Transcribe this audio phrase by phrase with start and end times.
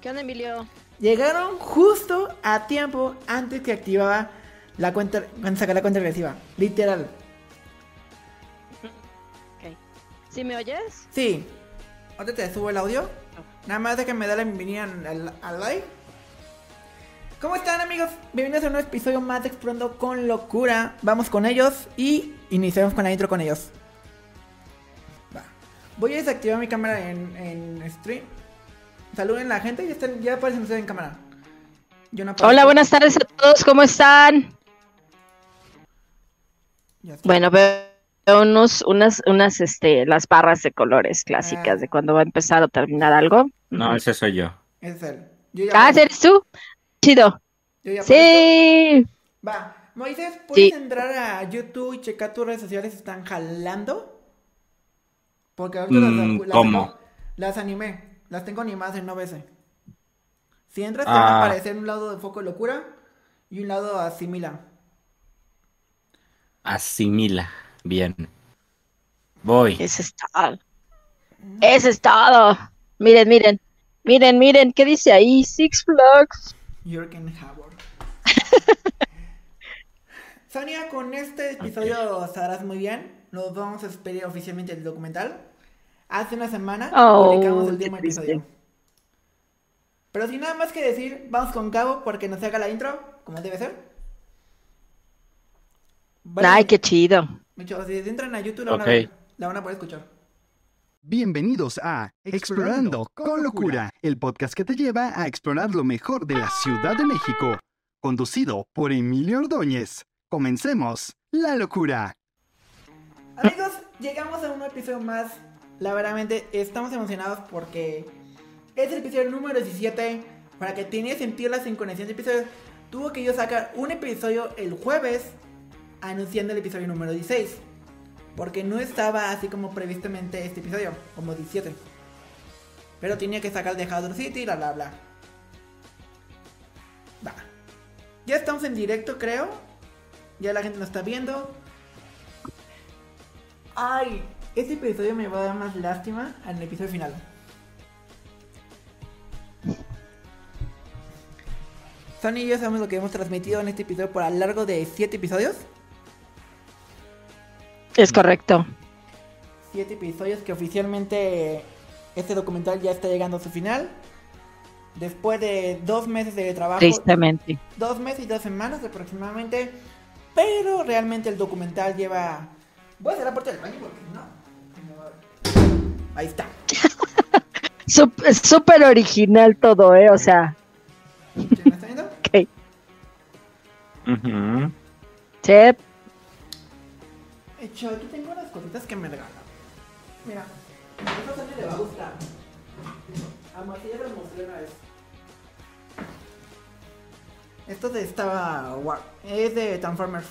[0.00, 0.66] ¿Qué onda, Emilio?
[0.98, 4.30] Llegaron justo a tiempo antes que activaba
[4.78, 6.34] la cuenta, cuando saca la cuenta regresiva.
[6.56, 7.08] Literal.
[8.82, 9.74] Ok.
[10.30, 11.06] ¿Sí me oyes?
[11.10, 11.46] Sí.
[12.18, 13.08] Ahora te subo el audio.
[13.66, 15.84] Nada más de que me da la bienvenida al, al live.
[17.40, 18.08] ¿Cómo están amigos?
[18.32, 20.96] Bienvenidos a un nuevo episodio más de Explorando con Locura.
[21.02, 23.70] Vamos con ellos y iniciamos con la intro con ellos.
[25.36, 25.42] Va.
[25.98, 28.24] Voy a desactivar mi cámara en, en stream.
[29.16, 31.16] Saluden a la gente, ya, están, ya aparecen ustedes en cámara.
[32.12, 32.34] Yo no.
[32.42, 34.54] Hola, buenas tardes a todos, ¿cómo están?
[37.02, 37.26] Ya está.
[37.26, 41.76] Bueno, veo unos, unas, unas, este, las barras de colores clásicas Ah.
[41.76, 43.48] de cuando va a empezar o terminar algo.
[43.70, 44.52] No, ese soy yo.
[44.80, 45.24] Ese es él.
[45.54, 45.90] Yo ya Ah.
[45.90, 46.44] ¿eres tú?
[47.00, 47.40] Chido.
[47.84, 48.02] Yo ya.
[48.02, 49.06] Sí.
[49.46, 50.74] Va, Moisés, ¿puedes Sí.
[50.74, 54.20] entrar a YouTube y checar tus redes sociales están jalando?
[55.54, 56.84] Porque ahorita las, Mm, las ¿cómo?
[56.84, 56.98] tengo-
[57.36, 59.34] las animé, las tengo animadas en OBS.
[60.68, 61.44] Si entras te van a Ah.
[61.46, 62.84] aparecer un lado de foco de locura
[63.50, 64.60] y un lado asimila.
[66.62, 67.50] Asimila.
[67.84, 68.14] Bien.
[69.42, 69.76] Voy.
[69.78, 70.58] Eso es todo.
[71.60, 72.58] Eso es todo.
[72.98, 73.60] Miren, miren.
[74.04, 75.44] Miren, miren, ¿qué dice ahí?
[75.44, 76.54] Six Flags.
[76.84, 77.76] Jürgen Howard.
[80.48, 83.26] Sonia, con este episodio estarás muy bien.
[83.32, 85.40] Nos vamos a despedir oficialmente del documental.
[86.08, 88.44] Hace una semana Oh, publicamos el último episodio.
[90.12, 93.40] Pero sin nada más que decir, vamos con Cabo porque nos haga la intro, como
[93.40, 93.74] debe ser.
[96.24, 97.28] Vale, Ay, qué chido.
[97.86, 98.88] Si entran a YouTube la van, a, Ok.
[98.88, 100.06] ver- la van a poder escuchar.
[101.02, 106.34] Bienvenidos a Explorando con Locura, el podcast que te lleva a explorar lo mejor de
[106.34, 107.58] la Ciudad de México,
[108.00, 110.02] conducido por Emilio Ordóñez.
[110.28, 112.12] Comencemos la locura.
[113.36, 115.32] Amigos, llegamos a un episodio más.
[115.78, 118.06] La verdaderamente estamos emocionados porque
[118.76, 120.22] es el episodio número 17.
[120.58, 122.46] Para que tenga sentido la sincronización de episodios,
[122.90, 125.24] tuvo que yo sacar un episodio el jueves
[126.00, 127.56] anunciando el episodio número 16.
[128.36, 131.74] Porque no estaba así como previstamente este episodio, como 17.
[133.00, 134.92] Pero tenía que sacar de Howard City, bla bla bla.
[137.26, 137.34] Va.
[138.24, 139.48] Ya estamos en directo, creo.
[140.38, 141.50] Ya la gente nos está viendo.
[143.74, 144.22] Ay,
[144.56, 147.14] este episodio me va a dar más lástima al episodio final.
[152.22, 154.66] Sony y yo sabemos lo que hemos transmitido en este episodio por a lo largo
[154.66, 155.56] de 7 episodios.
[157.96, 158.66] Es correcto.
[159.72, 161.62] 7 episodios que oficialmente
[162.14, 163.90] este documental ya está llegando a su final.
[164.94, 167.58] Después de dos meses de trabajo, Tristemente.
[167.76, 169.70] dos meses y dos semanas aproximadamente.
[170.34, 172.48] Pero realmente el documental lleva.
[172.98, 174.35] Voy a hacer la puerta del baño porque no.
[176.16, 176.46] Ahí está.
[177.86, 180.10] Súper original todo, ¿eh?
[180.10, 180.56] O sea,
[181.36, 182.02] ¿Sí ¿Me está viendo?
[182.26, 182.48] ok.
[184.08, 184.72] Ujú.
[185.42, 185.52] Sí.
[187.60, 189.30] Hecho, aquí tengo unas cositas que me regalan.
[190.26, 192.12] Mira, a esta Sonia le va a gustar.
[193.56, 194.70] A Martí ya lo mostré una vez.
[197.68, 198.74] Esto de esta.
[199.24, 200.26] Es de Transformers.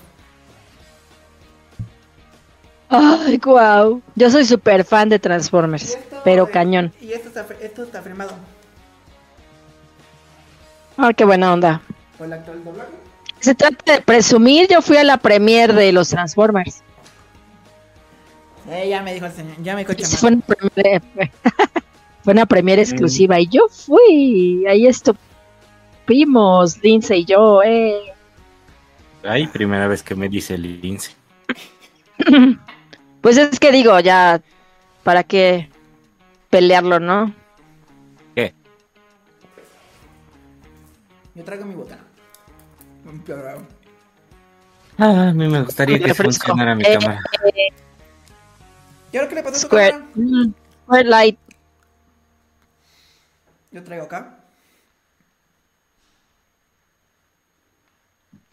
[2.90, 4.01] Ay, wow.
[4.16, 6.94] Yo soy súper fan de Transformers, esto, pero eh, cañón.
[7.01, 8.31] Y esto está, esto está firmado
[10.97, 11.81] Ay, qué buena onda.
[12.18, 12.90] por el actual doblaje.
[13.40, 16.81] Se trata de presumir, yo fui a la premier de los Transformers.
[18.69, 20.06] Eh, ya me dijo el señor, ya me dijo el.
[20.17, 21.02] Fue una premier,
[22.23, 24.66] fue una premier exclusiva y yo fui.
[24.67, 27.62] Ahí estuvimos, Lindsay y yo.
[27.63, 28.13] Eh.
[29.23, 31.12] Ay, primera vez que me dice el lince.
[33.25, 34.40] Pues es que digo, ya,
[35.03, 35.68] ¿para qué
[36.52, 37.34] pelearlo, no?
[41.34, 42.03] Yo traigo mi botana.
[45.00, 46.46] Ah, a mí me gustaría que Refresco.
[46.46, 47.19] funcionara mi Eh, cámara.
[49.12, 50.08] ¿Y ahora qué le pasó a tu Square, cámara?
[50.14, 50.53] mm,
[50.84, 51.40] Square Light.
[53.72, 54.38] Yo traigo acá.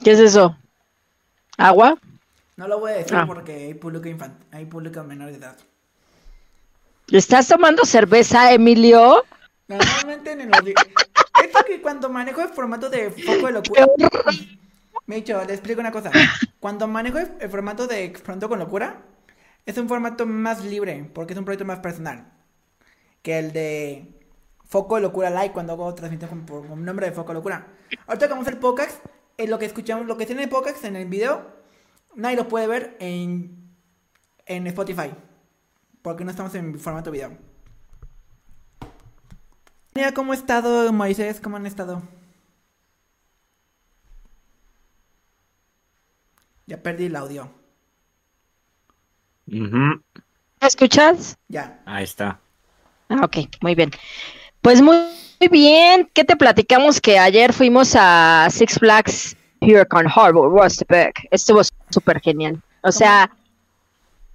[0.03, 0.57] ¿Qué es eso?
[1.59, 1.99] ¿Agua?
[2.63, 3.27] No lo voy a decir Ah.
[3.27, 5.57] porque hay público infantil, hay público menor de edad.
[7.11, 9.25] ¿Estás tomando cerveza, Emilio?
[9.67, 10.73] Normalmente en di-
[11.45, 13.87] Esto que cuando manejo el formato de foco de locura...
[15.07, 16.13] Me he dicho, le explico una cosa.
[16.61, 19.03] Cuando manejo el, el formato de Explorando con Locura,
[19.67, 22.31] es un formato más libre, porque es un proyecto más personal.
[23.23, 24.21] Que el de
[24.67, 27.67] Foco de Locura Live, cuando hago transmisión con, con nombre de Foco de Locura.
[28.07, 29.05] Ahorita como es el podcast,
[29.37, 31.61] es lo que escuchamos, lo que tiene el podcast en el video,
[32.15, 33.71] nadie lo puede ver en,
[34.47, 35.11] en Spotify.
[36.03, 37.37] Porque no estamos en formato video.
[39.95, 41.41] Mira, ¿cómo ha estado Moisés?
[41.41, 42.03] ¿Cómo han estado?
[46.67, 47.51] Ya perdí el audio.
[49.47, 50.01] ¿Me
[50.61, 51.37] escuchas?
[51.49, 51.83] Ya.
[51.85, 52.41] Ahí está.
[53.09, 53.91] Ah, ok, muy bien.
[54.63, 54.97] Pues muy,
[55.41, 56.09] muy bien.
[56.15, 57.01] ¿Qué te platicamos?
[57.01, 61.29] Que ayer fuimos a Six Flags Hurricane Harbor, Westepec.
[61.31, 61.63] Estuvo
[61.93, 62.61] súper genial.
[62.83, 63.31] O sea,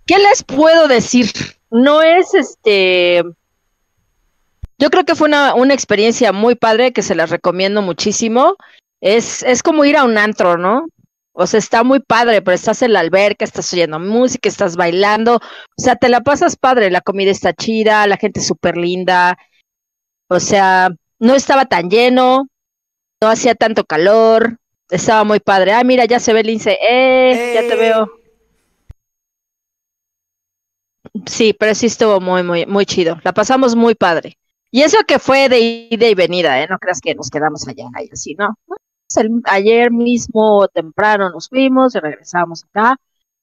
[0.06, 1.32] ¿qué les puedo decir?
[1.70, 3.24] No es este.
[4.80, 8.56] Yo creo que fue una, una experiencia muy padre que se las recomiendo muchísimo.
[9.02, 10.88] Es, es como ir a un antro, ¿no?
[11.34, 15.36] O sea, está muy padre, pero estás en la alberca, estás oyendo música, estás bailando.
[15.36, 19.38] O sea, te la pasas padre, la comida está chida, la gente es súper linda.
[20.30, 20.90] O sea,
[21.20, 22.48] no estaba tan lleno,
[23.22, 24.58] no hacía tanto calor,
[24.90, 25.74] estaba muy padre.
[25.74, 26.78] Ah, mira, ya se ve el lince.
[26.82, 27.78] Eh, ya te ¡Eh!
[27.78, 28.10] veo.
[31.26, 33.18] Sí, pero sí estuvo muy, muy, muy chido.
[33.24, 34.38] La pasamos muy padre.
[34.72, 36.68] Y eso que fue de ida y venida, ¿eh?
[36.70, 38.56] No creas que nos quedamos allá y así, ¿no?
[38.66, 38.80] Pues
[39.18, 42.98] el- ayer mismo temprano nos fuimos y regresamos acá.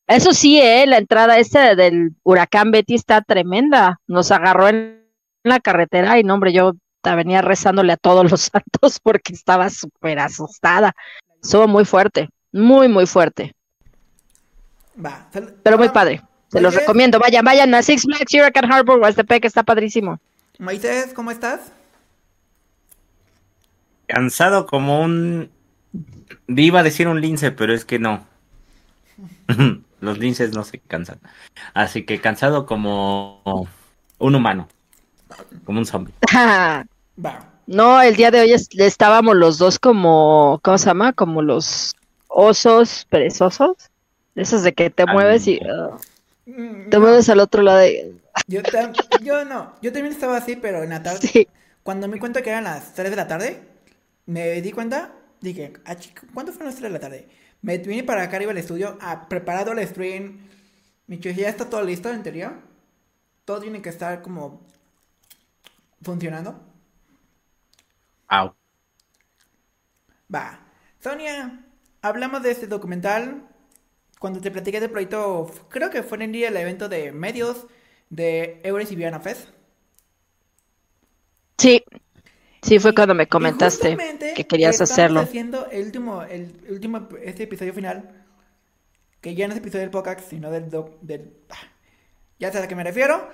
[0.07, 0.87] Eso sí, ¿eh?
[0.87, 4.01] La entrada esta del huracán Betty está tremenda.
[4.07, 5.03] Nos agarró en
[5.43, 10.19] la carretera y no, hombre, yo venía rezándole a todos los santos porque estaba súper
[10.19, 10.95] asustada.
[11.45, 13.53] Estuvo muy fuerte, muy, muy fuerte,
[15.05, 15.29] Va.
[15.63, 16.23] pero muy Ah, padre.
[16.51, 17.19] Se los recomiendo.
[17.19, 20.19] Vayan, vayan a Six Flags Hurricane Harbor, Westepec, está padrísimo.
[20.59, 21.73] Moisés, ¿cómo estás?
[24.07, 25.51] Cansado como un...
[26.49, 28.27] Iba a decir un lince, pero es que no.
[30.01, 31.19] Los linces no se cansan.
[31.73, 33.69] Así que cansado como
[34.19, 34.69] un humano.
[35.65, 36.15] Como un zombie.
[36.33, 37.54] Va.
[37.67, 41.13] No, el día de hoy es- estábamos los dos como, ¿cómo se llama?
[41.13, 41.95] Como los
[42.29, 43.77] osos perezosos.
[44.35, 45.97] Esos de que te mueves y ah,
[46.47, 47.79] Mm, te no, mueves al otro lado.
[47.79, 48.17] de-
[48.49, 49.75] Yo, no.
[49.81, 51.21] Yo también estaba así, pero en la tarde.
[51.33, 51.49] Sí.
[51.83, 53.63] Cuando me di cuenta que eran las 3 de la tarde,
[54.27, 57.29] me di cuenta, dije, ah, chico, ¿cuándo fueron las 3 de la tarde?
[57.63, 60.49] Me vine para acá arriba al estudio, ah, preparado el stream.
[61.07, 62.59] Mi chico, ya está todo listo en teoría.
[63.45, 64.61] Todo tiene que estar como
[66.03, 66.61] funcionando.
[68.39, 68.55] Au.
[70.35, 70.61] Va.
[71.01, 71.65] Sonia,
[72.03, 73.49] hablamos de este documental.
[74.19, 77.67] Cuando te platiqué del proyecto, creo que fue en el día del evento de medios
[78.11, 79.49] de Eures y Viana Fest.
[81.59, 81.85] Sí,
[82.63, 83.97] sí fue Y- cuando me comentaste
[84.35, 85.21] que querías estamos hacerlo.
[85.21, 88.25] haciendo el último, el último, este episodio final,
[89.21, 91.69] que ya no es episodio del podcast, sino del, doc- del, ah,
[92.39, 93.29] ya sabes a qué me refiero.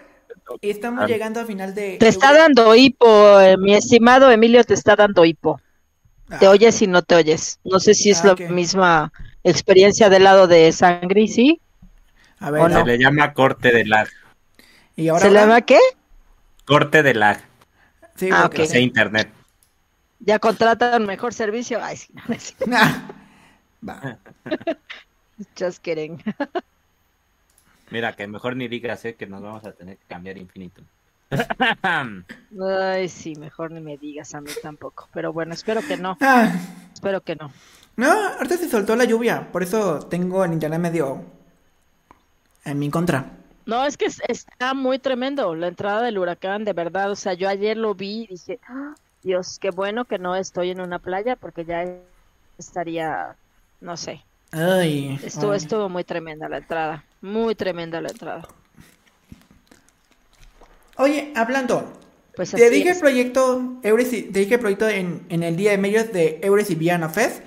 [0.61, 1.07] Y estamos Ah.
[1.07, 1.97] llegando al final de.
[1.99, 5.61] Te está dando hipo, eh, mi estimado Emilio, te está dando hipo.
[6.39, 7.59] Te Ah, oyes y no te oyes.
[7.65, 9.13] No sé si es Ah, la misma
[9.43, 11.61] experiencia del lado de Sangri, ¿sí?
[12.39, 12.85] A ver, ¿O Se no?
[12.87, 14.09] le llama corte de lag.
[14.97, 15.23] y ahora.
[15.23, 15.79] ¿Se le llama qué?
[16.67, 17.41] Corte de lag.
[18.17, 18.69] Sí, Ah, porque- ok.
[18.69, 19.33] Hace internet.
[20.21, 21.81] Ya contratan mejor servicio.
[21.83, 23.03] Ay, sí, no, sí, Ah,
[23.89, 24.19] Va.
[25.59, 26.23] just kidding.
[27.91, 30.83] Mira, que mejor ni digas eh, que nos vamos a tener que cambiar infinito.
[32.61, 35.09] Ay, sí, mejor ni me digas a mí tampoco.
[35.13, 36.17] Pero bueno, espero que no.
[36.21, 36.53] Ah,
[36.93, 37.51] Espero que no.
[37.97, 41.23] no, ahorita se soltó la lluvia, por eso tengo el internet medio
[42.65, 43.25] en mi contra.
[43.67, 47.11] No, es que es- está muy tremendo la entrada del huracán, de verdad.
[47.11, 50.71] O sea, yo ayer lo vi y dije, "Ah, Dios, qué bueno que no estoy
[50.71, 51.85] en una playa porque ya
[52.59, 53.37] estaría,
[53.81, 54.23] no sé.
[54.53, 55.19] Ay.
[55.23, 55.59] Estuvo, ay.
[55.59, 57.05] estuvo muy tremenda la entrada.
[57.21, 58.49] Muy tremenda la entrada.
[60.97, 61.93] Oye, hablando,
[62.37, 66.13] Pues te dije el proyecto te dije el proyecto en, en el día de medios
[66.13, 67.43] de Eures y Viana Fest,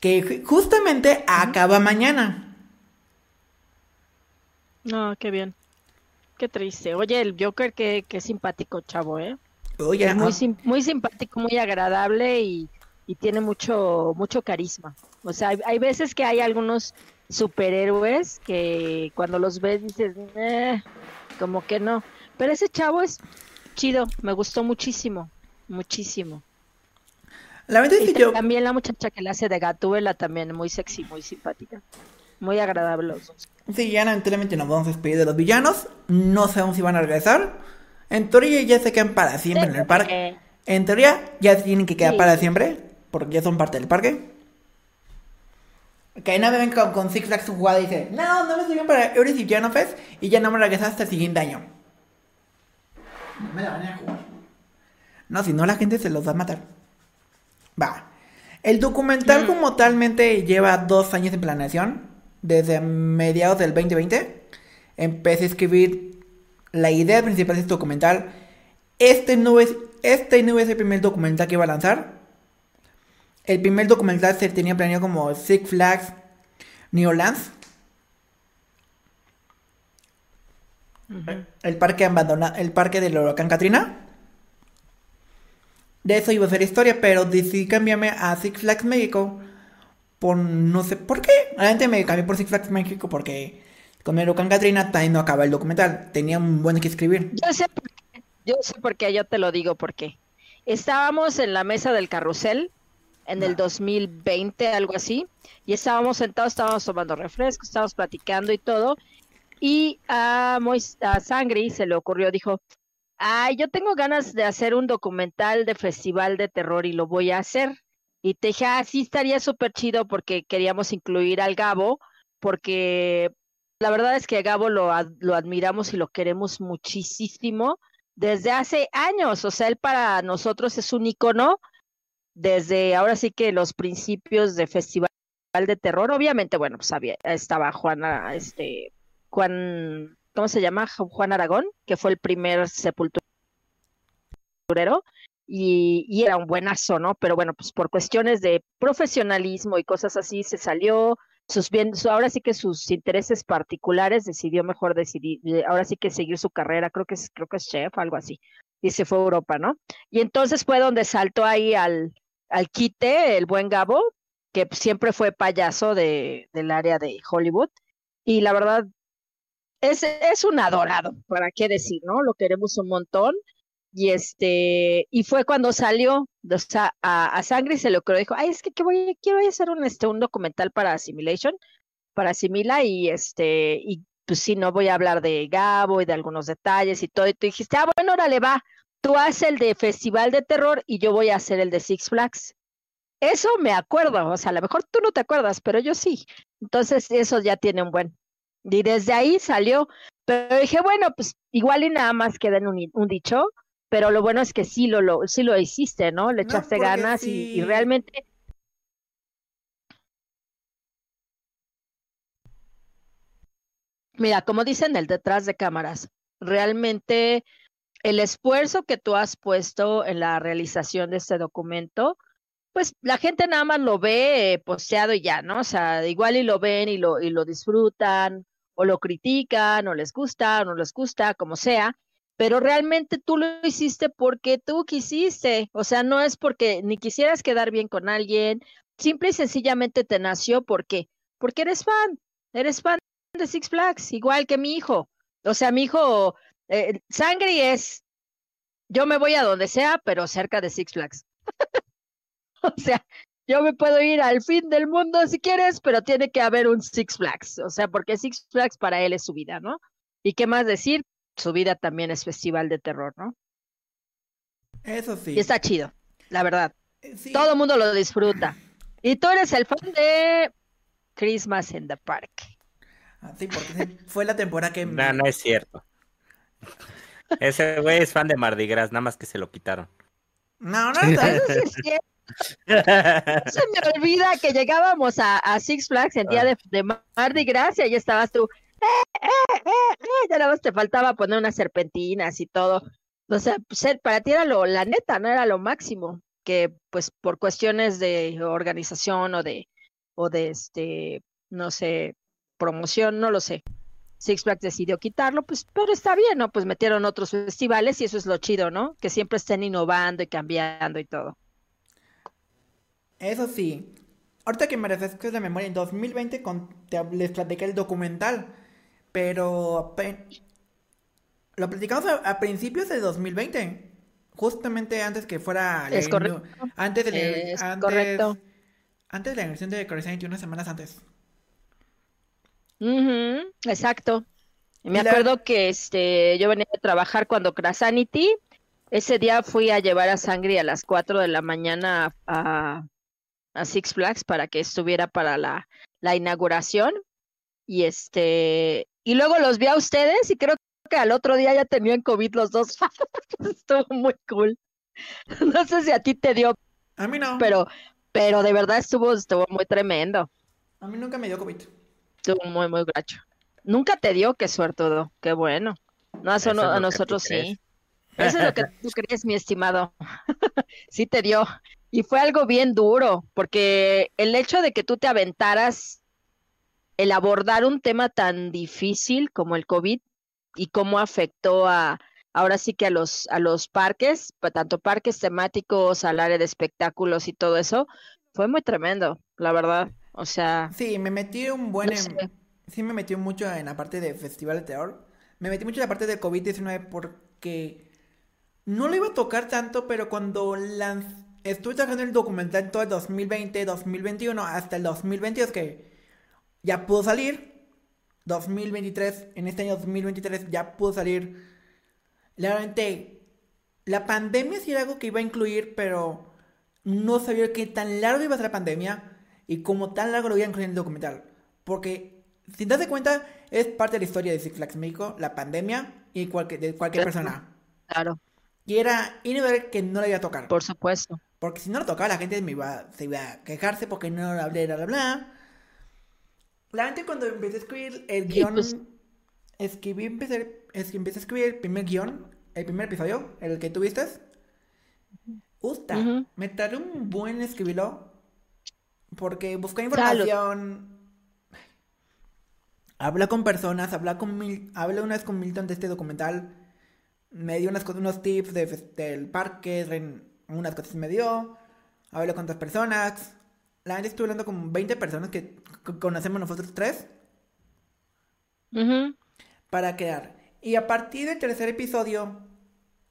[0.00, 2.54] que ju- justamente acaba mañana.
[4.84, 5.54] No, qué bien.
[6.38, 6.94] Qué triste.
[6.94, 9.36] Oye, el Joker, qué, qué simpático, chavo, ¿eh?
[9.78, 12.68] Oye, Es muy, ah, sim- muy simpático, muy agradable y,
[13.06, 14.94] y tiene mucho, mucho carisma.
[15.22, 16.94] O sea, hay, hay veces que hay algunos
[17.28, 20.82] superhéroes que cuando los ves dices, "Eh",
[21.38, 22.02] como que no.
[22.36, 23.18] Pero ese chavo es
[23.74, 25.30] chido, me gustó muchísimo,
[25.68, 26.42] muchísimo.
[27.66, 30.54] la verdad es Y que yo, también la muchacha que le hace de Gatúbela también,
[30.54, 31.80] muy sexy, muy simpática.
[32.40, 33.48] Muy agradable los dos.
[33.74, 35.88] sí, ya lamentablemente nos vamos a despedir de los villanos.
[36.08, 37.58] No sabemos si van a regresar.
[38.10, 40.36] En teoría ya se quedan para siempre en el parque.
[40.66, 42.18] En teoría ya tienen que quedar Sí.
[42.18, 42.76] para siempre,
[43.14, 44.28] porque ya son parte del parque.
[46.24, 48.62] Que no me ven con, con Six Flags su jugada y dice, no, no me
[48.62, 51.38] estoy bien para Euros y Piano Fest y ya no me regresas hasta el siguiente
[51.38, 51.60] año.
[53.38, 54.18] No me la van a jugar.
[55.28, 56.58] No, si no la gente se los va a matar.
[57.80, 58.06] Va.
[58.64, 62.02] El documental como talmente lleva dos años en planeación,
[62.42, 64.42] desde mediados del 2020.
[64.96, 66.20] Empecé a escribir
[66.72, 68.32] la idea principal de este documental.
[68.98, 72.23] Este no es este no es el primer documental que iba a lanzar.
[73.44, 76.12] El primer documental se tenía planeado como Six Flags
[76.92, 77.50] New Orleans.
[81.62, 83.98] El parque abandonado, el parque del huracán Katrina.
[86.02, 89.40] De eso iba a ser historia, pero decidí cambiarme a Six Flags México.
[90.18, 91.32] Por no sé por qué.
[91.58, 93.62] Realmente me cambié por Six Flags México porque
[94.02, 96.10] con el huracán Katrina también no acaba el documental.
[96.12, 97.32] Tenía un buen que escribir.
[97.34, 100.16] Yo sé por qué, yo sé por qué, yo te lo digo por qué.
[100.64, 102.70] Estábamos en la mesa del carrusel
[103.26, 105.26] en el 2020, algo así,
[105.66, 108.96] y estábamos sentados, estábamos tomando refrescos, estábamos platicando y todo,
[109.60, 112.60] y a, Mois, a Sangri se le ocurrió, dijo,
[113.18, 117.30] ay, yo tengo ganas de hacer un documental de festival de terror y lo voy
[117.30, 117.78] a hacer.
[118.22, 121.98] Y te dije, ah, sí, estaría súper chido porque queríamos incluir al Gabo,
[122.40, 123.30] porque
[123.78, 127.78] la verdad es que a Gabo lo, lo admiramos y lo queremos muchísimo
[128.16, 129.44] desde hace años.
[129.44, 131.58] O sea, él para nosotros es un icono
[132.34, 135.08] desde ahora sí que los principios de festival
[135.66, 136.10] de terror.
[136.10, 138.92] Obviamente, bueno, pues había, estaba Juana, este,
[139.30, 140.86] Juan, ¿cómo se llama?
[140.86, 143.22] Juan Aragón, que fue el primer sepulturero.
[145.46, 147.14] Y, era un buenazo, ¿no?
[147.16, 152.30] Pero bueno, pues por cuestiones de profesionalismo y cosas así se salió, sus bien, ahora
[152.30, 157.04] sí que sus intereses particulares decidió mejor decidir, ahora sí que seguir su carrera, creo
[157.04, 158.40] que es, creo que es chef, algo así,
[158.80, 159.76] y se fue a Europa, ¿no?
[160.10, 162.14] Y entonces fue donde saltó ahí al,
[162.48, 164.02] al quite, el buen Gabo,
[164.52, 167.70] que siempre fue payaso de, del área de Hollywood,
[168.24, 168.84] y la verdad
[169.80, 172.22] es, es un adorado, para qué decir, ¿no?
[172.22, 173.34] Lo queremos un montón,
[173.92, 176.28] y este, y fue cuando salió,
[177.02, 179.84] a, a Sangre se le ocurrió, dijo, ay, es que, que voy, quiero hacer un,
[179.84, 181.54] este, un documental para Assimilation,
[182.14, 186.12] para Asimila, y este, y pues sí, no voy a hablar de Gabo y de
[186.12, 188.62] algunos detalles y todo, y tú dijiste, ah, bueno, órale, va,
[189.04, 192.08] tú haces el de Festival de Terror y yo voy a hacer el de Six
[192.08, 192.54] Flags.
[193.20, 196.24] Eso me acuerdo, o sea, a lo mejor tú no te acuerdas, pero yo sí.
[196.62, 198.16] Entonces, eso ya tiene un buen.
[198.64, 199.88] Y desde ahí salió,
[200.24, 203.44] pero dije, bueno, pues igual y nada más queda en un, un dicho,
[203.90, 206.32] pero lo bueno es que sí lo, lo, sí lo hiciste, ¿no?
[206.32, 207.62] Le echaste No, ganas y, y sí.
[207.62, 208.26] realmente...
[214.14, 216.08] Mira, como dicen el detrás de cámaras,
[216.40, 217.44] realmente
[218.04, 222.18] el esfuerzo que tú has puesto en la realización de este documento,
[222.72, 225.60] pues la gente nada más lo ve eh, posteado y ya, ¿no?
[225.60, 229.94] O sea, igual y lo ven y lo, y lo disfrutan, o lo critican, o
[229.94, 231.96] les gusta, o no les gusta, como sea,
[232.36, 237.42] pero realmente tú lo hiciste porque tú quisiste, o sea, no es porque ni quisieras
[237.42, 238.60] quedar bien con alguien,
[238.98, 241.08] simple y sencillamente te nació porque,
[241.38, 242.20] porque eres fan,
[242.52, 242.98] eres fan
[243.32, 245.08] de Six Flags, igual que mi hijo.
[245.44, 246.34] O sea, mi hijo,
[246.68, 248.02] eh, sangre es,
[248.88, 251.24] yo me voy a donde sea, pero cerca de Six Flags.
[252.62, 253.04] o sea,
[253.46, 256.82] yo me puedo ir al fin del mundo si quieres, pero tiene que haber un
[256.82, 257.58] Six Flags.
[257.58, 259.78] O sea, porque Six Flags para él es su vida, ¿no?
[260.22, 261.02] ¿Y qué más decir?
[261.36, 263.34] Su vida también es festival de terror, ¿no?
[264.84, 265.32] Eso sí.
[265.32, 265.92] Y está chido,
[266.28, 266.74] la verdad.
[267.02, 267.32] Eh, sí.
[267.32, 268.56] Todo el mundo lo disfruta.
[269.02, 270.52] Y tú eres el fan de
[271.14, 272.30] Christmas in the Park.
[273.20, 274.86] Ah, sí, porque fue la temporada que...
[274.86, 275.84] No, no es cierto.
[277.40, 279.88] Ese güey es fan de Mardi Gras, nada más que se lo quitaron.
[280.58, 282.00] No, no, Eso no.
[283.50, 287.78] se me olvida que llegábamos a, a Six Flags el día de, de Mardi Gras
[287.78, 288.48] y ahí estabas tú.
[288.80, 288.86] "Eh,
[289.22, 289.60] eh, eh,
[290.00, 292.82] eh", ya nada más te faltaba poner unas serpentinas y todo.
[293.28, 296.20] O sea, pues, para ti era lo, la neta, no era lo máximo.
[296.44, 299.68] Que pues por cuestiones de organización o de,
[300.14, 302.16] o de este, no sé,
[302.58, 303.62] promoción, no lo sé.
[304.24, 306.50] Six Flags decidió quitarlo, pues, pero está bien, ¿no?
[306.52, 308.96] Pues metieron otros festivales y eso es lo chido, ¿no?
[309.00, 311.38] Que siempre estén innovando y cambiando y todo.
[313.18, 313.94] Eso sí.
[314.44, 318.54] Ahorita que me refresco la memoria, en 2020 con- te- les platiqué el documental,
[319.12, 319.94] pero
[321.56, 323.92] lo platicamos a, a principios de 2020,
[324.36, 326.42] justamente antes que fuera Es correcto.
[326.76, 327.18] antes de la,
[327.52, 328.38] Es antes, correcto.
[329.08, 331.00] antes de la inauguración de Coruscant, unas semanas antes.
[332.80, 334.24] Exacto.
[334.82, 338.34] Me la- acuerdo que este, yo venía a trabajar cuando Krasanity.
[338.90, 342.84] Ese día fui a llevar a Sangre a las 4 de la mañana a,
[343.54, 345.68] a Six Flags para que estuviera para la,
[346.00, 346.92] la inauguración.
[347.66, 350.54] Y este, y luego los vi a ustedes y creo
[350.90, 352.76] que al otro día ya tenían COVID los dos.
[353.38, 354.58] Estuvo muy cool.
[355.40, 356.54] No sé si a ti te dio,
[356.96, 357.38] A mí no.
[357.38, 357.66] pero,
[358.12, 360.30] pero de verdad estuvo, estuvo muy tremendo.
[360.80, 361.56] A mí nunca me dio COVID.
[362.26, 363.18] Estuvo muy, muy gacho.
[363.64, 365.74] Nunca te dio, qué suertudo, qué bueno.
[366.22, 367.28] No, a, Eso no- que nosotros sí.
[367.28, 367.58] crees.
[368.16, 369.92] Eso es lo que tú crees, mi estimado.
[370.88, 371.46] sí te dio.
[371.90, 376.02] Y fue algo bien duro, porque el hecho de que tú te aventaras
[376.96, 380.00] el abordar un tema tan difícil como el COVID
[380.56, 381.98] y cómo afectó a,
[382.32, 387.28] ahora sí que a los, a los parques, tanto parques temáticos, al área de espectáculos
[387.28, 387.86] y todo eso,
[388.32, 389.90] fue muy tremendo, la verdad.
[390.16, 390.70] O sea.
[390.74, 391.90] Sí, me metí un buen.
[392.68, 395.06] sí, me metí mucho en la parte de Festival de Terror.
[395.40, 397.90] Me metí mucho en la parte de COVID-19 porque
[398.64, 400.54] no lo iba a tocar tanto, pero cuando
[401.42, 405.92] estuve trabajando en el documental todo el 2020, 2021, hasta el 2022 que
[406.62, 407.52] ya pudo salir.
[408.26, 411.44] 2023, en este año 2023 ya pudo salir.
[412.36, 413.20] Realmente,
[413.84, 416.32] la pandemia sí era algo que iba a incluir, pero
[416.84, 419.13] no sabía qué tan largo iba a ser la pandemia
[419.46, 421.24] y como tan largo lo iba a incluir en el documental.
[421.64, 422.22] Porque,
[422.56, 426.06] si te das cuenta, es parte de la historia de Six Flags México, la pandemia
[426.12, 427.48] y cualquier, de cualquier persona.
[427.86, 428.18] Claro.
[428.66, 430.48] Y era inevitable que no la iba a tocar.
[430.48, 431.20] Por supuesto.
[431.38, 434.26] Porque si no lo tocaba, la gente me iba, se iba a quejarse porque no
[434.30, 435.32] hablé, bla, bla, bla.
[436.72, 438.76] La gente cuando empecé a escribir el guion, pues
[439.58, 444.06] escribí, empecé, empecé a escribir el primer guion, el primer episodio, el que tuviste.
[445.60, 448.13] Usta, me tardé un buen escribirlo
[449.16, 450.88] porque busqué información.
[452.98, 456.54] Habla con personas, habla con Mil habla una vez con Milton de este documental.
[457.30, 458.66] Me dio unas, unos tips de,
[458.96, 461.56] del parque, unas cosas me dio.
[462.12, 463.34] Hablé con otras personas.
[463.82, 465.56] La gente estuvo hablando con 20 personas que
[466.00, 467.08] conocemos nosotros tres.
[469.70, 470.36] Para quedar.
[470.62, 472.40] Y a partir del tercer episodio,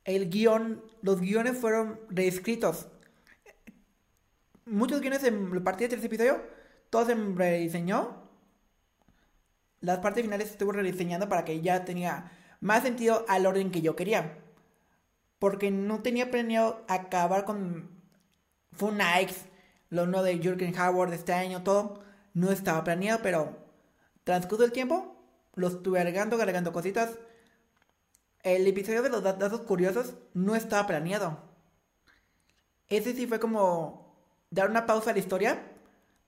[0.05, 2.87] el guion, los guiones fueron reescritos.
[4.65, 6.41] Muchos guiones en la parte del tercer episodio,
[6.89, 8.23] todo se rediseñó.
[9.81, 13.95] Las partes finales estuvo rediseñando para que ya tenía más sentido al orden que yo
[13.95, 14.39] quería.
[15.39, 17.89] Porque no tenía planeado acabar con
[18.71, 19.45] Fun Nights,
[19.89, 22.01] lo uno de Jürgen Howard de este año, todo.
[22.33, 23.57] No estaba planeado, pero
[24.23, 25.15] transcurso el tiempo,
[25.55, 27.17] lo estuve agregando, agregando cositas
[28.43, 31.39] el episodio de los datos curiosos no estaba planeado.
[32.89, 34.02] Ese sí fue como
[34.53, 35.71] dar una pausa a la historia,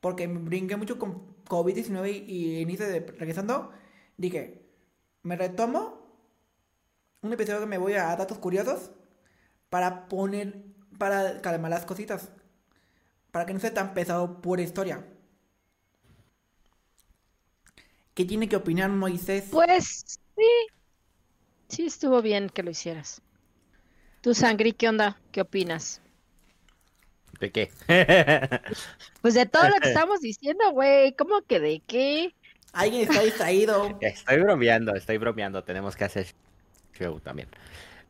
[0.02, 3.72] porque me brinqué mucho con COVID-19 y inicio de regresando.
[4.18, 4.66] Dije,
[5.24, 6.06] me retomo
[7.22, 8.92] un episodio que me voy a datos curiosos
[9.70, 10.64] para poner,
[10.98, 12.32] para calmar las cositas,
[13.32, 15.06] para que no sea tan pesado pura historia.
[18.14, 19.48] ¿Qué tiene que opinar Moisés?
[19.52, 20.76] Pues sí,
[21.68, 23.22] Sí, estuvo bien que lo hicieras.
[24.22, 25.20] Tú, Sangri, ¿qué onda?
[25.32, 26.02] ¿Qué opinas?
[27.40, 27.72] ¿De qué?
[29.22, 31.14] pues de todo lo que estamos diciendo, güey.
[31.14, 32.34] ¿Cómo que de qué?
[32.74, 33.98] Alguien está distraído.
[34.02, 35.64] Estoy bromeando, estoy bromeando.
[35.64, 36.28] Tenemos que hacer
[36.98, 37.48] show también.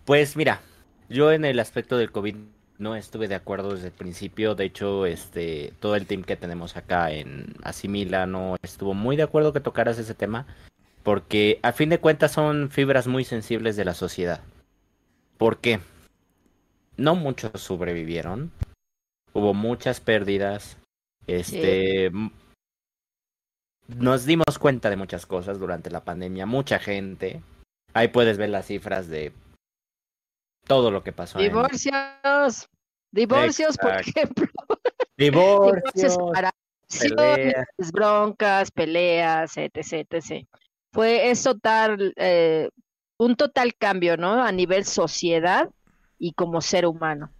[0.05, 0.61] Pues mira,
[1.09, 2.35] yo en el aspecto del COVID
[2.77, 4.55] no estuve de acuerdo desde el principio.
[4.55, 9.23] De hecho, este, todo el team que tenemos acá en Asimila no estuvo muy de
[9.23, 10.45] acuerdo que tocaras ese tema
[11.05, 14.41] porque a fin de cuentas son fibras muy sensibles de la sociedad.
[15.37, 15.79] ¿Por qué?
[16.97, 18.51] No muchos sobrevivieron.
[19.35, 20.77] Hubo muchas pérdidas.
[21.27, 22.11] Este
[23.87, 27.43] nos dimos cuenta de muchas cosas durante la pandemia, mucha gente.
[27.93, 29.31] Ahí puedes ver las cifras de
[30.65, 31.37] todo lo que pasó.
[31.37, 32.67] Divorcios.
[33.11, 34.47] Divorcios, por ejemplo.
[35.17, 36.17] Divorcios.
[36.89, 40.47] Divorcios broncas, peleas, etc, etc
[40.95, 42.69] fue es total, eh,
[43.19, 44.41] un total cambio, ¿no?
[44.41, 45.69] A nivel sociedad
[46.17, 47.31] y como ser humano.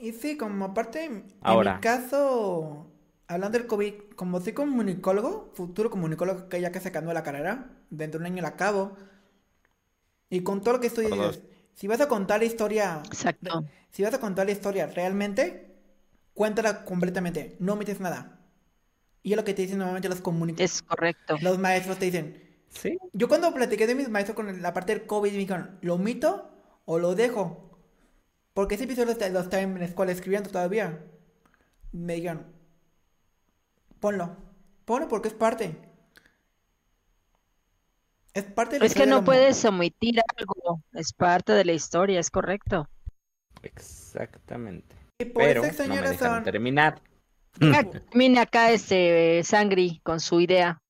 [0.00, 2.90] Y sí, como parte, en mi caso,
[3.26, 7.70] hablando del COVID, como soy comunicólogo, futuro comunicólogo que ya que se cambió la carrera,
[7.90, 8.96] dentro de un año la acabo,
[10.30, 11.06] y con todo lo que estoy
[11.74, 13.64] si vas a contar la historia, Exacto.
[13.90, 15.76] si vas a contar la historia realmente,
[16.34, 18.40] cuéntala completamente, no omites nada.
[19.22, 20.74] Y es lo que te dicen normalmente los comunicadores.
[20.74, 21.36] Es correcto.
[21.40, 22.42] Los maestros te dicen,
[23.12, 26.50] yo cuando platiqué de mis maestros con la parte del COVID, me dijeron, ¿lo omito
[26.84, 27.67] o lo dejo?
[28.58, 30.98] Porque ese episodio lo está, en la escuela escribiendo todavía.
[31.92, 32.44] Me dijeron,
[34.00, 34.36] ponlo.
[34.84, 35.78] Ponlo porque es parte.
[38.34, 40.82] Es parte de la Es que no puedes omitir algo.
[40.92, 42.88] Es parte de la historia, es correcto.
[43.62, 44.96] Exactamente.
[45.20, 47.00] Y por Pero no me dejan terminar.
[48.10, 50.82] Termina acá este Sangri con su idea.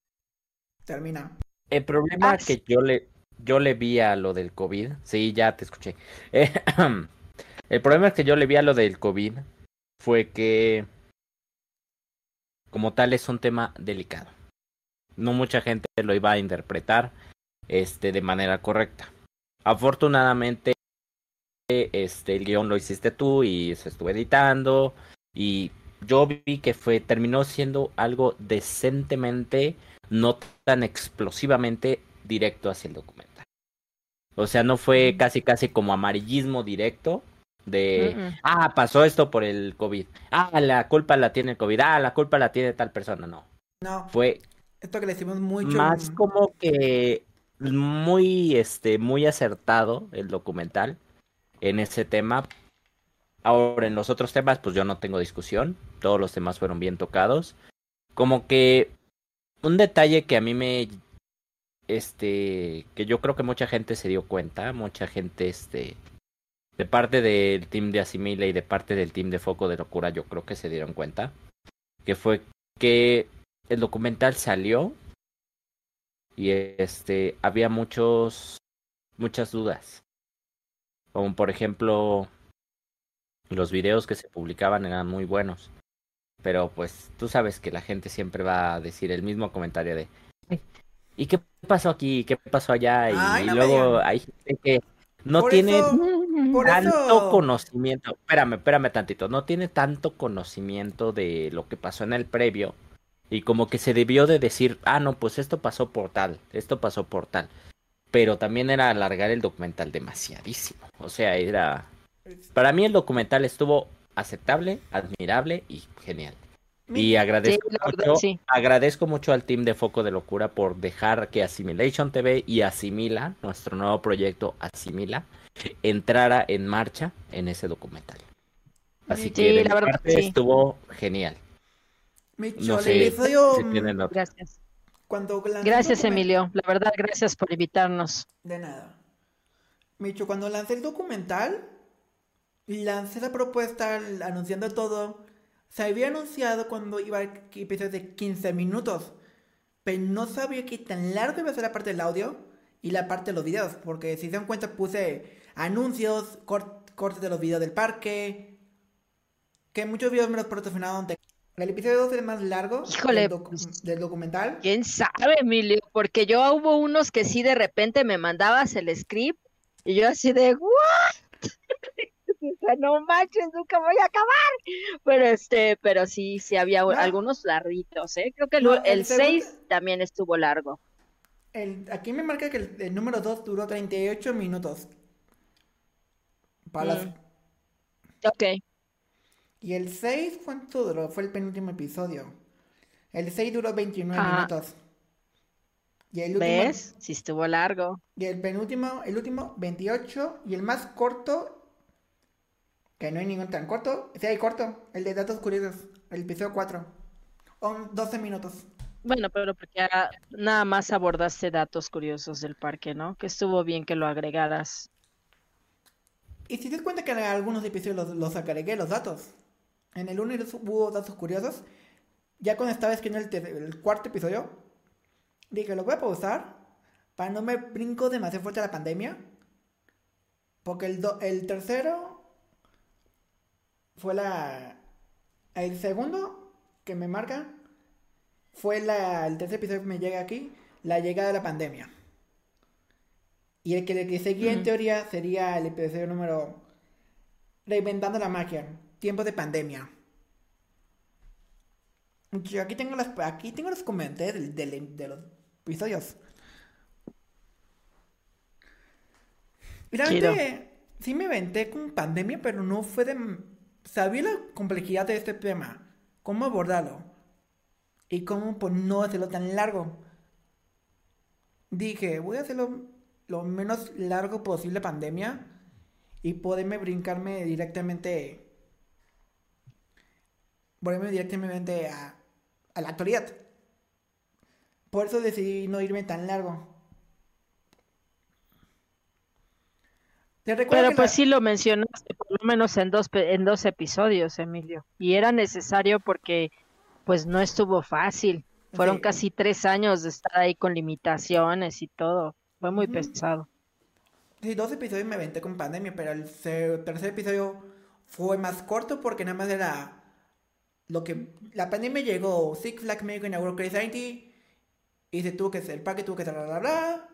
[0.87, 1.37] Termina.
[1.69, 3.11] El problema ah, que yo le,
[3.45, 5.97] yo le vi a lo del COVID, sí, ya te escuché.
[6.33, 6.51] Eh,
[7.69, 9.35] el problema que yo le vi a lo del COVID
[10.03, 10.87] fue que,
[12.71, 14.31] como tal, es un tema delicado.
[15.17, 17.13] No mucha gente lo iba a interpretar
[17.67, 19.13] este, de manera correcta.
[19.65, 20.73] Afortunadamente,
[21.69, 24.95] este, el guion lo hiciste tú y se estuvo editando
[25.35, 25.71] y
[26.07, 29.77] yo vi que fue, terminó siendo algo decentemente,
[30.09, 33.28] no tan explosivamente directo hacia el documental.
[34.39, 37.23] O sea, no fue casi casi como amarillismo directo
[37.67, 38.35] de, Mm, mm.
[38.45, 42.15] ah, pasó esto por el COVID, ah, la culpa la tiene el COVID, ah, la
[42.15, 43.45] culpa la tiene tal persona, no.
[43.83, 44.41] No, Fue
[44.81, 45.77] esto que le decimos mucho.
[45.77, 47.25] más como que
[47.59, 50.97] muy este muy acertado el documental
[51.61, 52.49] en ese tema.
[53.43, 55.77] Ahora en los otros temas pues yo no tengo discusión.
[56.01, 57.57] Todos los temas fueron bien tocados.
[58.15, 58.91] Como que
[59.63, 60.89] un detalle que a mí me
[61.89, 65.97] este que yo creo que mucha gente se dio cuenta mucha gente este
[66.77, 70.11] de parte del team de Asimila y de parte del team de Foco de Locura
[70.11, 71.33] yo creo que se dieron cuenta
[72.05, 72.43] que fue
[72.79, 73.29] que
[73.69, 74.93] el documental salió
[76.37, 78.59] y este había muchos
[79.17, 80.05] muchas dudas.
[81.13, 82.29] Como por ejemplo
[83.49, 85.71] los videos que se publicaban eran muy buenos
[86.43, 90.09] pero pues tú sabes que la gente siempre va a decir el mismo comentario de
[91.19, 92.25] ¿y qué pasó aquí?
[92.25, 93.11] ¿qué pasó allá?
[93.11, 94.81] y, Ay, no me luego hay gente que
[95.25, 95.99] no Por tiene eso-
[96.65, 98.13] tanto eso- conocimiento.
[98.13, 99.29] Espérame, espérame tantito.
[99.29, 102.75] No tiene tanto conocimiento de lo que pasó en el previo.
[103.31, 106.81] Y como que se debió de decir, ah, no, pues esto pasó por tal, esto
[106.81, 107.49] pasó por tal.
[108.11, 110.81] Pero también era alargar el documental demasiadísimo.
[110.99, 111.85] O sea, era...
[112.55, 116.33] Para mí el documental estuvo aceptable, admirable y genial.
[116.95, 118.41] Y agradezco Sí, la verdad, mucho, sí.
[118.47, 123.35] agradezco mucho al team de Foco de Locura por dejar que Assimilation TV y Asimila,
[123.43, 125.25] nuestro nuevo proyecto Asimila,
[125.83, 128.19] entrara en marcha en ese documental.
[129.09, 130.21] Así Sí, que de la mi verdad, parte sí.
[130.29, 131.37] estuvo genial.
[132.37, 133.63] Micho, No el sé episodio, si.
[134.11, 134.61] Gracias.
[135.07, 136.51] cuando el Gracias, Emilio.
[136.53, 138.27] La verdad, gracias por invitarnos.
[138.45, 138.95] De nada.
[139.99, 141.69] Micho, cuando lancé el documental,
[142.67, 145.27] lancé la propuesta anunciando todo.
[145.79, 149.13] Se había anunciado cuando iba a episodios de 15 minutos.
[149.85, 152.37] Pero no sabía que tan largo iba a ser la parte del audio
[152.83, 153.75] y la parte de los videos.
[153.85, 158.59] Porque si se dan cuenta puse anuncios, cort- cortes de los videos del parque.
[159.73, 161.07] Que muchos videos me los patrocinaron.
[161.07, 161.17] de-
[161.55, 164.59] El episodio 2 es el más largo Híjole, del, docu- pues- del documental.
[164.61, 165.79] ¿Quién sabe, Emilio?
[165.93, 169.39] Porque yo hubo unos que sí de repente me mandabas el script
[169.85, 171.51] y yo así de, ¿what?
[172.41, 175.01] Sea, no manches, nunca voy a acabar.
[175.05, 176.91] Pero este, pero sí, sí había No.
[176.91, 178.33] algunos larguitos, ¿eh?
[178.37, 180.79] Creo que el, No, el el segundo- 6 también estuvo largo.
[181.53, 184.87] El- aquí me marca que el, número 2 duró 38 minutos.
[186.71, 187.15] Para las- Mm.
[188.27, 188.43] Ok.
[189.61, 191.09] Y el 6, ¿cuánto duró?
[191.09, 192.33] Fue el penúltimo episodio.
[193.13, 194.35] El 6 duró 29 Ah.
[194.37, 194.75] minutos.
[196.13, 196.95] Y el último, ¿Ves?
[196.99, 198.01] Sí estuvo largo.
[198.17, 200.39] y el penúltimo, el último, 28.
[200.47, 201.58] Y el más corto,
[202.99, 204.13] que no hay ningún tan corto.
[204.21, 204.89] Sí, hay corto.
[204.93, 205.89] El de datos curiosos.
[206.11, 206.87] El episodio 4.
[207.61, 208.67] Son 12 minutos.
[209.03, 209.89] Bueno, pero porque
[210.31, 213.17] nada más abordaste datos curiosos del parque, ¿no?
[213.17, 214.91] Que estuvo bien que lo agregaras.
[216.49, 219.35] Y si te das cuenta que en algunos episodios los, los agregué los datos.
[219.95, 221.63] En el 1 hubo datos curiosos.
[222.41, 224.51] Ya cuando estaba escribiendo el, el cuarto episodio,
[225.51, 226.57] dije, lo voy a pausar
[227.17, 229.19] para no me brinco demasiado fuerte a la pandemia.
[230.63, 232.18] Porque el, do- el tercero
[233.99, 234.77] fue la...
[235.55, 236.53] El segundo
[236.85, 237.49] que me marca
[238.53, 239.27] fue la...
[239.27, 241.91] El tercer episodio que me llega aquí, la llegada de la pandemia.
[243.63, 246.69] Y el que, el que seguía en teoría sería el episodio número
[247.69, 248.67] Reinventando la magia,
[248.99, 249.91] tiempos de pandemia.
[252.33, 255.19] Yo aquí tengo las aquí tengo los comentarios de, los
[255.67, 256.17] episodios.
[259.91, 263.39] Realmente sí me aventé con pandemia, pero no fue de
[263.89, 265.87] sabía la complejidad de este tema,
[266.23, 267.03] cómo abordarlo
[268.09, 269.99] y cómo pues, no hacerlo tan largo.
[271.71, 272.87] Dije, voy a hacerlo
[273.27, 275.47] lo menos largo posible pandemia
[276.23, 278.45] y poderme brincarme directamente
[280.81, 282.15] volverme directamente a,
[282.75, 283.35] a la actualidad.
[284.91, 286.68] Por eso decidí no irme tan largo.
[290.57, 294.39] Te Pero pues la- sí lo mencionaste, por lo menos en dos, en dos episodios,
[294.39, 294.85] Emilio.
[294.99, 296.51] Y era necesario porque
[297.05, 298.45] pues no estuvo fácil.
[298.73, 299.03] Fueron Sí.
[299.03, 302.35] casi tres años de estar ahí con limitaciones y todo.
[302.61, 303.49] Fue muy pesado.
[304.43, 307.57] Sí, dos episodios me aventé con pandemia, pero el tercer episodio
[308.07, 310.03] fue más corto porque nada más era
[310.87, 314.33] lo que la pandemia llegó, Six Flags México inauguró Crazy Science
[315.11, 317.09] y se tuvo que el parque tuvo que bla bla bla.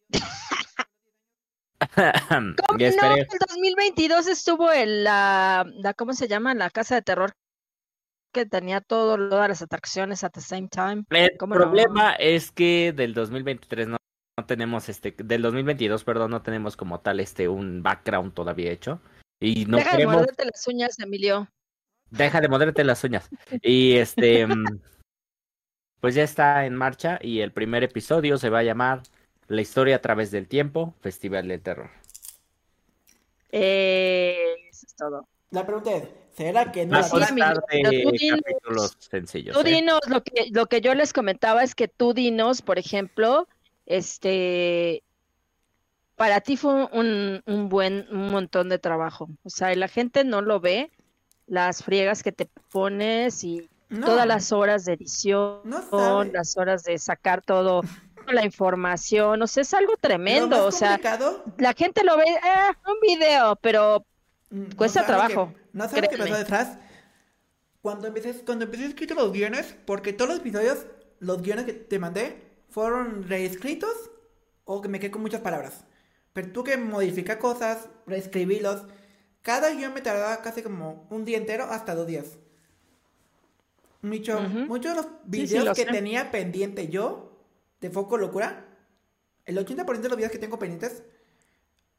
[2.68, 2.78] ¿Cómo no?
[2.78, 6.54] espere- El 2022 estuvo en la, la, ¿cómo se llama?
[6.56, 7.32] La casa de terror
[8.34, 11.04] que tenía todo, todas las atracciones at the same time.
[11.10, 13.98] El problema es que del 2023 no,
[14.38, 19.00] no tenemos este, del 2022, perdón, no tenemos como tal este un background todavía hecho
[19.40, 21.48] y no Deja de morderte las uñas, Emilio.
[22.10, 23.30] deja de morderte las uñas
[23.62, 24.66] y este, mm,
[26.00, 29.02] pues ya está en marcha y el primer episodio se va a llamar
[29.48, 31.90] La historia a través del tiempo, Festival del Terror.
[33.52, 34.38] Eh,
[34.70, 35.28] eso es todo.
[35.52, 36.04] La pregunta es,
[36.36, 39.56] ¿será que no a la pero tú dinos- capítulos sencillos.
[39.56, 39.72] Tú ¿eh?
[39.72, 43.48] dinos, lo que, lo que yo les comentaba es que tú dinos, por ejemplo,
[43.86, 45.04] este,
[46.18, 49.30] para ti fue un, un buen, un montón de trabajo.
[49.44, 50.92] O sea, y la gente no lo ve,
[51.46, 54.06] las friegas que te pones y No.
[54.06, 57.84] todas las horas de edición, No las horas de sacar todo,
[58.28, 60.66] toda la información, o sea, es algo tremendo.
[60.66, 61.00] O sea,
[61.58, 64.06] la gente lo ve, eh, un video, pero
[64.50, 66.78] mm, cuesta sabe trabajo, que- no sabes qué pasó detrás.
[67.82, 70.86] Cuando empecé, cuando empecé a escribir los guiones, porque todos los episodios,
[71.20, 74.12] los guiones que te mandé, fueron reescritos
[74.66, 75.86] o que me quedé con muchas palabras.
[76.34, 78.84] Pero tuve que modificar cosas, reescribirlos.
[79.42, 82.38] Cada guion me tardaba casi como un día entero hasta dos días.
[84.02, 84.60] Mucho- Ujú.
[84.68, 85.92] Muchos de los Sí, sí, videos lo que sé.
[85.92, 87.27] tenía pendiente yo,
[87.82, 88.66] de Foco Locura,
[89.46, 91.04] el 80% de los videos que tengo pendientes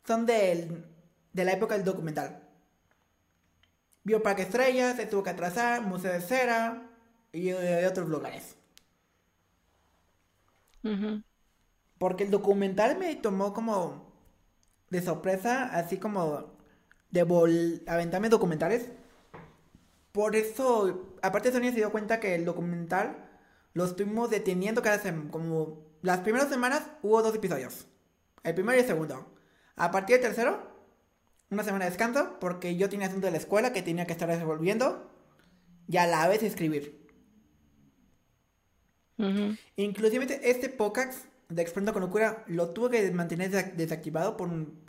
[0.06, 0.84] son del,
[1.32, 2.42] de la época del documental.
[4.04, 6.90] Bioparque Estrellas, se tuvo que atrasar, Museo de Cera
[7.32, 8.56] y eh, otros lugares.
[11.98, 14.10] Porque el documental me tomó como
[14.88, 16.56] de sorpresa, así como
[17.10, 18.88] de vol aventarme documentales.
[20.12, 23.27] Por eso, aparte Sonia se dio cuenta que el documental
[23.78, 25.30] lo estuvimos deteniendo cada semana.
[25.30, 27.86] Como las primeras semanas hubo dos episodios.
[28.42, 29.32] El primero y el segundo.
[29.76, 30.58] A partir del tercero,
[31.50, 34.28] una semana de descanso, porque yo tenía asunto de la escuela que tenía que estar
[34.28, 35.08] resolviendo.
[35.86, 37.06] Y a la vez escribir.
[39.16, 39.56] ujú.
[39.76, 44.84] Inclusive este podcast de Explorando con Locura lo tuve que mantener desac- desactivado por un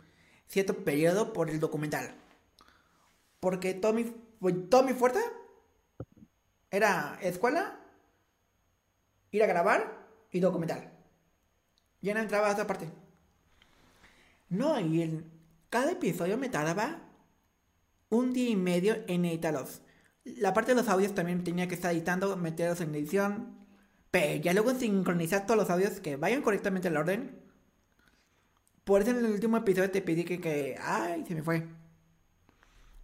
[0.48, 2.14] cierto periodo por el documental.
[3.38, 4.04] Porque todo mi,
[4.68, 5.20] todo mi fuerza
[6.70, 7.79] era escuela,
[9.30, 10.90] ir a grabar y documental.
[12.00, 12.88] Ya no entraba a esa parte.
[14.48, 15.30] No, y en
[15.68, 17.02] cada episodio me tardaba
[18.08, 19.82] un día y medio en editarlos.
[20.24, 23.58] La parte de los audios también tenía que estar editando, meterlos en edición.
[24.10, 27.40] Pero ya luego sincronizar todos los audios que vayan correctamente al orden.
[28.84, 30.76] Por eso en el último episodio te pedí que, que...
[30.80, 31.64] Ay, se me fue.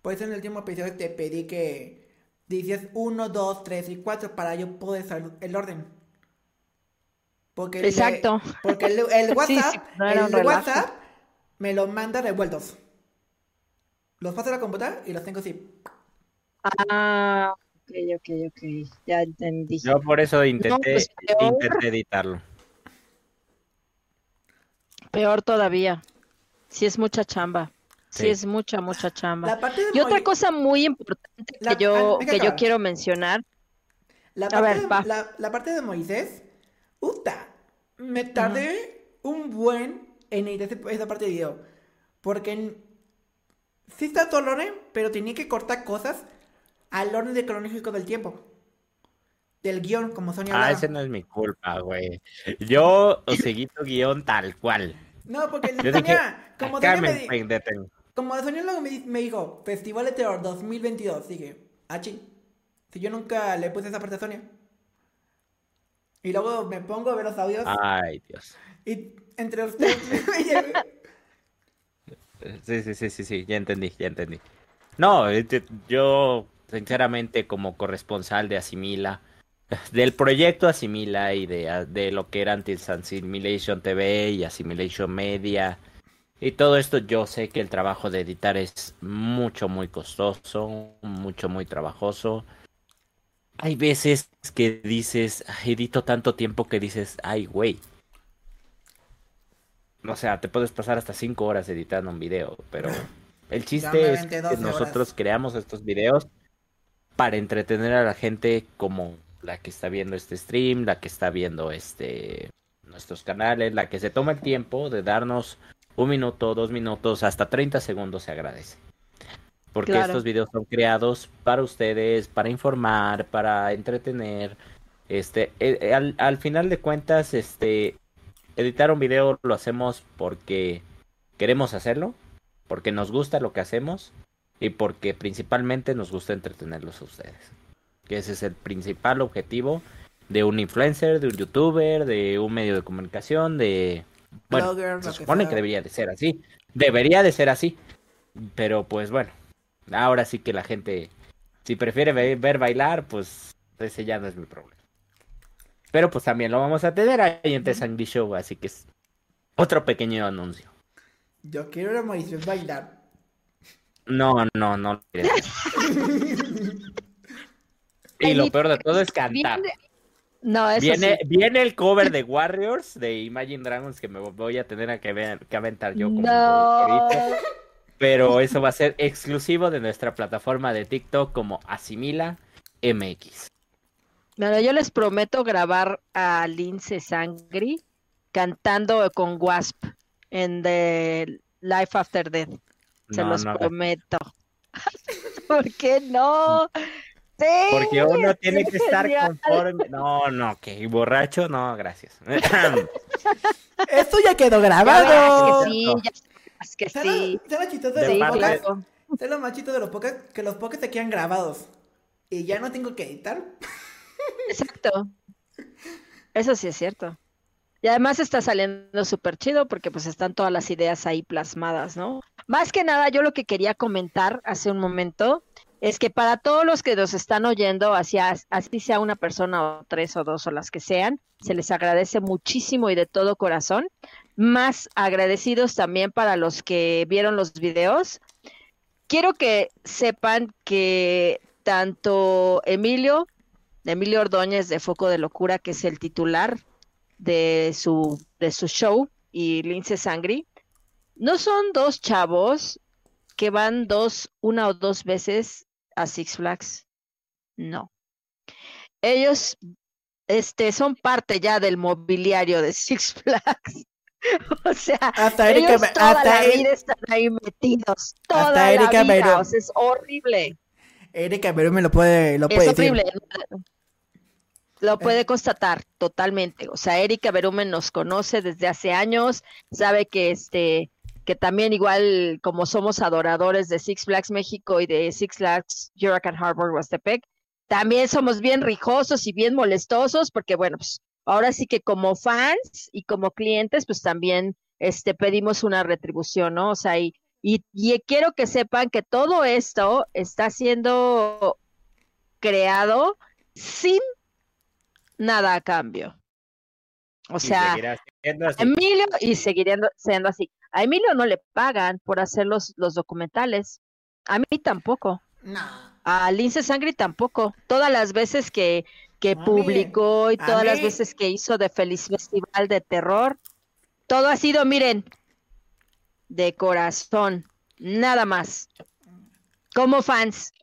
[0.02, 2.04] Por eso en el último episodio te pedí que...
[2.48, 5.84] Dices 1, 2, 3 y 4 para yo poder saber el orden.
[7.56, 8.42] Porque el, Exacto.
[8.62, 10.46] Porque el, el Sí, WhatsApp, sí, no el relajo.
[10.46, 10.90] WhatsApp
[11.58, 12.76] me lo manda revueltos.
[14.20, 15.70] Los paso a la computadora y los tengo así.
[16.90, 19.78] Ah, ok, ok, ok, ya entendí.
[19.78, 21.42] Yo por eso intenté, pues, peor.
[21.54, 22.42] intenté editarlo.
[25.10, 26.02] Peor todavía.
[26.68, 27.72] Si es mucha chamba.
[28.10, 28.28] Si Sí.
[28.28, 29.58] es mucha, mucha chamba.
[29.94, 33.42] Y otra cosa muy importante La- que yo, ah, que yo quiero mencionar.
[34.34, 35.02] La A parte, ver, de, va.
[35.06, 36.42] la, la parte de Moisés,
[36.98, 37.48] puta,
[37.98, 41.58] me tardé un buen en editar esa parte de video.
[42.20, 42.76] Porque en-
[43.96, 46.24] sí está todo el orden, pero tenía que cortar cosas
[46.90, 48.42] al orden de cronológico del tiempo.
[49.62, 52.20] Del guion, como Sonia Ah, ese no es mi culpa, güey.
[52.60, 54.94] Yo seguí tu guion tal cual.
[55.24, 56.20] No, porque Yo Sonia, dije,
[56.58, 61.28] como Sonia me, di- me como Sonia luego me, me dijo, Festival de Terror 2022,
[61.28, 61.56] dije,
[61.88, 62.20] ah, ching,
[62.92, 64.40] Si yo nunca le puse esa parte a Sonia.
[66.26, 67.62] Y luego me pongo a ver los audios.
[67.80, 68.56] Ay, Dios.
[68.84, 69.96] Y entre ustedes.
[72.62, 74.38] Sí, sí, sí, sí, sí, ya entendí, ya entendí.
[74.98, 79.20] No, este, yo, sinceramente, como corresponsal de Asimila,
[79.92, 85.78] del proyecto Asimila y de, de lo que era antes Assimilation TV y Assimilation Media
[86.38, 91.48] y todo esto, yo sé que el trabajo de editar es mucho, muy costoso, mucho,
[91.48, 92.44] muy trabajoso.
[93.58, 97.80] Hay veces que dices, "Ay, edito tanto tiempo que dices, ay, güey.
[100.08, 102.90] O sea, te puedes pasar hasta cinco horas editando un video, pero
[103.50, 105.14] el chiste es que 12 nosotros horas.
[105.14, 106.28] creamos estos videos
[107.16, 111.30] para entretener a la gente como la que está viendo este stream, la que está
[111.30, 112.50] viendo este
[112.84, 115.58] nuestros canales, la que se toma el tiempo de darnos
[115.96, 118.78] un minuto, dos minutos, hasta 30 segundos se agradece.
[119.76, 120.06] Porque Claro.
[120.06, 124.56] estos videos son creados para ustedes, para informar, para entretener.
[125.10, 127.94] Este, eh, eh, al, al final de cuentas, este,
[128.56, 130.80] editar un video lo hacemos porque
[131.36, 132.14] queremos hacerlo,
[132.68, 134.14] porque nos gusta lo que hacemos
[134.60, 137.52] y porque principalmente nos gusta entretenerlos a ustedes.
[138.08, 139.82] Que ese es el principal objetivo
[140.30, 144.06] de un influencer, de un youtuber, de un medio de comunicación, de...
[144.48, 146.40] Bueno, Blogger, se que supone que debería de ser así.
[146.72, 147.76] Debería de ser así.
[148.54, 149.30] Pero pues bueno,
[149.92, 151.10] ahora sí que la gente,
[151.64, 154.74] si prefiere ve- ver bailar, pues ese ya no es mi problema.
[155.92, 158.86] Pero pues también lo vamos a tener ahí en The Sangri Show, así que es
[159.56, 160.70] otro pequeño anuncio.
[161.42, 162.96] Yo quiero ver a Moisés bailar.
[164.06, 164.94] No, no, no.
[164.94, 165.32] lo quieres
[168.18, 168.30] ver.
[168.30, 169.60] y lo peor de todo es cantar.
[169.60, 169.74] Viene-
[170.42, 171.26] No, eso Viene, sí.
[171.28, 175.12] viene el cover de Warriors de Imagine Dragons que me voy a tener a que,
[175.12, 176.86] ver, que aventar yo como No.
[177.98, 182.36] Pero eso va a ser exclusivo de nuestra plataforma de TikTok como Asimila
[182.82, 183.48] MX.
[184.36, 187.82] Bueno, yo les prometo grabar a Lince Sangri
[188.32, 189.82] cantando con Wasp
[190.30, 192.50] en The Life After Death.
[193.10, 194.18] Se No, los no, prometo.
[195.48, 196.70] ¿Por qué no?
[197.38, 199.88] Sí, porque uno tiene que es estar conforme.
[199.88, 202.18] No, no, que borracho, no, gracias.
[203.88, 205.64] Esto ya quedó Ya grabado.
[205.64, 206.10] que sí, ya
[206.58, 207.40] verás que ¿Sabes sí.
[207.44, 208.60] lo- ¿sabes lo chistoso De los parte- podcasts?
[208.66, 208.84] claro.
[209.18, 210.32] ¿Sabes lo más chistoso de los podcasts?
[210.32, 211.68] Que los podcasts se quedan grabados.
[212.28, 213.44] Y ya no tengo que editar.
[214.48, 215.08] Exacto.
[216.34, 217.16] Eso sí es cierto.
[217.82, 222.20] Y además está saliendo súper chido porque pues están todas las ideas ahí plasmadas, ¿no?
[222.46, 225.44] Más que nada, yo lo que quería comentar hace un momento
[225.80, 229.84] es que para todos los que nos están oyendo, así, así sea una persona o
[229.86, 233.86] tres o dos o las que sean, se les agradece muchísimo y de todo corazón.
[234.36, 238.20] Más agradecidos también para los que vieron los videos.
[239.06, 243.26] Quiero que sepan que tanto Emilio,
[243.84, 246.58] Emilio Ordóñez de Foco de Locura, que es el titular
[247.18, 250.46] de su, de su show, y Lince Sangri,
[251.14, 252.80] no son dos chavos
[253.36, 256.86] que van dos, una o dos veces a Six Flags.
[257.56, 257.92] No.
[259.02, 259.58] Ellos
[260.26, 263.86] este, son parte ya del mobiliario de Six Flags.
[264.64, 268.14] o sea, Hasta Erika, ellos toda hasta la Er- vida están ahí metidos.
[268.26, 269.14] Toda Hasta Erika la vida.
[269.14, 269.40] Verón.
[269.40, 270.56] O sea, es horrible.
[271.12, 272.90] Erika Verón me lo puede, lo Es puede decir.
[272.90, 273.04] horrible.
[274.80, 276.68] Lo puede constatar totalmente.
[276.68, 279.42] O sea, Erika Berumen nos conoce desde hace años,
[279.72, 280.90] sabe que este,
[281.24, 286.36] que también igual como somos adoradores de Six Flags México y de Six Flags Hurricane
[286.38, 287.22] Harbor Huastepec,
[287.68, 292.88] también somos bien rijosos y bien molestosos, porque bueno, pues ahora sí que como fans
[292.92, 296.70] y como clientes, pues también este pedimos una retribución, ¿no?
[296.70, 301.58] O sea, y, y, y quiero que sepan que todo esto está siendo
[302.40, 303.18] creado
[303.54, 304.00] sin
[305.18, 306.18] nada a cambio.
[307.28, 307.76] O Y sea.
[308.22, 310.50] Emilio, y seguiría siendo así.
[310.70, 313.80] A Emilio no le pagan por hacer los, los documentales.
[314.26, 315.22] A mí tampoco.
[315.42, 315.60] No.
[316.04, 317.54] A Lince Sangri tampoco.
[317.66, 318.84] Todas las veces que,
[319.26, 323.36] que A publicó y a todas las veces que hizo de Feliz Festival de Terror,
[324.06, 325.04] todo ha sido, miren,
[326.28, 327.44] de corazón.
[327.78, 328.68] Nada más.
[329.74, 330.54] Como fans.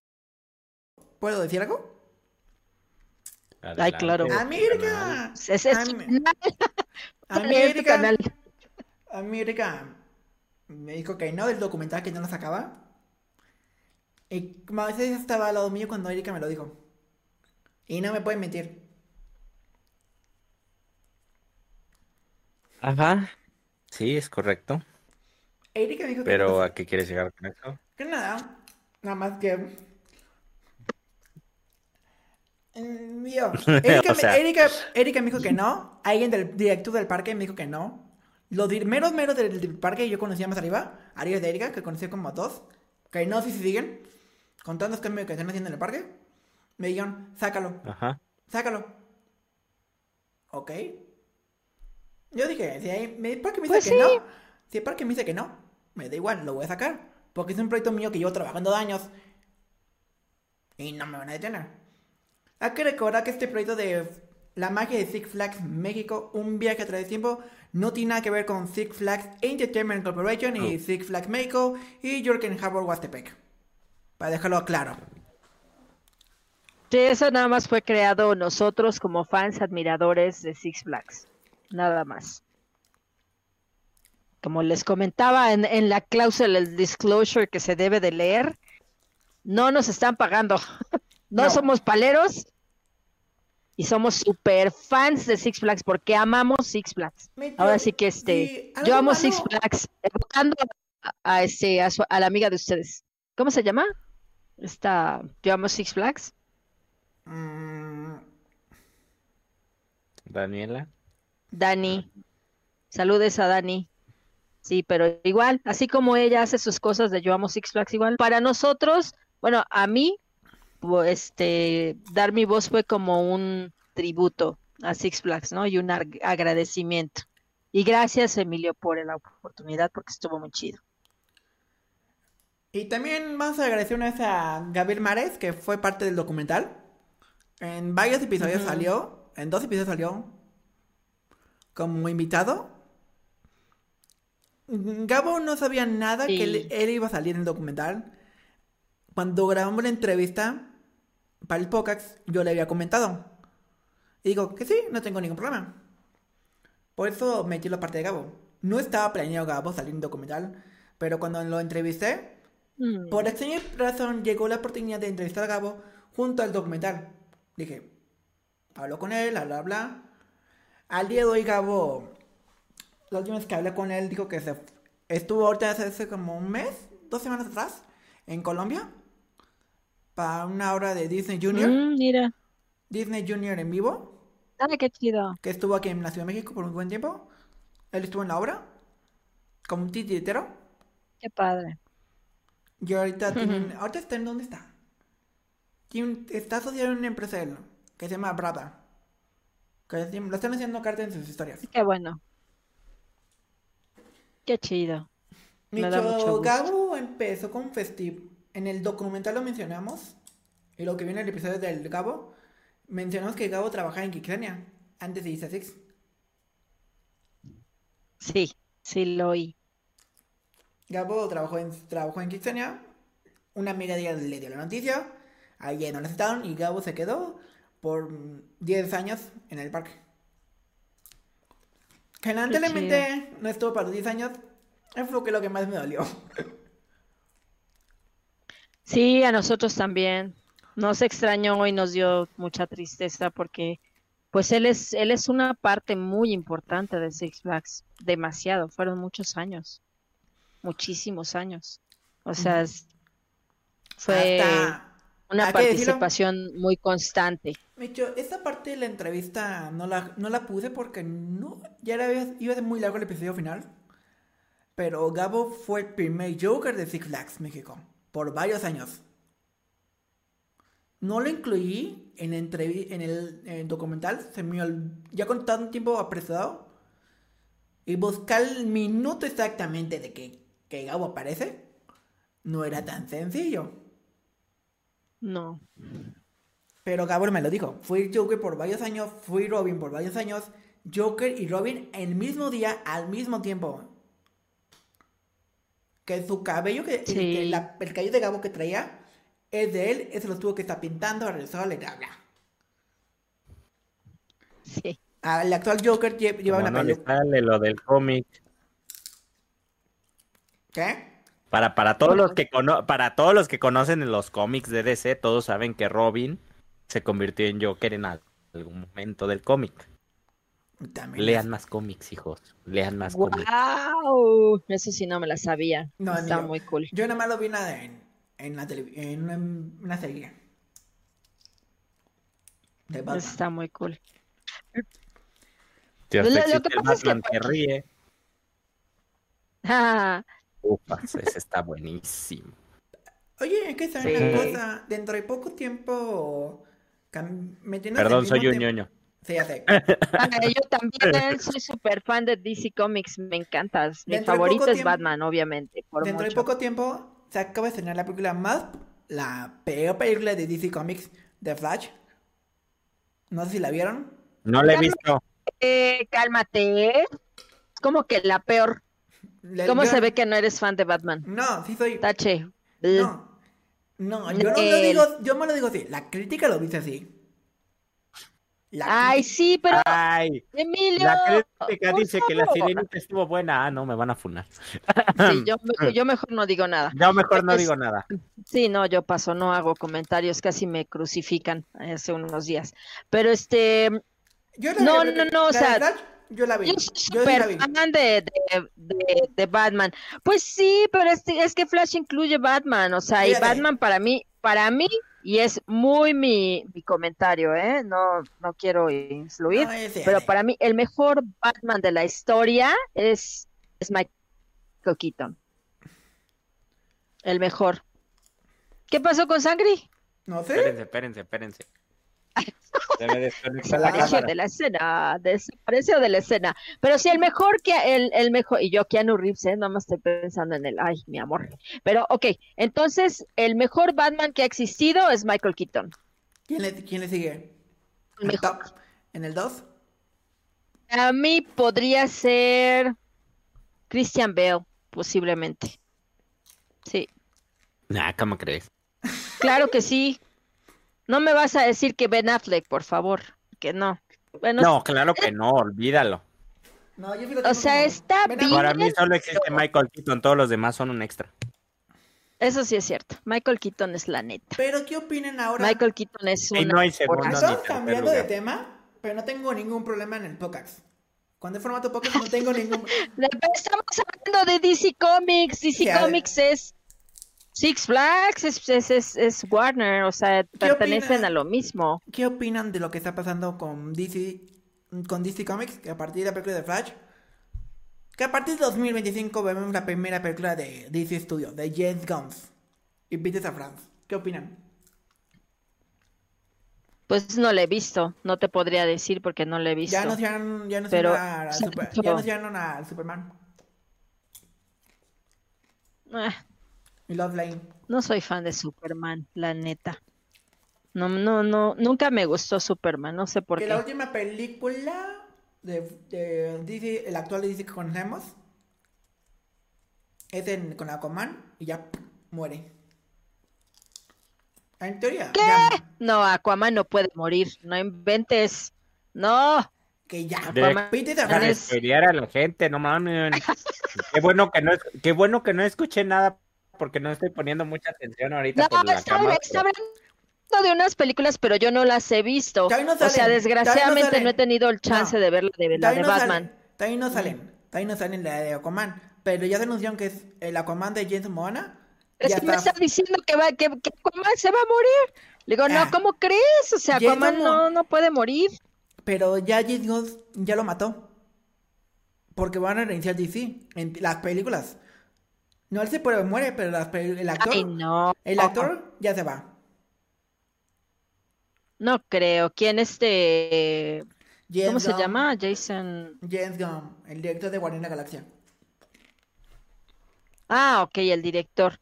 [1.19, 1.91] ¿Puedo decir algo?
[3.61, 4.27] Adelante, claro.
[4.31, 5.33] América.
[5.35, 5.77] Es A es
[7.27, 7.95] América.
[7.95, 8.17] canal.
[9.11, 9.93] América
[10.69, 12.81] me dijo que no del documental que no lo sacaba.
[14.29, 16.82] Y Moisés estaba al lado mío cuando Erika me lo dijo.
[17.87, 18.81] Y no me pueden mentir.
[22.81, 23.29] Ajá.
[23.89, 24.81] Sí, es correcto.
[25.73, 27.79] Erika me dijo que Pero ¿a qué quieres llegar con eso?
[27.95, 28.57] que nada.
[29.01, 29.57] Nada más que.
[32.75, 33.51] Mm, yo.
[33.83, 36.01] Erika, O sea- me, Erika, Erika me dijo que no.
[36.03, 38.11] Alguien del director del parque me dijo que no.
[38.49, 40.99] Los dir- meros meros del, del parque yo conocía más arriba.
[41.15, 42.63] Arriba de Erika, que conocía como a dos.
[43.11, 44.01] Que no sé si siguen.
[44.63, 46.05] Con todos los cambios que están haciendo en el parque.
[46.77, 48.19] Me dijeron, sácalo, Ajá.
[48.47, 48.85] sácalo.
[50.51, 50.71] Ok.
[52.31, 53.97] Yo dije, si hay, me- el parque me dice Pues que sí.
[54.17, 54.23] no.
[54.67, 55.55] Si el parque me dice que no,
[55.93, 57.11] me da igual, lo voy a sacar.
[57.33, 59.09] Porque es un proyecto mío que llevo trabajando de años.
[60.77, 61.67] Y no me van a detener.
[62.59, 64.07] Hay que recordar que este proyecto de
[64.55, 67.39] la magia de Six Flags México, un viaje a través del tiempo,
[67.71, 70.79] no tiene nada que ver con Six Flags Entertainment Corporation y.
[70.79, 73.35] Six Flags México y Jürgen Harbor Huastepec.
[74.17, 74.97] Para dejarlo claro.
[76.93, 81.27] Sí, eso nada más fue creado nosotros como fans admiradores de Six Flags.
[81.71, 82.43] Nada más.
[84.43, 88.59] Como les comentaba en, en la cláusula del disclosure que se debe de leer,
[89.43, 90.57] no nos están pagando.
[91.31, 91.49] no, No.
[91.49, 92.45] somos paleros
[93.75, 97.31] y somos super fans de Six Flags porque amamos Six Flags.
[97.35, 100.55] Me- Ahora sí que este, yo amo malo- Six Flags, evocando
[101.01, 103.03] a, a este, a, su- a la amiga de ustedes.
[103.35, 103.83] ¿Cómo se llama?
[104.57, 106.35] Esta, yo amo Six Flags.
[107.25, 108.15] Mm,
[110.25, 110.87] Daniela.
[111.51, 112.11] Dani.
[112.89, 113.89] Saludes a Dani.
[114.61, 118.15] Sí, pero igual, así como ella hace sus cosas de Yo Amo Six Flags igual,
[118.17, 120.17] para nosotros, bueno, a mí,
[121.05, 125.67] este, dar mi voz fue como un tributo a Six Flags, ¿no?
[125.67, 127.23] Y un ag- agradecimiento.
[127.73, 130.79] Y gracias, Emilio, por la oportunidad, porque estuvo muy chido.
[132.71, 136.82] Y también vamos a agradecer una vez a Gabriel Mares, que fue parte del documental.
[137.59, 140.25] En varios episodios salió, en dos episodios salió
[141.73, 142.69] como invitado.
[144.67, 148.11] Gabo no sabía nada que él, iba a salir en el documental.
[149.13, 150.69] Cuando grabamos la entrevista
[151.47, 153.25] para el podcast, yo le había comentado.
[154.23, 155.75] Y digo que sí, no tengo ningún problema.
[156.95, 158.31] Por eso metí la parte de Gabo.
[158.61, 160.63] No estaba planeado Gabo salir en documental,
[160.97, 162.33] pero cuando lo entrevisté,
[162.77, 165.81] Mm, por extraña razón llegó la oportunidad de entrevistar a Gabo
[166.15, 167.09] junto al documental.
[167.55, 167.89] Dije,
[168.75, 170.03] hablo con él, bla, bla, bla.
[170.89, 172.13] Al día de hoy Gabo,
[173.11, 174.55] la última vez que hablé con él, dijo que se
[175.07, 177.83] estuvo ahorita hace, hace como un mes, dos semanas atrás,
[178.27, 178.89] en Colombia,
[180.15, 182.33] para una obra de Disney Junior, mm, mira,
[182.89, 184.13] Disney Junior en vivo,
[184.57, 185.35] ay, qué chido.
[185.41, 187.27] que estuvo aquí en la Ciudad de México por un buen tiempo.
[187.91, 188.65] Él estuvo en la obra,
[189.67, 190.47] como un titiritero.
[191.19, 191.79] Qué padre.
[192.81, 194.72] Y ahorita tienen, ahorita está en dónde está.
[195.93, 197.55] Tiene está asociado a una empresa él,
[197.97, 198.35] que se llama.
[199.87, 201.59] Que es- lo están haciendo carta en sus historias.
[201.71, 202.19] Qué bueno.
[204.43, 205.07] Qué chido.
[205.69, 206.41] Micho.
[206.41, 208.31] Gabo empezó con Festiv.
[208.55, 210.15] En el documental lo mencionamos.
[210.77, 212.33] Y lo que viene en el episodio del Gabo,
[212.87, 214.65] mencionamos que Gabo trabajaba en Kixania
[214.99, 215.75] antes de irse a Six.
[218.19, 219.55] Sí, sí lo oí.
[220.89, 222.81] Gabo trabajó en, trabajó en Kixania.
[223.53, 225.07] Una amiga de ella le dio la noticia.
[225.59, 227.39] Ahí no necesitaron y Gabo se quedó
[227.81, 229.91] por mm, 10 años en el parque.
[232.21, 234.31] Que lamentablemente no estuvo para los 10 años.
[234.95, 236.05] Eso fue lo que más me dolió.
[238.83, 240.35] Sí, a nosotros también.
[240.75, 243.79] Nos extrañó y nos dio mucha tristeza porque
[244.31, 249.37] pues él es él es una parte muy importante de Six Flags, demasiado, fueron muchos
[249.37, 249.81] años.
[250.63, 251.79] Muchísimos años.
[252.23, 252.87] O sea, es-
[253.97, 254.92] fue Hasta.
[255.29, 257.53] Una que decirlo, participación muy constante.
[257.75, 262.11] Micho, esta parte de la entrevista no la, no la puse porque no, ya era,
[262.39, 263.69] iba ser muy largo el episodio final.
[264.75, 267.79] Pero Gabo fue el primer Joker de Six Flags México
[268.11, 269.01] por varios años.
[270.99, 272.53] No lo incluí en, en,
[273.01, 274.57] el, en el documental, se me
[275.11, 276.67] ya con tanto tiempo apresurado.
[277.85, 281.65] Y buscar el minuto exactamente de que, que Gabo aparece
[282.43, 283.82] no era tan sencillo.
[285.23, 285.61] No.
[286.83, 287.79] Pero Gabor me lo dijo.
[287.81, 290.43] Fui Joker por varios años, fui Robin por varios años.
[290.93, 293.81] Joker y Robin el mismo día, al mismo tiempo.
[296.03, 297.13] Que su cabello, que, Sí.
[297.13, 298.99] que la- el cabello de Gabo que traía,
[299.49, 300.09] es de él.
[300.11, 302.09] Ese lo tuvo que estar pintando, arreglar y bla, bla.
[304.65, 304.99] Sí.
[305.23, 307.15] El actual Joker lle- lleva Como una no le peluca.
[307.17, 308.27] sale lo del cómic.
[310.73, 311.12] ¿Qué?
[311.53, 315.13] Para, para todos los que cono- para todos los que conocen los cómics de DC,
[315.15, 316.39] todos saben que Robin
[316.87, 318.23] se convirtió en Joker en al-
[318.55, 319.87] algún momento del cómic.
[320.93, 321.23] También.
[321.27, 322.41] Lean más cómics, hijos.
[322.65, 323.45] Lean más cómics.
[323.47, 324.63] ¡Guau!
[324.67, 325.91] Eso sí no me la sabía.
[325.99, 326.89] No, Está muy cool.
[326.91, 328.03] Yo nada más lo vi en, la- en,
[328.39, 330.33] en la televi- en una, una serie.
[332.87, 333.03] de.
[333.15, 333.99] Está muy cool.
[336.09, 337.85] Lo- lo que el pasa es que- ríe.
[340.63, 342.51] Upas, ese está buenísimo.
[343.39, 344.23] Oye, es que saben Sí.
[344.23, 346.63] una cosa, dentro de poco tiempo
[347.11, 348.89] Perdón, soy un ñoño.
[349.21, 349.63] Sí, ya sé.
[349.67, 354.03] yo también soy súper fan de DC Comics, me encantas.
[354.07, 357.69] Mi Dentro favorito es tiempo- Batman, obviamente, por Dentro de poco tiempo se acaba de
[357.69, 358.65] estrenar la película más,
[359.07, 361.09] la peor película de DC Comics,
[361.41, 361.87] The Flash.
[363.29, 364.11] No sé si la vieron.
[364.43, 365.23] No la he visto.
[365.59, 367.01] Eh, cálmate.
[367.01, 367.07] Es
[367.81, 368.82] como que la peor.
[369.43, 371.23] Le- ¿Cómo yo- se ve que no eres fan de Batman?
[371.27, 371.99] No, sí soy...
[371.99, 372.47] Tache.
[372.81, 373.29] No,
[373.97, 376.77] no, yo no lo El- digo, yo me lo digo así, la crítica lo dice
[376.77, 377.09] así.
[378.71, 381.05] La Ay, sí, pero Ay, Emilio.
[381.05, 383.67] la crítica dice que la sirenita estuvo buena.
[383.67, 384.47] Ah, no, me van a funar.
[384.49, 385.57] Sí, yo,
[385.93, 386.91] yo mejor no digo nada.
[386.95, 388.07] Yo mejor no Es- digo nada.
[388.45, 392.73] Sí, no, yo paso, no hago comentarios, casi me crucifican hace unos días.
[393.11, 393.91] Pero este,
[394.57, 395.95] Yo no, vi, no, no, o sea, Flash,
[396.35, 396.67] yo la vi.
[396.67, 396.95] yo Yo, soy
[397.33, 397.57] sí la vi.
[397.57, 399.91] fan de, de, de- de Batman.
[400.23, 403.33] Pues sí, pero es, es que Flash incluye Batman, o sea, y.
[403.39, 404.87] Batman para mí, para mí,
[405.23, 407.83] y es muy mi, mi comentario, ¿eh?
[407.83, 413.47] No, no quiero influir, No, pero para mí el mejor Batman de la historia es,
[413.79, 415.37] es Michael Keaton.
[417.23, 417.83] El mejor.
[418.87, 419.89] ¿Qué pasó con Sangri?
[420.25, 420.55] No sé.
[420.55, 421.65] Espérense, espérense, espérense.
[422.97, 424.27] Se me desconectó la Desapareció cámara.
[424.27, 426.55] de la escena, desapareció de la escena.
[426.79, 429.55] Pero sí, el mejor que el, el mejor, y yo Keanu Reeves, ¿eh?
[429.57, 431.49] no me estoy pensando en el, ay, mi amor.
[431.83, 432.25] Pero, ok,
[432.55, 435.91] entonces, el mejor Batman que ha existido es Michael Keaton.
[436.47, 437.31] ¿Quién le, quién le sigue?
[438.19, 438.39] El ¿En, mejor.
[438.41, 438.75] top?
[439.13, 439.63] ¿En el 2?
[440.89, 442.95] A mí podría ser
[443.87, 445.79] Christian Bale, posiblemente.
[446.85, 447.07] Sí,
[447.89, 448.67] Nah, ¿cómo crees?
[449.39, 450.19] claro que sí.
[451.13, 453.21] No me vas a decir que Ben Affleck, por favor,
[453.59, 454.01] que no.
[454.41, 456.23] Bueno, No, claro que no, olvídalo.
[456.97, 458.49] No, yo O sea, como- está bien.
[458.49, 461.31] Para mí solo existe Michael Keaton, todos los demás son un extra.
[462.39, 463.15] eso sí es cierto.
[463.25, 464.55] Michael Keaton es la neta.
[464.57, 465.67] Pero, ¿qué opinan ahora?
[465.67, 469.53] Michael Keaton es Y una no hay segundo Estamos cambiando de tema, pero no tengo
[469.53, 470.79] ningún problema en el podcast.
[471.37, 472.83] Cuando es formato podcast no tengo ningún...
[473.53, 475.61] Estamos hablando de DC Comics.
[475.61, 475.93] DC.
[476.01, 476.73] Comics es
[477.53, 481.23] Six Flags, es, es, es- es Warner, o sea, pertenecen opinas?
[481.23, 482.01] a lo mismo.
[482.11, 484.41] ¿Qué opinan de lo que está pasando con DC,
[485.07, 485.77] con DC Comics?
[485.79, 486.89] Que a partir de la película de Flash,
[488.17, 492.29] que a partir de 2025 vemos la primera película de DC Studios, de James Gunn
[493.09, 493.75] y Peter Safran.
[494.07, 494.57] ¿Qué opinan?
[497.05, 499.93] Pues no le he visto, no te podría decir porque no le he visto.
[499.95, 503.33] Ya anunciaron, ya Pero- anunciaron, a, Super- ya anunciaron a Superman
[506.11, 506.33] Ah,
[507.13, 507.61] y Lois Lane.
[507.87, 510.01] no soy fan de Superman, la neta.
[510.93, 513.69] No, no, no, nunca me gustó Superman, no sé por que qué.
[513.69, 515.25] la última película
[515.63, 518.23] de, de DC, el actual DC que conocemos,
[520.31, 521.85] es en, con Aquaman y ya
[522.31, 522.71] muere.
[524.79, 525.39] En teoría, ¿Qué?
[525.39, 528.73] ya- No, Aquaman no puede morir, no inventes.
[529.13, 529.71] No,
[530.07, 530.39] que ya.
[530.39, 533.31] Aquaman de es- a la gente, no mames.
[534.13, 536.37] Qué bueno que no, es- qué bueno que no escuché nada
[536.83, 539.79] porque no estoy poniendo mucha atención ahorita No, por la está, hablando
[540.61, 542.67] de unas películas, pero yo no las he visto.
[542.69, 545.21] No o sea, desgraciadamente no no he tenido el chance No.
[545.21, 546.51] de ver la de, la de no Batman.
[546.75, 547.51] Todavía no salen.
[547.69, 549.01] Todavía no salen la de Aquaman.
[549.23, 551.79] Pero ya se anunciaron que es el Aquaman de James Moana.
[552.19, 552.73] Es ya que me está.
[552.77, 555.23] diciendo que, va, que, que Aquaman se va a morir.
[555.45, 555.85] Le digo, Ah.
[555.85, 556.73] no, ¿cómo crees?
[556.75, 558.51] O sea, Aquaman no, no puede morir.
[559.05, 561.09] Pero ya James Gunn ya lo mató.
[562.35, 564.75] Porque van a reiniciar DC en las películas.
[565.73, 566.75] No él se puede muere, pero el
[567.29, 568.13] actor, Ay, no.
[568.23, 569.43] el actor ya se va.
[571.79, 572.51] No creo.
[572.53, 574.05] ¿Quién este?
[574.51, 575.35] James ¿Cómo se llama?
[575.41, 576.19] Jason.
[576.29, 578.23] James Gunn, el director de Guardián de la Galaxia.
[580.47, 581.79] Ah, ok, el director.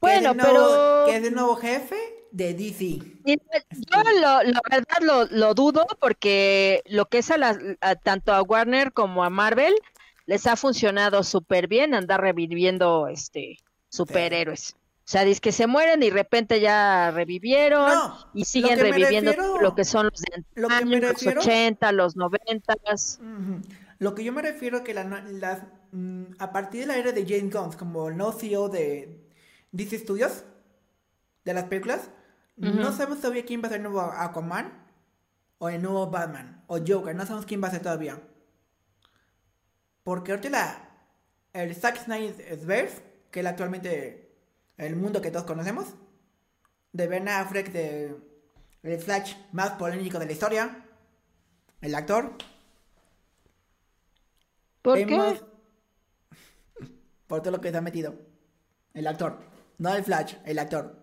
[0.00, 1.96] Bueno, nuevo- pero Que es el nuevo jefe
[2.30, 2.98] de DC.
[3.24, 7.94] Mira, Yo lo, la verdad lo, lo dudo porque lo que es a, las- a
[7.94, 9.74] tanto a Warner como a Marvel
[10.28, 13.56] les ha funcionado súper bien andar reviviendo este
[13.88, 14.74] superhéroes.
[14.74, 18.76] O sea, dice que se mueren y de repente ya revivieron No, y lo siguen
[18.76, 22.14] me reviviendo refiero- lo que son los de lo antaño, me los refiero- 80, los
[22.16, 22.74] 90.
[22.74, 23.62] Ujú.
[24.00, 25.62] Lo que yo me refiero que la, las,
[25.92, 29.18] mm, a partir de la era de James Gunn, como el no CEO de
[29.72, 30.44] DC Studios,
[31.46, 32.10] de las películas,
[32.56, 32.92] no Ujú.
[32.92, 34.86] sabemos todavía quién va a ser el nuevo Aquaman,
[35.56, 38.20] o el nuevo Batman, o Joker, no sabemos quién va a ser todavía.
[40.08, 40.88] Porque ahorita la,
[41.52, 44.34] el Zack Snyderverse, que es actualmente
[44.78, 45.88] el mundo que todos conocemos,
[46.94, 48.16] de Ben Affleck, de
[48.82, 50.82] El Flash más polémico de la historia.
[51.82, 52.38] El actor.
[54.80, 55.42] ¿Por qué?
[57.26, 58.14] Por todo lo que se ha metido.
[58.94, 59.38] El actor.
[59.76, 61.02] No el Flash, el actor.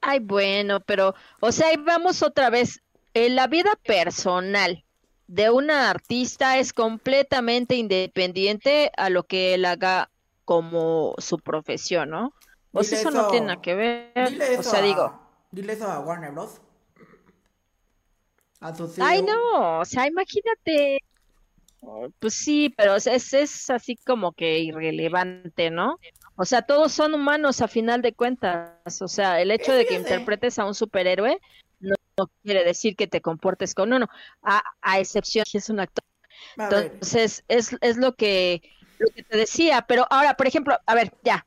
[0.00, 2.82] Ay, bueno, pero, o sea, ahí vamos otra vez.
[3.12, 4.85] En la vida personal
[5.26, 10.10] de una artista es completamente independiente a lo que él haga
[10.44, 12.32] como su profesión, ¿no?
[12.72, 14.58] O sea, eso no tiene nada que ver.
[14.58, 16.60] O sea, a- digo, Dile eso a Warner Bros.
[18.60, 21.00] A ay, no, o sea, imagínate.
[22.18, 25.98] Pues sí, pero es, es, así como que irrelevante, ¿no?
[26.36, 29.00] O sea, todos son humanos a final de cuentas.
[29.00, 31.38] O sea, el hecho de que interpretes a un superhéroe
[32.16, 34.08] no, quiere decir que te comportes con uno,
[34.42, 36.04] a, a excepción que es un actor.
[36.56, 38.62] Entonces, es, es lo que,
[38.98, 39.84] lo que te decía.
[39.86, 41.46] Pero ahora, por ejemplo, a ver, ya,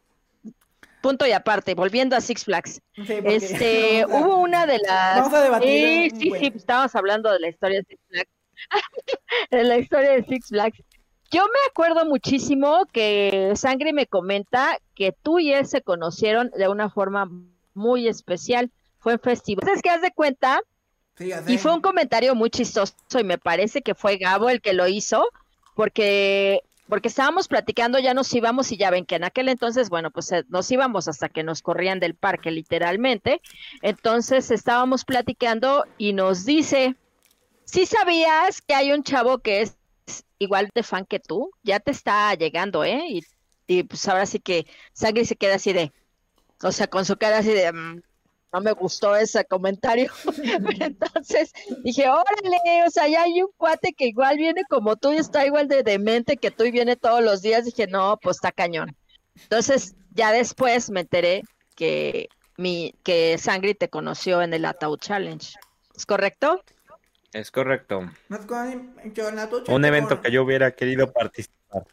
[1.01, 2.81] punto y aparte, volviendo a Six Flags.
[2.95, 5.15] sí, Este, a- hubo una de las...
[5.21, 6.41] Vamos a debatir Sí, sí, buen.
[6.41, 8.29] sí, estábamos hablando de la historia de Six Flags.
[9.51, 10.77] de la historia de Six Flags.
[11.31, 16.67] Yo me acuerdo muchísimo que Sangre me comenta que tú y él se conocieron de
[16.67, 17.29] una forma
[17.75, 18.71] muy especial.
[18.99, 19.61] Fue en festival.
[19.63, 20.59] Entonces, que haz de cuenta?
[21.17, 21.43] Sé.
[21.47, 24.87] Y fue un comentario muy chistoso y me parece que fue Gabo el que lo
[24.87, 25.27] hizo,
[25.75, 30.09] porque porque estábamos platicando, ya nos íbamos y ya ven que en aquel entonces, bueno,
[30.09, 33.41] pues eh, nos íbamos hasta que nos corrían del parque literalmente.
[33.83, 36.95] Entonces estábamos platicando y nos dice,
[37.65, 39.77] ¿sí sabías que hay un chavo que es
[40.39, 41.51] igual de fan que tú?
[41.61, 43.03] Ya te está llegando, ¿eh?
[43.07, 43.23] Y,
[43.67, 45.91] y pues ahora sí que Sangre se queda así de,
[46.63, 48.01] o sea, con su cara así de, "Mm,
[48.51, 50.11] no me gustó ese comentario.
[50.35, 55.11] Pero entonces dije, órale, o sea, ya hay un cuate que igual viene como tú
[55.11, 57.65] y está igual de demente que tú y viene todos los días.
[57.65, 58.95] Dije, no, pues está cañón.
[59.35, 61.43] Entonces, ya después me enteré
[61.75, 65.53] que mi, que Sangri te conoció en el Ataúd Challenge.
[65.95, 66.63] ¿Es correcto?
[67.31, 68.09] Es correcto.
[69.67, 71.85] Un evento que yo hubiera querido participar.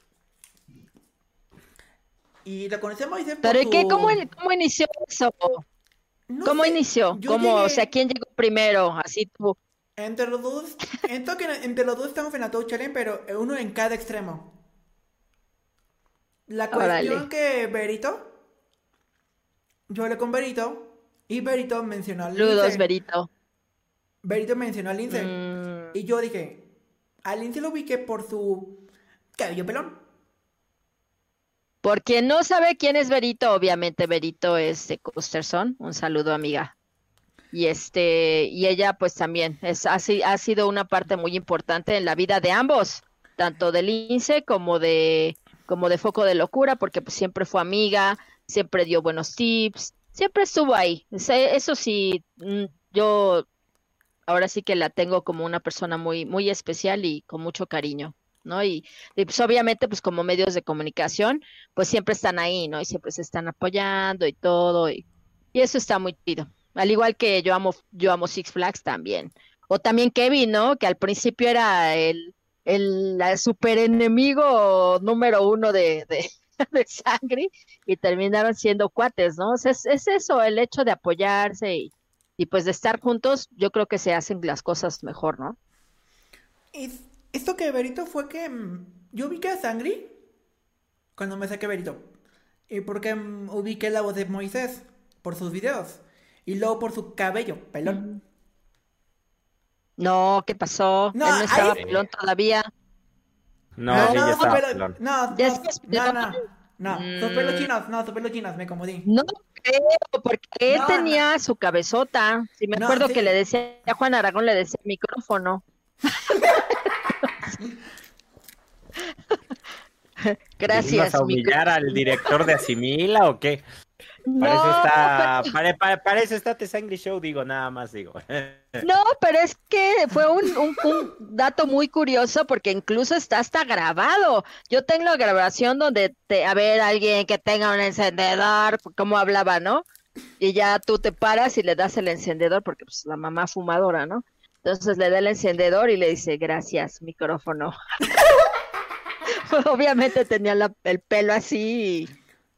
[2.44, 3.82] Y lo conocemos dice, Pero ¿y qué?
[3.82, 5.34] ¿Cómo, cómo inició eso?
[6.28, 7.18] No ¿Cómo sé, inició?
[7.26, 8.92] ¿Cómo, o sea, quién llegó primero?
[9.04, 9.56] Así tú.
[9.96, 10.76] Entre los dos,
[11.08, 14.52] ento que entre los dos estamos en la Touch Challenge, pero uno en cada extremo.
[16.46, 18.30] La cuestión que Berito,
[19.88, 22.78] yo hablé con Berito y Berito mencionó al Lince.
[22.78, 23.30] Berito.
[24.22, 25.22] Berito mencionó al Lince.
[25.22, 26.64] Mm, Y yo dije,
[27.24, 28.86] al Lince lo ubiqué por su
[29.36, 30.05] cabello pelón.
[31.86, 35.76] Por quien no sabe quién es Berito, obviamente Berito es de Custerson.
[35.78, 36.76] Un saludo, amiga.
[37.52, 42.04] Y este, y ella pues también es, ha, ha sido una parte muy importante en
[42.04, 43.04] la vida de ambos,
[43.36, 48.18] tanto de Lince como de, como de Foco de Locura, porque pues siempre fue amiga,
[48.48, 51.06] siempre dio buenos tips, siempre estuvo ahí.
[51.12, 52.64] Eso sí, mm,
[52.94, 53.46] yo
[54.26, 58.16] ahora sí que la tengo como una persona muy, muy especial y con mucho cariño,
[58.46, 58.62] ¿no?
[58.64, 58.84] Y,
[59.14, 61.42] y, pues obviamente pues como medios de comunicación,
[61.74, 62.80] pues siempre están ahí, ¿no?
[62.80, 65.06] Y siempre se están apoyando y todo, y,
[65.52, 66.48] eso está muy chido.
[66.74, 69.32] Al igual que yo amo, yo amo Six Flags también.
[69.68, 70.76] O también Kevin, ¿no?
[70.76, 72.34] Que al principio era el,
[72.66, 76.30] el, super enemigo número uno de, de,
[76.72, 77.48] de Sangre
[77.86, 79.54] y terminaron siendo cuates, ¿no?
[79.54, 81.92] Es, es eso, el hecho de apoyarse y,
[82.36, 85.56] y pues de estar juntos, yo creo que se hacen las cosas mejor, ¿no?
[87.36, 90.08] Esto que Berito fue que mm, yo ubiqué a Sangri
[91.14, 91.96] cuando me saqué Berito.
[92.68, 94.82] Y porque mm, ubiqué la voz de Moisés
[95.22, 96.00] por sus videos.
[96.44, 98.22] Y luego por su cabello, pelón.
[99.96, 101.10] No, ¿qué pasó?
[101.14, 102.62] No, Él no estaba ahí- pelón todavía.
[103.76, 104.96] No, Ah, sí, ya pelo- pelón.
[105.00, 105.58] No, ¿Ya no, no,
[105.90, 106.34] pelón?
[106.78, 107.34] no, no, sus Mm.
[107.34, 109.02] pelos chinos, no, sus pelos chinos, me confundí.
[109.06, 109.22] No
[109.54, 109.82] creo,
[110.22, 112.44] porque él No, tenía su cabezota.
[112.58, 113.14] Si me No, acuerdo sí.
[113.14, 115.62] que le decía a Juan Aragón, le decía micrófono.
[120.58, 120.92] Gracias.
[120.92, 123.62] ¿Ibas a humillar al director de Asimila o qué?
[124.24, 128.12] No, Parece está, pero- pare, pare- parece está The Sangre Show, digo, nada más digo.
[128.84, 133.64] no, pero es que fue un, un- un dato muy curioso porque incluso está hasta
[133.64, 134.44] grabado.
[134.68, 139.60] Yo tengo la grabación donde te, a ver, alguien que tenga un encendedor, como hablaba,
[139.60, 139.84] ¿no?
[140.38, 144.06] Y ya tú te paras y le das el encendedor porque pues la mamá fumadora,
[144.06, 144.24] ¿no?
[144.66, 147.72] Entonces le da el encendedor y le dice, gracias, micrófono.
[149.70, 152.08] Obviamente tenía la- el pelo así y,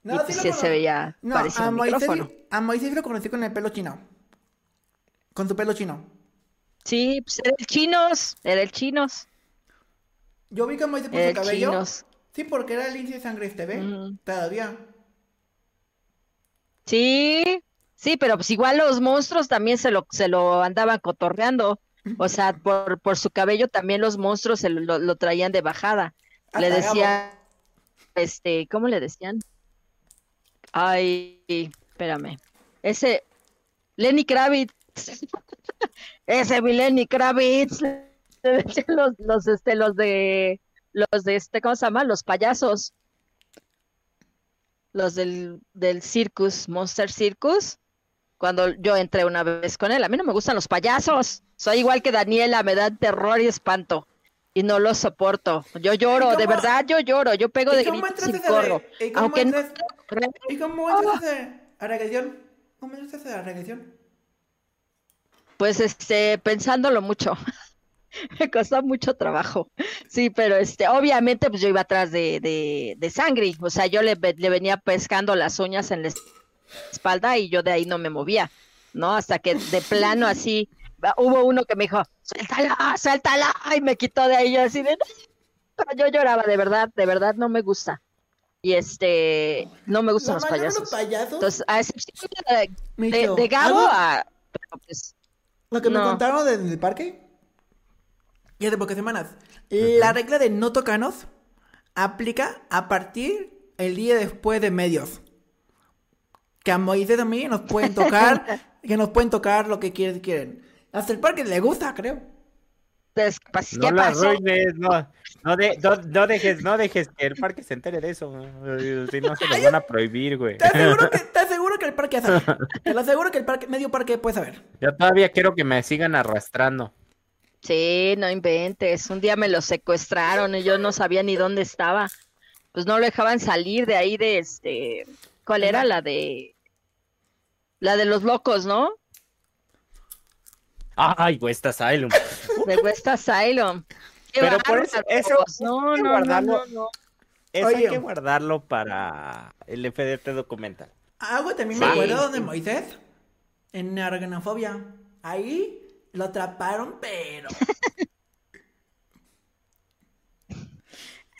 [0.04, 2.30] No, y, sí pues, se veía No, parecido a un Moisés, micrófono.
[2.50, 4.00] a Moisés lo conocí con el pelo chino.
[5.34, 6.02] Con su pelo chino.
[6.82, 9.28] Sí, pues era el chinos, era el chinos,
[10.48, 11.70] Yo vi a Moisés su el cabello.
[11.70, 12.06] chinos.
[12.32, 13.82] Sí, porque era el índice de sangre TV.
[13.84, 14.16] Ujú.
[14.24, 14.74] Todavía.
[16.86, 17.62] Sí,
[17.96, 21.80] Sí, pero pues igual los monstruos también se lo, se lo andaban cotorreando.
[22.18, 26.14] O sea, por, por su cabello también los monstruos se lo, lo traían de bajada.
[26.59, 27.38] le Hasta decía,
[28.14, 29.40] este, ¿cómo le decían?
[30.72, 31.42] Ay,
[31.90, 32.38] espérame.
[32.82, 33.24] Ese,
[33.96, 34.74] Lenny Kravitz.
[36.26, 37.80] Ese mi Lenny Kravitz.
[37.80, 38.09] Le
[38.42, 40.61] decían Los, los, este, los de,
[40.92, 42.04] los de este, ¿cómo se llama?
[42.04, 42.94] Los payasos.
[44.92, 47.78] Los del, del Circus, Monster Circus.
[48.36, 51.42] Cuando yo entré una vez con él, a mí no me gustan los payasos.
[51.59, 54.06] Soy igual que Daniela, me dan terror y espanto.
[54.54, 55.64] Y no los soporto.
[55.80, 57.34] Yo lloro, ¿Y de verdad yo lloro.
[57.34, 58.82] Yo pego de ¿Y cómo gritos y corro.
[58.98, 59.59] y cómo Aunque no
[60.48, 62.38] ¿Y cómo entraste a regresión?
[62.80, 63.92] ¿Cómo a la regresión?
[65.56, 67.36] Pues este, pensándolo mucho.
[68.38, 69.70] Me costó mucho trabajo.
[70.09, 73.56] Sí, pero este, obviamente, pues yo iba atrás de, de, de Sangri.
[73.61, 76.16] O sea, yo le, le venía pescando las uñas en la es-
[76.92, 78.50] espalda y yo de ahí no me movía,
[78.92, 79.14] ¿no?
[79.14, 80.68] Hasta que de plano así,
[81.16, 84.92] hubo uno que me dijo, suéltala, suéltala, y me quitó de ahí yo así de,
[84.92, 85.05] "No".
[85.76, 88.03] Pero yo lloraba, de verdad, de verdad no me gusta.
[88.61, 90.80] Y este, no me gustan los payasos.
[90.80, 92.30] los payasos, Entonces, a excepción
[92.96, 95.14] de, de, Gabo, a, pero pues,
[95.70, 97.24] Lo que me contaron desde el parque,
[98.59, 99.28] y hace pocas semanas,
[99.70, 101.26] la regla de no tocarnos
[101.94, 105.20] aplica a partir el día después de medios.
[106.64, 109.92] Que a Moisés y a mí nos pueden tocar, que nos pueden tocar lo que
[109.92, 110.68] quieren, quieren.
[110.93, 112.20] Hasta el parque le gusta, creo.
[113.14, 114.28] des- pas- No ¿qué la pasó?
[114.28, 115.11] arruines, no.
[115.45, 118.30] No, de- no, no dejes, no dejes que el parque se entere de eso.
[119.11, 120.57] Si no se lo van a prohibir, güey.
[120.59, 122.41] Te aseguro que, te aseguro que el parque sabe.
[122.82, 124.62] Te lo aseguro que el parque, medio parque puede saber.
[124.80, 126.93] Yo todavía quiero que me sigan arrastrando.
[127.61, 129.11] Sí, no inventes.
[129.11, 132.09] Un día me lo secuestraron y yo no sabía ni dónde estaba.
[132.72, 135.07] Pues no lo dejaban salir de ahí de este.
[135.45, 136.55] ¿Cuál era la de?
[137.80, 138.91] La de los locos, ¿no?
[141.01, 142.11] Ay, West Asylum.
[142.66, 143.84] De West Asylum.
[144.32, 146.53] Qué Pero por eso- eso- no, hay que no, no, guardarlo.
[146.53, 146.88] no, no.
[147.53, 147.88] Eso hay Oye.
[147.88, 150.90] que guardarlo para el FDT documental.
[151.20, 152.40] Algo también Sí, me acuerdo de.
[152.40, 152.84] Moisés
[153.72, 154.84] en Arganofobia.
[155.22, 157.49] Ahí lo atraparon, pero.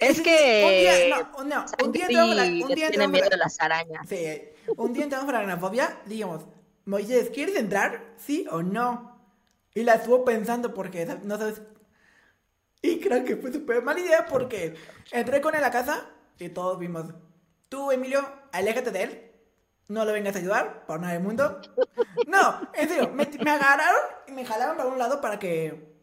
[0.01, 0.81] Es Un que.
[1.09, 4.09] día, no, un- no, un día entramos a la- un día entramos miedo las arañas.
[4.09, 4.41] Sí,
[4.77, 6.47] un día entramos para Arganofobia, digamos,
[6.85, 8.15] Moisés, ¿quieres entrar?
[8.17, 9.18] ¿Sí o no?
[9.79, 11.63] Y la estuvo pensando porque no sabes.
[12.83, 14.75] Y creo que fue súper mala idea porque
[15.13, 17.15] entré con él a casa y todos vimos.
[17.69, 19.31] Tú, Emilio, aléjate de él.
[19.87, 21.61] No lo vengas a ayudar por nada del mundo.
[22.27, 25.95] No, en serio, me, me agarraron y me jalaron para un lado para que.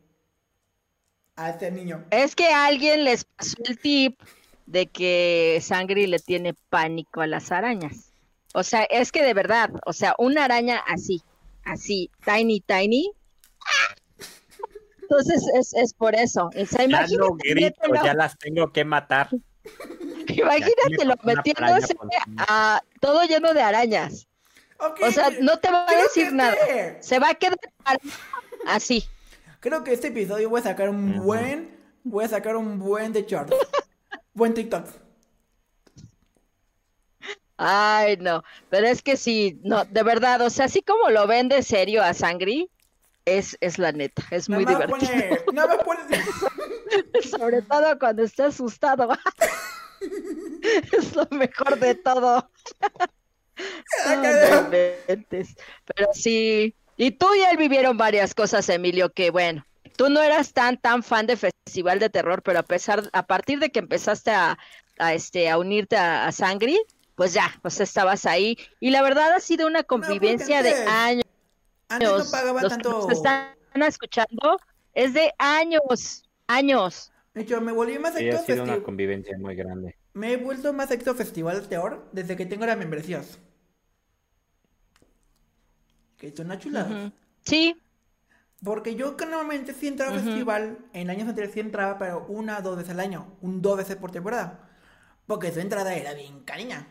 [1.36, 2.06] A este niño.
[2.12, 4.22] Es que alguien les pasó el tip
[4.68, 8.14] de que Sangri le tiene pánico a las arañas.
[8.54, 11.24] O sea, es que de verdad, o sea, una araña así,
[11.66, 13.12] así, tiny, tiny.
[15.02, 16.48] Entonces es, es por eso.
[16.48, 19.30] O sea, Ya no imagínate, grito, mételo- ya las tengo que matar.
[20.28, 21.96] imagínatelo metiéndose
[22.38, 24.28] a todo lleno de arañas.
[24.80, 26.54] O sea, no te va a decir nada.
[26.68, 27.58] este- Se va a quedar
[28.68, 29.06] así.
[29.60, 31.76] Creo que este episodio voy a sacar un buen.
[32.04, 33.56] Voy a sacar un buen de shorts.
[34.34, 34.86] buen TikTok.
[37.58, 41.48] Ay, no, pero es que sí, no, de verdad, o sea, así como lo ven
[41.48, 42.70] de serio a Sangri,
[43.26, 45.00] es, es la neta, es muy divertido.
[45.00, 45.40] pone.
[45.54, 46.02] Nada más pone.
[47.24, 49.10] Sobre todo cuando está asustado.
[50.98, 52.50] es lo mejor de todo.
[54.06, 55.56] No inventes.
[55.86, 59.66] Pero sí, y tú y él vivieron varias cosas, Emilio, que bueno,
[59.96, 63.60] tú no eras tan tan fan de Festival de Terror, pero a pesar, a partir
[63.60, 64.58] de que empezaste a,
[65.00, 66.80] a, este a unirte a, a Sangri,
[67.16, 68.58] pues ya, pues estabas ahí.
[68.80, 71.26] Y la verdad ha sido una convivencia de años.
[71.90, 72.90] Antes no pagaba Los que tanto.
[72.90, 74.58] nos están escuchando,
[74.94, 77.12] es de años, años.
[77.36, 78.84] De hecho, me volví más Sí, ha acto sido una festival.
[78.84, 79.96] convivencia muy grande.
[80.16, 81.78] Me he vuelto más acto festival de
[82.12, 83.38] desde que tengo las membresías.
[86.18, 86.92] Que son una chulada.
[87.46, 87.76] Sí,
[88.64, 90.22] Porque yo que normalmente sí entraba a Ujú.
[90.22, 93.78] festival, en años anteriores sí entraba, pero una o dos veces al año, un dos
[93.78, 94.70] veces por temporada.
[95.28, 96.88] Porque su entrada era bien cariña.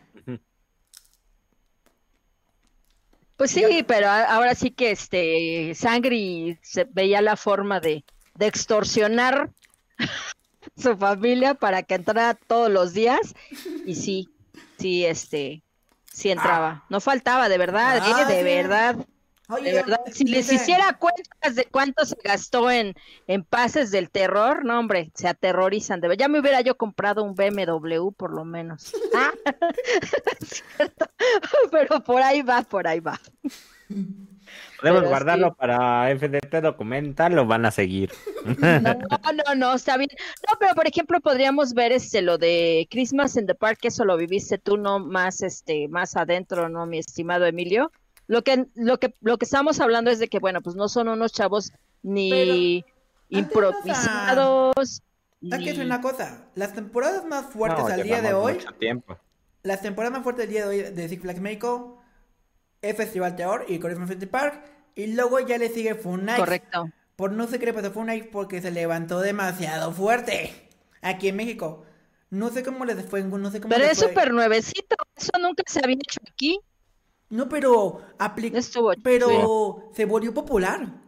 [3.37, 3.83] Pues sí, Ya.
[3.85, 8.05] pero ahora sí que este Sangri se veía la forma de,
[8.35, 9.51] de extorsionar
[10.77, 13.33] su familia para que entrara todos los días
[13.85, 14.29] y sí,
[14.79, 15.63] sí, este,
[16.11, 16.85] sí entraba.
[16.89, 18.43] No faltaba, de verdad, Ah, eh, de sí.
[18.43, 18.95] verdad.
[19.49, 22.95] Oye, De verdad, si les hiciera cuentas de cuánto se gastó en,
[23.27, 26.01] en pases del terror, no, hombre, se aterrorizan.
[26.01, 26.15] De.
[26.17, 28.93] Ya me hubiera yo comprado un BMW por lo menos.
[29.15, 29.31] Ah,
[30.41, 31.05] cierto.
[31.71, 33.19] Pero por ahí va, por ahí va.
[33.87, 34.21] Podemos
[34.81, 38.11] Pero es guardarlo que- para FDT documental, lo van a seguir.
[38.45, 40.09] No, no, no, está bien.
[40.47, 44.05] No, pero por ejemplo podríamos ver este lo de Christmas in the Park, que eso
[44.05, 47.91] lo viviste tú no más este más adentro, no mi estimado Emilio.
[48.27, 51.07] Lo que lo que lo que estamos hablando es de que bueno, pues no son
[51.09, 51.71] unos chavos
[52.03, 52.83] ni
[53.29, 55.01] Pero, improvisados.
[55.43, 58.53] Hay que ni- decir una cosa, las temporadas más fuertes No, al día de hoy,
[58.55, 59.17] mucho tiempo.
[59.63, 62.01] las temporadas más fuertes del día de hoy de Six Flags México
[62.81, 64.63] es Festival Terror y Christmas City Park
[64.95, 66.39] y luego ya le sigue Fun Night.
[66.39, 66.89] Correcto.
[67.15, 70.67] Por no sé qué le pasó a Fun Night porque se levantó demasiado fuerte
[71.01, 71.83] aquí en México.
[72.31, 75.63] No sé cómo les fue, no sé cómo Pero les es súper nuevecito, eso nunca
[75.67, 76.59] se había hecho aquí.
[77.29, 78.59] No, pero aplicó,
[79.03, 81.01] pero se volvió popular.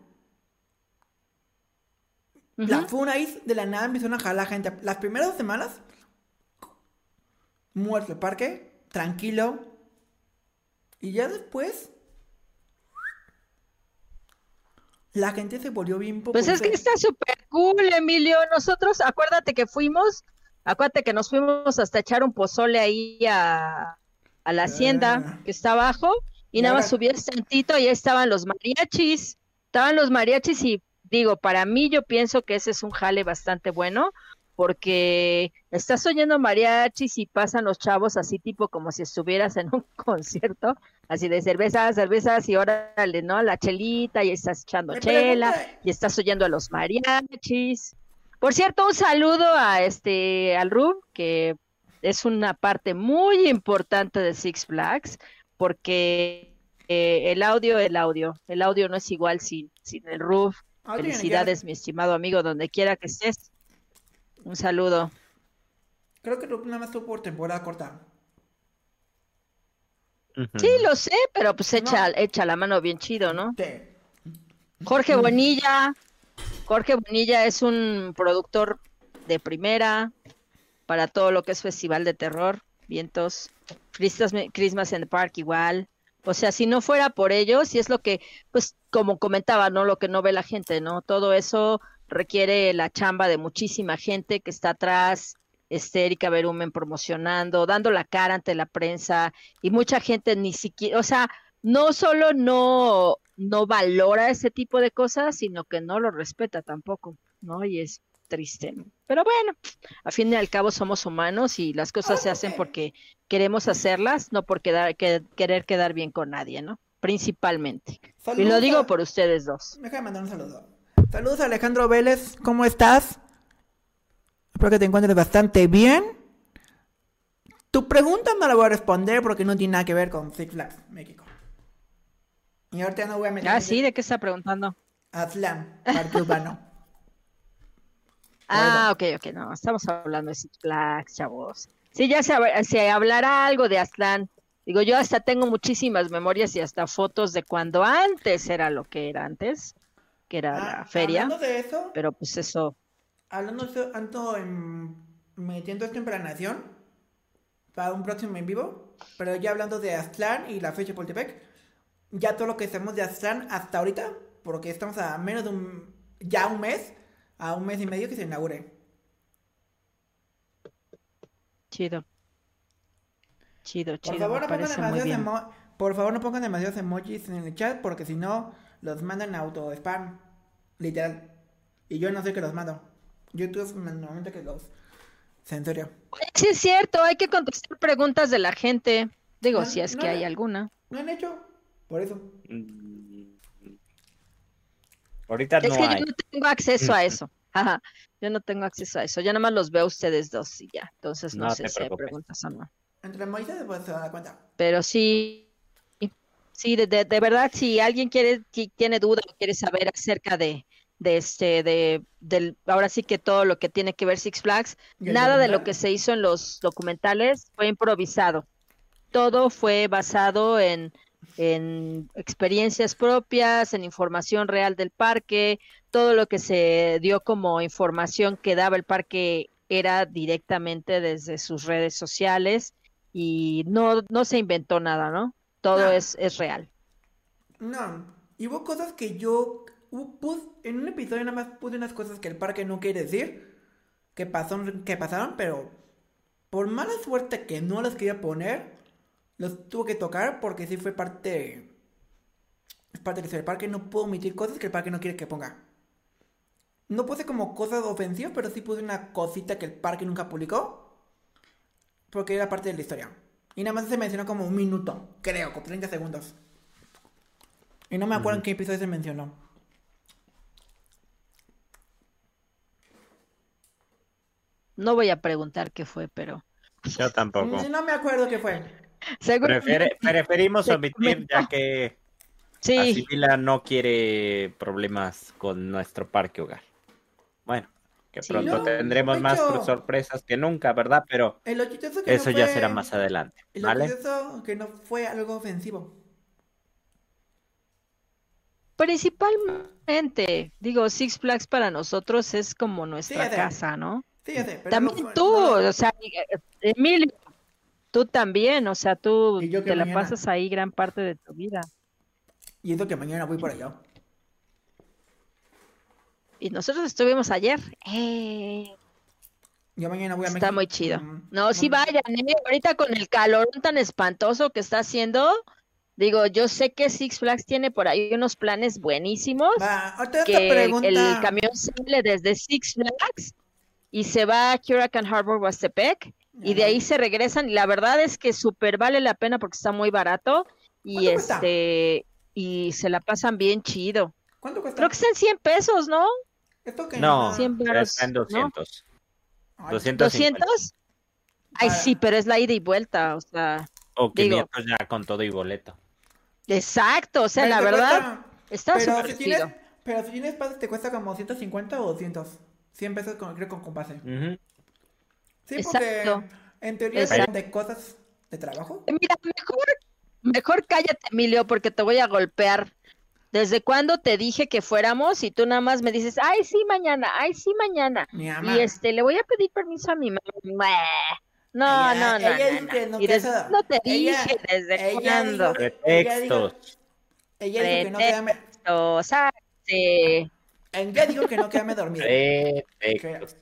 [2.55, 2.88] La Ujú.
[2.88, 4.76] Fun Night de la nada empezó a jalar gente.
[4.82, 5.80] Las primeras dos semanas
[7.74, 9.59] muerto el parque, tranquilo.
[10.99, 11.91] Y ya después
[15.13, 16.43] la gente se volvió bien popular.
[16.43, 18.38] Pues es que está súper cool, Emilio.
[18.51, 20.26] Nosotros, acuérdate que fuimos,
[20.63, 23.97] acuérdate que nos fuimos hasta echar un pozole ahí a,
[24.48, 25.39] a la hacienda Ah.
[25.43, 26.10] que está abajo
[26.52, 29.38] y nada más subías tantito y ahí estaban los mariachis.
[29.66, 33.70] Estaban los mariachis y digo, para mí yo pienso que ese es un jale bastante
[33.72, 34.12] bueno
[34.56, 39.86] porque estás oyendo mariachis y pasan los chavos así tipo como si estuvieras en un
[39.95, 40.76] concierto,
[41.08, 43.41] así de cervezas, cervezas y órale, ¿no?
[43.43, 47.95] La chelita y estás echando Me chela pregunta- y estás oyendo a los mariachis.
[48.39, 51.56] Por cierto, un saludo a este al Rub, que
[52.02, 55.18] es una parte muy importante de Six Flags,
[55.58, 56.54] porque
[56.88, 60.54] eh, el audio, el audio, el audio no es igual sin, sin el viene,
[60.95, 63.52] Felicidades, mi estimado amigo, donde quiera que estés.
[64.43, 65.12] Un saludo.
[66.22, 68.00] Creo que nada más estuvo por temporada corta.
[70.58, 73.54] Sí, lo sé, pero pues echa, echa la mano bien chido, ¿no?
[73.58, 73.64] Sí.
[74.86, 75.93] Jorge Bonilla.
[76.66, 78.80] Jorge Bonilla es un productor
[79.28, 80.12] de primera
[80.88, 83.52] para todo lo que es Festival de Terror, Vientos,
[83.92, 85.88] Christmas, in the Park igual.
[86.24, 88.22] O sea, si no fuera por ellos, y es lo que,
[88.52, 89.86] pues, como comentaba, ¿no?
[89.86, 91.02] Lo que no ve la gente, ¿no?
[91.02, 95.36] Todo eso requiere la chamba de muchísima gente que está atrás,
[95.70, 100.98] este, Erika Berumen promocionando, dando la cara ante la prensa, y mucha gente ni siquiera,
[101.00, 101.30] o sea,
[101.62, 107.18] no solo no, no valora ese tipo de cosas, sino que no lo respeta tampoco,
[107.42, 107.66] ¿no?
[107.66, 108.72] Y es triste.
[108.74, 108.86] ¿no?
[109.08, 109.58] Pero bueno,
[110.04, 112.94] a fin y al cabo somos humanos y las cosas se hacen porque
[113.28, 116.80] queremos hacerlas, no por quedar, que- querer quedar bien con nadie, ¿no?
[117.00, 118.00] Principalmente.
[118.38, 119.78] Y lo digo a- por ustedes dos.
[119.82, 120.68] Déjame mandar un saludo.
[121.12, 123.20] Saludos a Alejandro Vélez, ¿cómo estás?
[124.54, 126.04] Espero que te encuentres bastante bien.
[127.72, 130.52] Tu pregunta no la voy a responder porque no tiene nada que ver con Six
[130.54, 131.24] Flags México.
[132.72, 134.76] Y ahorita no voy a meter Ah, sí, ¿de qué está preguntando?
[135.12, 136.60] Aslan, parque urbano.
[138.50, 141.70] Ah, ok, ok, no, estamos hablando de Six Flags, chavos.
[141.91, 142.34] Sí, ya se,
[142.64, 144.30] se hablará algo de Aztlán.
[144.66, 149.10] Digo, yo hasta tengo muchísimas memorias y hasta fotos de cuando antes era lo que
[149.10, 149.76] era antes,
[150.28, 152.78] que era Ah, la feria, Hablando de eso, pero pues eso,
[153.30, 154.95] hablando de eso, ando en,
[155.36, 156.64] metiendo esto en planeación
[157.74, 158.95] para un próximo en vivo.
[159.18, 161.41] Pero ya hablando de Aztlán y la fecha de Poltepec,
[162.12, 165.95] ya todo lo que sabemos de Aztlán hasta ahorita, porque estamos a menos de un,
[166.20, 166.93] ya un mes,
[167.40, 168.72] a un mes y medio que se inaugure.
[171.72, 172.04] chido.
[173.64, 177.36] Chido, Por chido, favor, me no pongan demasiados por favor, no pongan demasiados emojis en
[177.36, 180.20] el chat porque si no, los mandan a auto spam.
[180.80, 181.32] Literal.
[181.90, 182.82] Y yo no sé que los mando.
[183.34, 184.70] YouTube es normalmente que los
[185.44, 185.90] censura.
[186.34, 189.10] Sí es cierto, hay que contestar preguntas de la gente.
[189.42, 190.14] Digo, No, si es no, que no.
[190.14, 190.72] hay alguna.
[190.90, 191.38] No han hecho.
[191.88, 192.20] Por eso.
[195.28, 195.32] Mm.
[195.32, 196.00] Ahorita Es no que hay.
[196.00, 197.30] yo no tengo acceso a eso.
[197.54, 197.82] Ajá,
[198.22, 199.20] yo no tengo acceso a eso.
[199.22, 200.92] Yo nada más los veo a ustedes dos y ya.
[200.96, 202.70] Entonces no, No sé si hay preguntas o no.
[203.04, 204.38] Entre Moisés después se da cuenta.
[204.56, 205.50] Pero sí,
[206.52, 210.38] sí, de, de- de verdad, si alguien quiere, qui- tiene duda o quiere saber acerca
[210.38, 210.66] de,
[211.00, 214.78] de este, de, del, ahora sí que todo lo que tiene que ver Six Flags,
[215.00, 218.46] ¿Y el nada de lo que se hizo en los documentales fue improvisado.
[219.12, 220.92] Todo fue basado en,
[221.36, 225.60] en experiencias propias, en información real del parque,
[225.92, 231.66] todo lo que se dio como información que daba el parque era directamente desde sus
[231.66, 232.74] redes sociales
[233.14, 235.36] y no, no se inventó nada, ¿no?
[235.62, 235.92] Todo No.
[235.92, 236.70] es, es real.
[237.60, 238.16] No.
[238.38, 239.66] Y hubo cosas que yo
[240.64, 243.56] en un episodio nada más puse unas cosas que el parque no quiere decir,
[244.14, 245.72] que, pasó, que pasaron, pero
[246.50, 248.77] por mala suerte que no las quería poner,
[249.38, 251.76] los tuve que tocar porque sí fue parte,
[252.92, 255.00] es parte de la historia del parque, no puedo omitir cosas que el parque no
[255.00, 255.64] quiere que ponga.
[256.90, 260.98] No puse como cosas ofensivas, pero sí puse una cosita que el parque nunca publicó,
[262.10, 263.10] porque era parte de la historia.
[263.56, 266.36] Y nada más se mencionó como un minuto, creo, como 30 segundos.
[267.90, 269.34] Y no me acuerdo en qué episodio se mencionó.
[274.78, 276.44] No voy a preguntar qué fue, pero
[276.84, 277.46] Yo tampoco.
[277.46, 278.87] Mm, No me acuerdo qué fue.
[280.01, 281.97] Preferimos Se omitir ya que
[282.60, 286.62] Sí, Asimila no quiere problemas con nuestro parque hogar.
[287.45, 287.70] Bueno,
[288.12, 288.34] que Sí.
[288.34, 291.03] pronto No, tendremos más sorpresas que nunca, ¿verdad?
[291.08, 293.93] Pero El que eso no ya fue- será más adelante, el ¿vale?
[294.43, 295.93] que no fue algo ofensivo.
[298.76, 304.03] principalmente, digo, Six Flags para nosotros es como nuestra casa, ¿no?
[304.26, 305.91] Sí, sé, pero También no tú, o sea,
[306.62, 307.08] Emilio,
[307.92, 311.62] tú también, o sea, tú te la pasas ahí gran parte de tu vida.
[312.64, 313.74] Y eso que mañana voy por allá.
[316.40, 317.60] Y nosotros estuvimos ayer.
[317.92, 318.70] Eh,
[319.76, 320.54] Yo mañana voy a está México.
[320.54, 321.00] muy chido.
[321.00, 322.34] Mm, No, sí vayan, ¿eh?
[322.46, 325.32] Ahorita con el calor tan espantoso que está haciendo,
[325.96, 330.88] digo, yo sé que Six Flags tiene por ahí unos planes buenísimos, Va, que pregunta.
[330.88, 333.34] el camión sale desde Six Flags
[333.90, 338.02] y se va a Hurricane Harbor, Huastepec, y de ahí se regresan, y la verdad
[338.02, 340.46] es que súper vale la pena porque está muy barato,
[340.84, 341.36] y ¿Cuánto cuesta?
[341.36, 344.14] este, y se la pasan bien chido.
[344.40, 344.78] ¿Cuánto cuesta?
[344.78, 346.06] Creo que están 100 pesos, ¿no?
[346.64, 348.20] Esto que No, Cien varos, está en ¿no?
[348.22, 348.86] 200.
[349.58, 350.46] Ay, 250.
[350.46, 350.74] ¿200?
[351.56, 354.86] Ay, Para- sí, pero es la ida y vuelta, o sea, O Digo- 500 ya
[354.88, 355.76] con todo y boleto.
[356.48, 359.54] exacto, o sea, pero la verdad, cuesta- está pero súper si tienes, chido.
[359.84, 362.38] pero si tienes pases te cuesta como 150 o 200.
[362.74, 363.96] 100 pesos con, creo con, con pase.
[363.96, 364.38] Ujú.
[365.48, 365.80] Sí, Exacto.
[366.22, 367.26] porque en teoría Exacto.
[367.26, 367.98] son de cosas
[368.30, 368.84] de trabajo.
[368.88, 369.66] Mira, mejor,
[370.22, 372.74] mejor cállate, Emilio, porque te voy a golpear.
[373.32, 377.10] ¿Desde cuándo te dije que fuéramos y tú nada más me dices, ay, sí, mañana,
[377.20, 378.08] ay, sí, mañana?
[378.14, 378.56] Mi mamá.
[378.56, 380.70] Y este, le voy a pedir permiso a mi mamá.
[381.54, 382.68] No, Ella- no, no, ella no, dice no.
[382.72, 385.54] que no, Y desde- no te ella- dije desde ella cuándo.
[385.54, 386.78] dijo- ella dijo- Pretextos.
[387.39, 388.34] Ella dijo que no quedarme.
[388.70, 389.30] O sea,
[389.66, 390.32] este,
[390.74, 392.06] Ella dijo que no quedarme dormido.
[392.80, 393.36] Pretextos.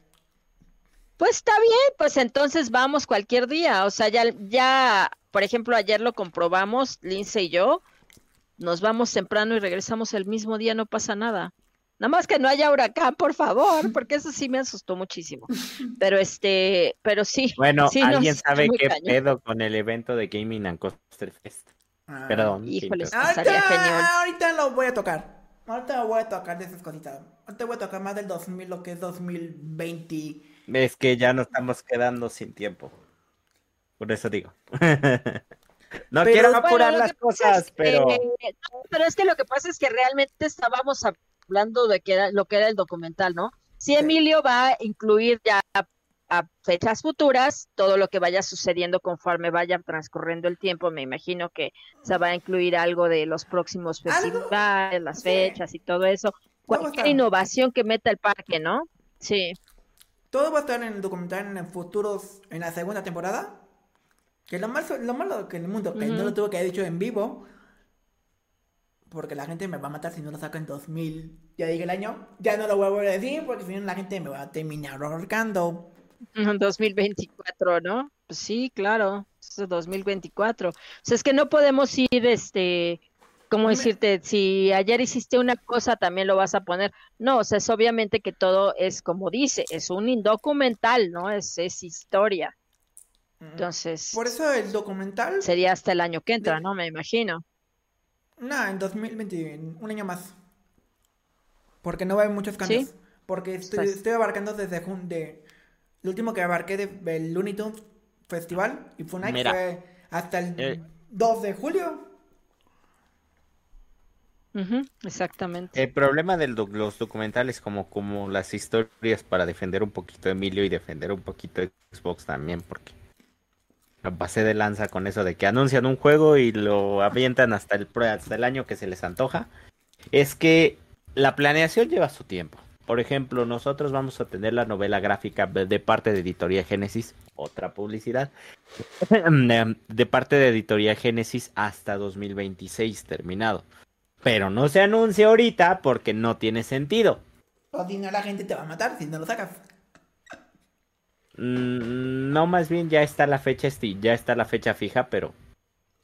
[1.17, 3.85] Pues está bien, pues entonces vamos cualquier día.
[3.85, 7.81] O sea, ya, ya, por ejemplo, ayer lo comprobamos, Lince y yo,
[8.57, 11.53] nos vamos temprano y regresamos el mismo día, no pasa nada.
[11.97, 15.47] Nada más que no haya huracán, por favor, porque eso sí me asustó muchísimo.
[15.99, 17.53] Pero este, pero sí.
[17.55, 19.05] Bueno, sí, ¿alguien sabe qué cañón.
[19.05, 21.69] pedo con el evento de Gaming and Coaster Fest?
[22.07, 22.25] Ah.
[22.27, 22.67] Perdón.
[22.67, 23.13] Híjoles.
[23.13, 23.93] Estaría genial.
[23.93, 25.35] Ahorita, ahorita lo voy a tocar.
[25.65, 27.21] Ahorita voy a tocar de esas cositas.
[27.47, 30.54] Ahorita voy a tocar más del 2000, lo que es 2020.
[30.73, 32.91] Es que ya nos estamos quedando sin tiempo.
[33.97, 34.53] Por eso digo.
[36.11, 38.17] no Pero- quiero apurar las cosas, es que- pero no,
[38.89, 41.03] pero es que lo que pasa es que realmente estábamos
[41.47, 43.51] hablando de que era, lo que era el documental, ¿no?
[43.77, 43.97] Si Sí.
[43.99, 45.87] Emilio va a incluir ya a,
[46.29, 51.49] a fechas futuras todo lo que vaya sucediendo conforme vaya transcurriendo el tiempo, me imagino
[51.49, 55.23] que se va a incluir algo de los próximos Algo, festivales, las sí.
[55.23, 56.33] fechas y todo eso,
[56.65, 58.87] cualquier innovación que meta el parque, ¿no?
[59.19, 59.53] Sí.
[60.35, 63.61] Todo va a estar en el documental en futuros, en la segunda temporada.
[64.45, 66.23] Que lo malo, lo malo que el mundo, que no Ujú.
[66.25, 67.45] lo tuvo que haber dicho en vivo.
[69.07, 71.39] Porque la gente me va a matar si no lo saco en 2000.
[71.57, 72.27] Ya dije el año.
[72.39, 74.41] Ya no lo voy a volver a decir porque si no la gente me va
[74.41, 75.93] a terminar ahorcando.
[76.33, 78.11] En 2024, ¿no?
[78.27, 80.71] Pues sí, claro, es 2024.
[80.71, 82.99] O sea, es que no podemos ir, este,
[83.49, 84.19] ¿cómo decirte?
[84.23, 86.91] Si ayer hiciste una cosa, también lo vas a poner.
[87.19, 91.29] No, o sea, es obviamente que todo es como dice, es un documental, ¿no?
[91.31, 92.55] Es, es historia.
[93.39, 95.41] Entonces, Por eso el documental.
[95.41, 96.73] sería hasta el año que entra, de- ¿no?
[96.73, 97.43] Me imagino.
[98.39, 100.33] No, en 2020, en un año más.
[101.81, 102.85] Porque no va a haber muchos cambios.
[102.89, 102.95] ¿Sí?
[103.25, 105.43] Porque estoy, Pues- estoy abarcando desde jun- de
[106.03, 107.81] El último que abarqué de- del Looney Tunes
[108.27, 109.03] Festival y
[109.33, 109.51] Mira.
[109.51, 110.83] fue hasta el Eh.
[111.09, 112.07] 2 de julio.
[115.03, 115.83] Exactamente.
[115.83, 121.11] el problema de los documentales como, las historias para defender un poquito Emilio y defender
[121.11, 122.93] un poquito a Xbox también, porque
[124.17, 127.87] pasé de lanza con eso de que anuncian un juego y lo avientan hasta el,
[128.03, 129.47] hasta el año que se les antoja,
[130.11, 130.77] es que
[131.15, 132.59] la planeación lleva su tiempo.
[132.85, 137.73] Por ejemplo, nosotros vamos a tener la novela gráfica de parte de Editoría Génesis, otra
[137.73, 138.29] publicidad,
[139.09, 143.63] de parte de Editoría Génesis hasta 2026 terminado.
[144.25, 147.19] Pero no se anuncia ahorita porque no tiene sentido.
[147.69, 149.51] O si no, la gente te va a matar si no lo sacas.
[151.37, 155.31] Mm, no, más bien ya está la fecha, ya está la fecha fija, pero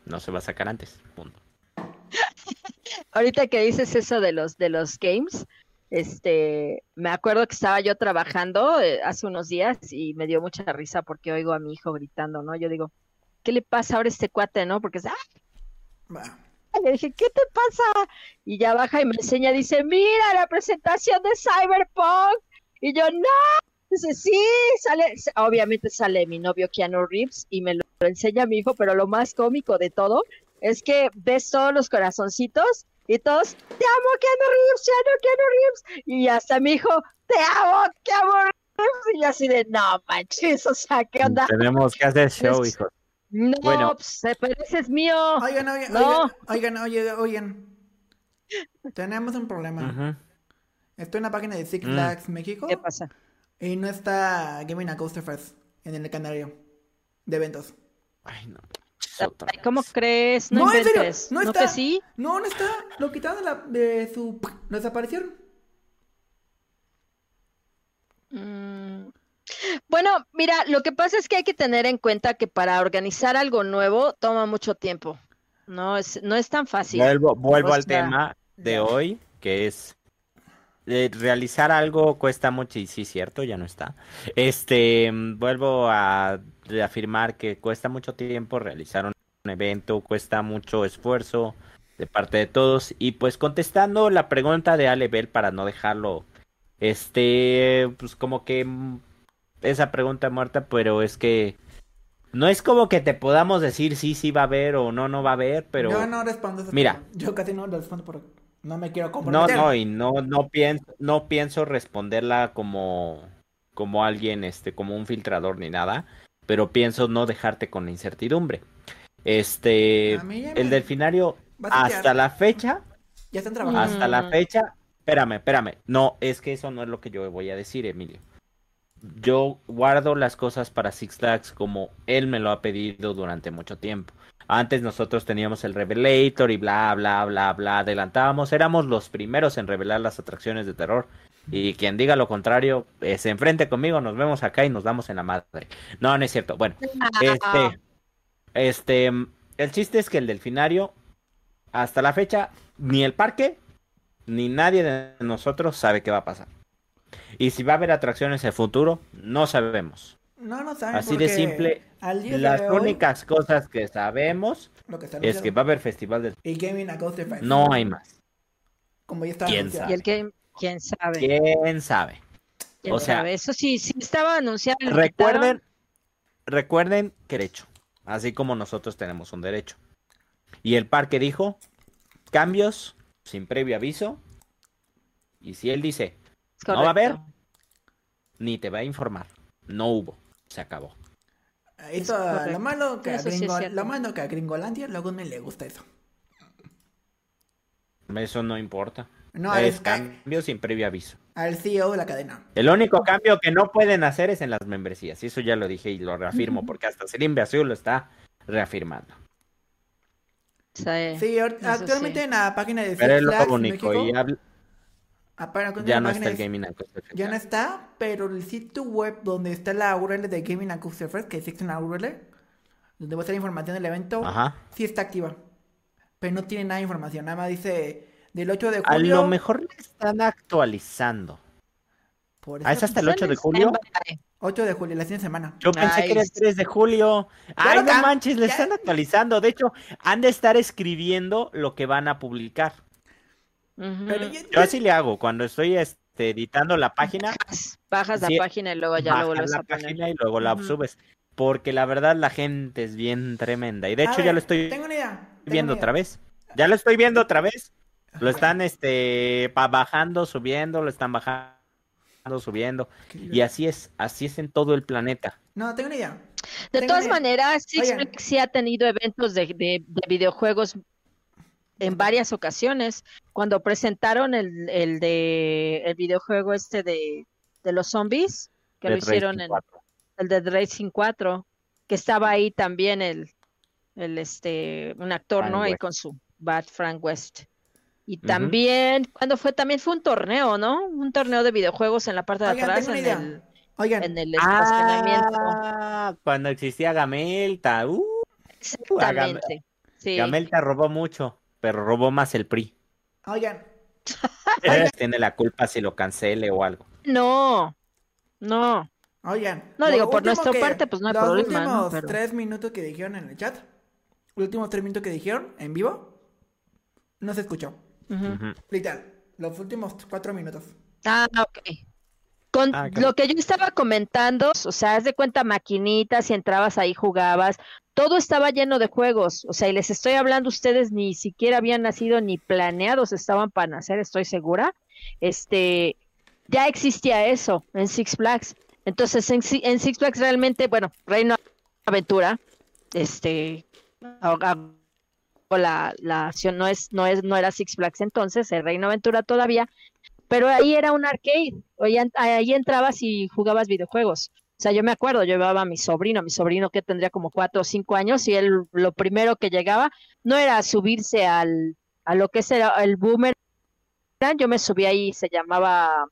[0.06, 1.02] no se va a sacar antes.
[1.15, 1.39] Punto.
[3.11, 5.48] Ahorita que dices eso de los de los games,
[5.89, 10.72] este, me acuerdo que estaba yo trabajando eh, hace unos días y me dio mucha
[10.73, 12.56] risa porque oigo a mi hijo gritando, ¿no?
[12.56, 12.91] Yo digo,
[13.41, 14.80] ¿qué le pasa ahora a este cuate, no?
[14.80, 16.51] Porque es, ¡ah!
[16.84, 18.10] Le dije, ¿qué te pasa?
[18.45, 22.43] Y ya baja y me enseña, dice, mira la presentación de Cyberpunk.
[22.80, 23.30] Y yo, no.
[23.89, 24.39] Dice, sí,
[24.80, 28.95] sale, obviamente sale mi novio Keanu Reeves y me lo, lo enseña mi hijo, pero
[28.95, 30.23] lo más cómico de todo
[30.61, 35.43] es que ves todos los corazoncitos y todos, te amo Keanu Reeves, te amo Keanu
[35.49, 36.03] Reeves.
[36.06, 38.52] Y hasta mi hijo, te amo Keanu Reeves.
[39.15, 41.45] Y así de, no manches, o sea, ¿qué onda?
[41.48, 42.88] Tenemos que hacer show, hijo.
[43.32, 43.95] No, Bueno.
[43.95, 45.16] pues, pero ese es mío.
[45.38, 46.32] Oigan, oigan, No.
[46.48, 47.66] oigan, oigan, oigan, oigan.
[48.94, 50.20] Tenemos un problema.
[50.98, 51.91] Estoy en la página de Six Mm.
[51.91, 53.10] Flags México ¿Qué pasa?
[53.60, 55.56] y no está Gaming a Coaster Fest
[55.86, 56.53] en el calendario
[57.26, 57.74] de eventos.
[58.26, 58.60] Ay, no.
[59.64, 60.52] ¿Cómo crees?
[60.52, 61.62] No, No, en serio, no ¿No está.
[61.62, 62.02] que sí?
[62.18, 62.68] No, no está.
[62.99, 64.40] Lo quitaron de, la, de su.
[64.70, 65.34] Lo desaparecieron.
[68.32, 69.10] Mm.
[69.88, 73.38] Bueno, mira, lo que pasa es que hay que tener en cuenta que para organizar
[73.38, 75.19] algo nuevo toma mucho tiempo.
[75.68, 76.99] No es, no es tan fácil.
[77.02, 79.95] Vuelvo, vuelvo al tema de hoy, que es
[80.88, 83.95] eh, realizar algo cuesta mucho y sí, cierto, ya no está.
[84.36, 89.14] Este, mm, vuelvo a reafirmar que cuesta mucho tiempo realizar un,
[89.44, 91.56] un evento, cuesta mucho esfuerzo
[91.98, 96.26] de parte de todos y pues contestando la pregunta de Ale Bell para no dejarlo,
[96.80, 98.99] este, pues como que mm,
[99.62, 101.56] esa pregunta muerta, pero es que
[102.34, 105.22] no es como que te podamos decir sí, sí va a haber o no, no
[105.24, 105.92] va a haber, pero...
[105.92, 106.94] Yo no respondo esa Mira.
[106.94, 107.18] pregunta.
[107.18, 108.28] Yo casi no respondo porque
[108.64, 109.56] no me quiero No, comprometer.
[109.58, 113.22] no, y no, no pienso, no pienso responderla como,
[113.74, 116.06] como alguien, este, como un filtrador ni nada,
[116.46, 118.62] pero pienso no dejarte con la incertidumbre.
[119.26, 121.38] Este, ya el me- delfinario,
[121.70, 122.82] hasta la fecha,
[123.32, 123.82] Ya están trabajando.
[123.94, 127.50] hasta la fecha, espérame, espérame, no, es que eso no es lo que yo voy
[127.50, 128.20] a decir, Emilio.
[129.02, 133.78] Yo guardo las cosas para Six Flags como él me lo ha pedido durante mucho
[133.78, 134.14] tiempo.
[134.48, 139.68] Antes nosotros teníamos el Revelator y bla, bla, bla, bla, adelantábamos, éramos los primeros en
[139.68, 141.07] revelar las atracciones de terror.
[141.49, 142.86] Y quien diga lo contrario,
[143.18, 145.68] se enfrente conmigo, nos vemos acá y nos damos en la madre.
[145.99, 146.57] No, no es cierto.
[146.57, 146.76] Bueno,
[147.22, 147.80] este,
[148.53, 149.11] este,
[149.57, 150.94] el chiste es que el delfinario,
[151.72, 153.57] hasta la fecha, ni el parque,
[154.26, 156.48] ni nadie de nosotros sabe qué va a pasar.
[157.38, 160.18] Y si va a haber atracciones en el futuro, no sabemos.
[160.38, 164.72] No, no saben Así de simple, Al día Las de hoy, únicas cosas que sabemos
[164.88, 166.34] lo que es que va a haber festival de...
[166.44, 167.44] Y Gaming Fest.
[167.44, 168.20] No hay más.
[169.06, 169.90] Como ya está ¿Quién anunciado.
[169.90, 171.20] Y el que, quién sabe.
[171.20, 172.22] ¿Quién sabe?
[172.82, 173.34] ¿Quién o sea, sabe?
[173.34, 174.78] Eso sí, sí estaba anunciado.
[174.80, 175.62] Recuerden, quitaron.
[176.46, 177.66] recuerden que derecho,
[178.06, 179.78] así como nosotros tenemos un derecho.
[180.64, 181.60] Y el parque dijo
[182.32, 184.20] cambios sin previo aviso.
[185.40, 186.16] Y si él dice
[186.68, 187.18] No va a haber.
[188.40, 189.28] ni te va a informar,
[189.68, 190.18] no hubo,
[190.48, 190.96] se acabó.
[191.92, 192.16] Eso,
[192.50, 195.24] lo malo que a Eso sí es Gringo, lo malo que a Gringolandia luego no
[195.24, 195.84] le gusta eso.
[198.16, 199.08] Eso no importa.
[199.34, 201.18] No, al, es cambio sin previo aviso.
[201.36, 202.44] al CEO de la cadena.
[202.54, 205.24] El único cambio que no pueden hacer es en las membresías.
[205.24, 208.10] Y eso ya lo dije y lo reafirmo porque hasta Selim Azul lo está
[208.46, 209.16] reafirmando.
[210.74, 211.40] Sí.
[211.64, 212.26] Actualmente sí.
[212.26, 213.90] en la página de Pero es lo único.
[213.90, 214.38] México, Y
[215.43, 217.45] aparte, ya no está el gaming and Coaster Ya no Fest.
[217.45, 221.38] está, pero el sitio web donde está la URL de Gaming and Coaster Fest, que
[221.38, 222.19] existe una URL,
[222.99, 224.55] donde va a estar información del evento, Ajá.
[224.76, 225.35] sí está activa.
[226.19, 229.15] Pero no tiene nada de información, nada más dice del 8 de A julio.
[229.15, 231.39] lo mejor le están actualizando.
[232.39, 233.68] por Ah, es hasta el Están 8 de julio.
[233.69, 234.19] standby.
[234.39, 235.53] 8 de julio, la siguiente semana.
[235.59, 236.39] Yo pensé que era el Nice.
[236.39, 237.27] 3 de julio.
[237.55, 239.39] Ay, no manches, le ya- están actualizando.
[239.41, 242.73] De hecho, han de estar escribiendo lo que van a publicar.
[244.08, 245.18] Pero Yo así le hago.
[245.18, 247.34] Cuando estoy este, editando la página,
[247.90, 249.82] Bajas, la Sí, página y luego ya lo bajas vuelves la a poner.
[249.84, 250.98] página y luego la subes.
[251.36, 253.90] Porque la verdad la gente es bien tremenda.
[253.90, 255.30] Y de A hecho ver, ya lo estoy Tengo una idea.
[255.44, 256.20] tengo viendo una otra vez.
[256.56, 257.72] Ya lo estoy viendo otra vez.
[258.20, 261.56] Lo están este pa- bajando, subiendo, lo están bajando,
[262.40, 262.90] subiendo.
[263.14, 265.40] Y así es, así es en todo el planeta.
[265.56, 266.18] No, tengo una idea.
[266.74, 267.94] De Tengo todas maneras, Six.
[267.94, 270.76] Flags sí ha tenido eventos de, de- de videojuegos
[271.82, 273.03] en varias ocasiones.
[273.34, 277.26] Cuando presentaron el, el de el videojuego este de,
[277.64, 279.84] de los zombies, que lo hicieron Racing en 4.
[280.18, 281.48] el de Racing 4,
[281.88, 283.32] que estaba ahí también el,
[283.95, 285.64] el este un actor, Frank ¿no?
[285.64, 287.44] Ahí con su Bad Frank West.
[288.06, 289.52] Y también, cuando fue?
[289.53, 290.86] También fue un torneo, ¿no?
[290.86, 293.18] Un torneo de videojuegos en la parte de Oigan, atrás, en idea.
[293.18, 293.41] el,
[293.78, 295.40] Oigan, en el estacionamiento.
[295.40, 297.88] Ah, cuando existía Gamelta.
[297.88, 298.03] Uh,
[298.60, 299.64] Exactamente.
[299.98, 300.18] Sí.
[300.18, 302.76] Gamelta robó mucho, pero robó más el PRI.
[303.28, 303.64] oigan,
[304.98, 306.86] Tiene la culpa si lo cancele o algo.
[307.06, 307.76] No,
[308.40, 308.90] no.
[309.24, 309.74] oigan.
[309.78, 311.72] No, digo, por último nuestra que- parte, pues no hay los problema, ¿no?
[311.86, 313.56] últimos Pero- tres minutos que dijeron en el chat,
[314.36, 316.20] los últimos tres minutos que dijeron en vivo,
[317.20, 317.74] no se escuchó.
[318.70, 320.64] Literal, los últimos cuatro minutos.
[321.06, 321.60] Ah, ok.
[322.52, 326.78] Con Ah, lo que yo estaba comentando, o sea, haz de cuenta maquinitas, si entrabas
[326.78, 327.57] ahí jugabas,
[327.94, 331.82] todo estaba lleno de juegos, o sea, y les estoy hablando, ustedes ni siquiera habían
[331.82, 334.73] nacido ni planeados estaban para nacer, estoy segura.
[335.19, 335.95] Este,
[336.48, 338.56] ya existía eso en Six Flags.
[338.86, 341.36] Entonces, en, en Six Flags realmente, bueno, Reino
[341.86, 342.40] Aventura,
[342.94, 343.65] este,
[345.57, 349.23] la, la acción no es, no es, no era Six Flags entonces, el Reino Aventura
[349.23, 349.69] todavía,
[350.32, 354.32] pero ahí era un arcade, ahí, en- ahí entrabas y jugabas videojuegos.
[354.34, 357.32] O sea, yo me acuerdo, yo llevaba a mi sobrino, mi sobrino que tendría como
[357.32, 359.91] cuatro o cinco años, y él lo primero que llegaba
[360.24, 361.76] no era subirse al,
[362.06, 363.36] a lo que es el, el boomer,
[364.38, 366.06] yo me subí ahí, se llamaba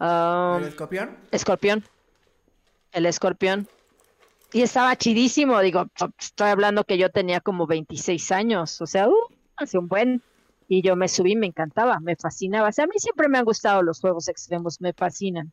[0.00, 1.16] um, ¿El escorpión?
[1.32, 1.84] Escorpión.
[2.92, 3.68] El escorpión.
[4.52, 5.84] Y estaba chidísimo, digo,
[6.18, 9.14] estoy hablando que yo tenía como 26 años, o sea, uh,
[9.56, 10.22] hace un buen.
[10.68, 12.68] Y yo me subí, me encantaba, me fascinaba.
[12.68, 15.52] O sea, a mí siempre me han gustado los juegos extremos, me fascinan.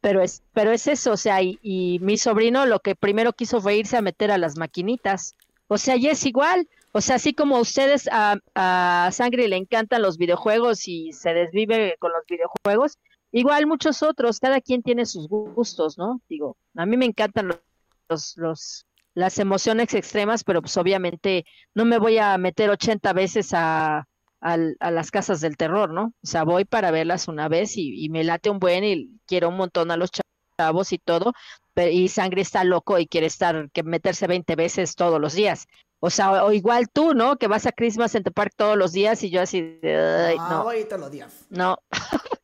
[0.00, 3.76] Pero es, pero es eso, o sea, y, mi sobrino lo que primero quiso fue
[3.76, 5.34] irse a meter a las maquinitas.
[5.66, 6.68] O sea, y es igual.
[6.92, 11.32] O sea, así como a ustedes a, a Sangre le encantan los videojuegos y se
[11.32, 12.98] desvive con los videojuegos,
[13.32, 16.20] igual muchos otros, cada quien tiene sus gustos, ¿no?
[16.28, 17.58] Digo, a mí me encantan los,
[18.08, 23.50] los, los- las emociones extremas, pero pues obviamente no me voy a meter 80 veces
[23.54, 24.06] a,
[24.40, 26.12] a las casas del terror, ¿no?
[26.22, 29.48] O sea, voy para verlas una vez y, y me late un buen y quiero
[29.48, 30.10] un montón a los
[30.58, 31.32] chavos y todo,
[31.72, 35.66] pero, y sangre está loco y quiere estar, que meterse 20 veces todos los días.
[36.00, 37.36] O sea, o, igual tú, ¿no?
[37.36, 39.96] Que vas a Christmas en the Park todos los días y yo así, de,
[40.28, 40.64] "Ay, no, no.
[40.64, 41.46] voy todos los días.
[41.48, 41.78] No.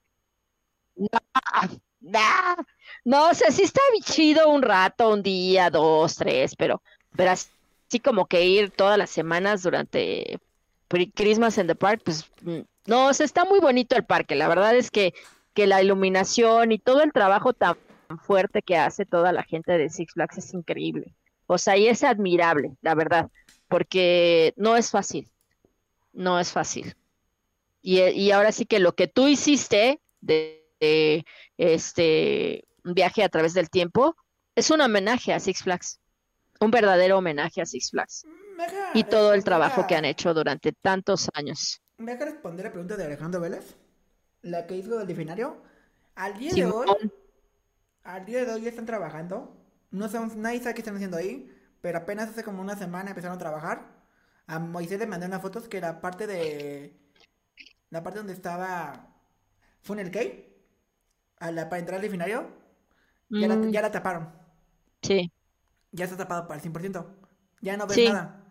[0.97, 1.09] no,
[2.01, 2.20] no,
[3.05, 6.82] no, o sea, sí está chido un rato, un día, dos, tres, pero,
[7.16, 10.39] pero así como que ir todas las semanas durante
[11.14, 14.35] Christmas in the Park, pues mm, no, o sea, está muy bonito el parque.
[14.35, 15.14] La verdad es que,
[15.55, 17.77] que la iluminación y todo el trabajo tan
[18.22, 21.14] fuerte que hace toda la gente de Six Flags es increíble.
[21.47, 23.31] O sea, y es admirable, la verdad,
[23.68, 25.28] porque no es fácil,
[26.12, 26.94] no es fácil.
[27.82, 31.24] Y, y ahora sí que lo que tú hiciste de, de,
[31.56, 34.16] este viaje a través del tiempo
[34.55, 36.01] es un homenaje a Six Flags,
[36.61, 38.24] un verdadero homenaje a Six Flags
[38.61, 41.82] deja y todo el trabajo que han hecho durante tantos años.
[41.98, 43.77] ¿Me deja responder la pregunta de Alejandro Vélez?
[44.43, 45.62] La que hizo del diccionario.
[46.15, 47.12] Al día de hoy,
[48.02, 49.57] al día de hoy están trabajando.
[49.90, 51.55] No sabemos, nadie sabe qué están haciendo ahí.
[51.81, 53.86] Pero apenas hace como una semana empezaron a trabajar.
[54.47, 56.94] A Moisés le mandé unas fotos que era parte de.
[57.90, 59.09] La parte donde estaba.
[59.82, 60.47] Funnel Key.
[61.39, 62.48] A la, para entrar al diccionario.
[63.31, 63.70] Ya, la, Mm.
[63.70, 64.32] ya la taparon.
[65.02, 65.31] sí,
[65.93, 67.07] Ya está tapado para el 100%.
[67.62, 68.44] Ya no ves Sí, nada.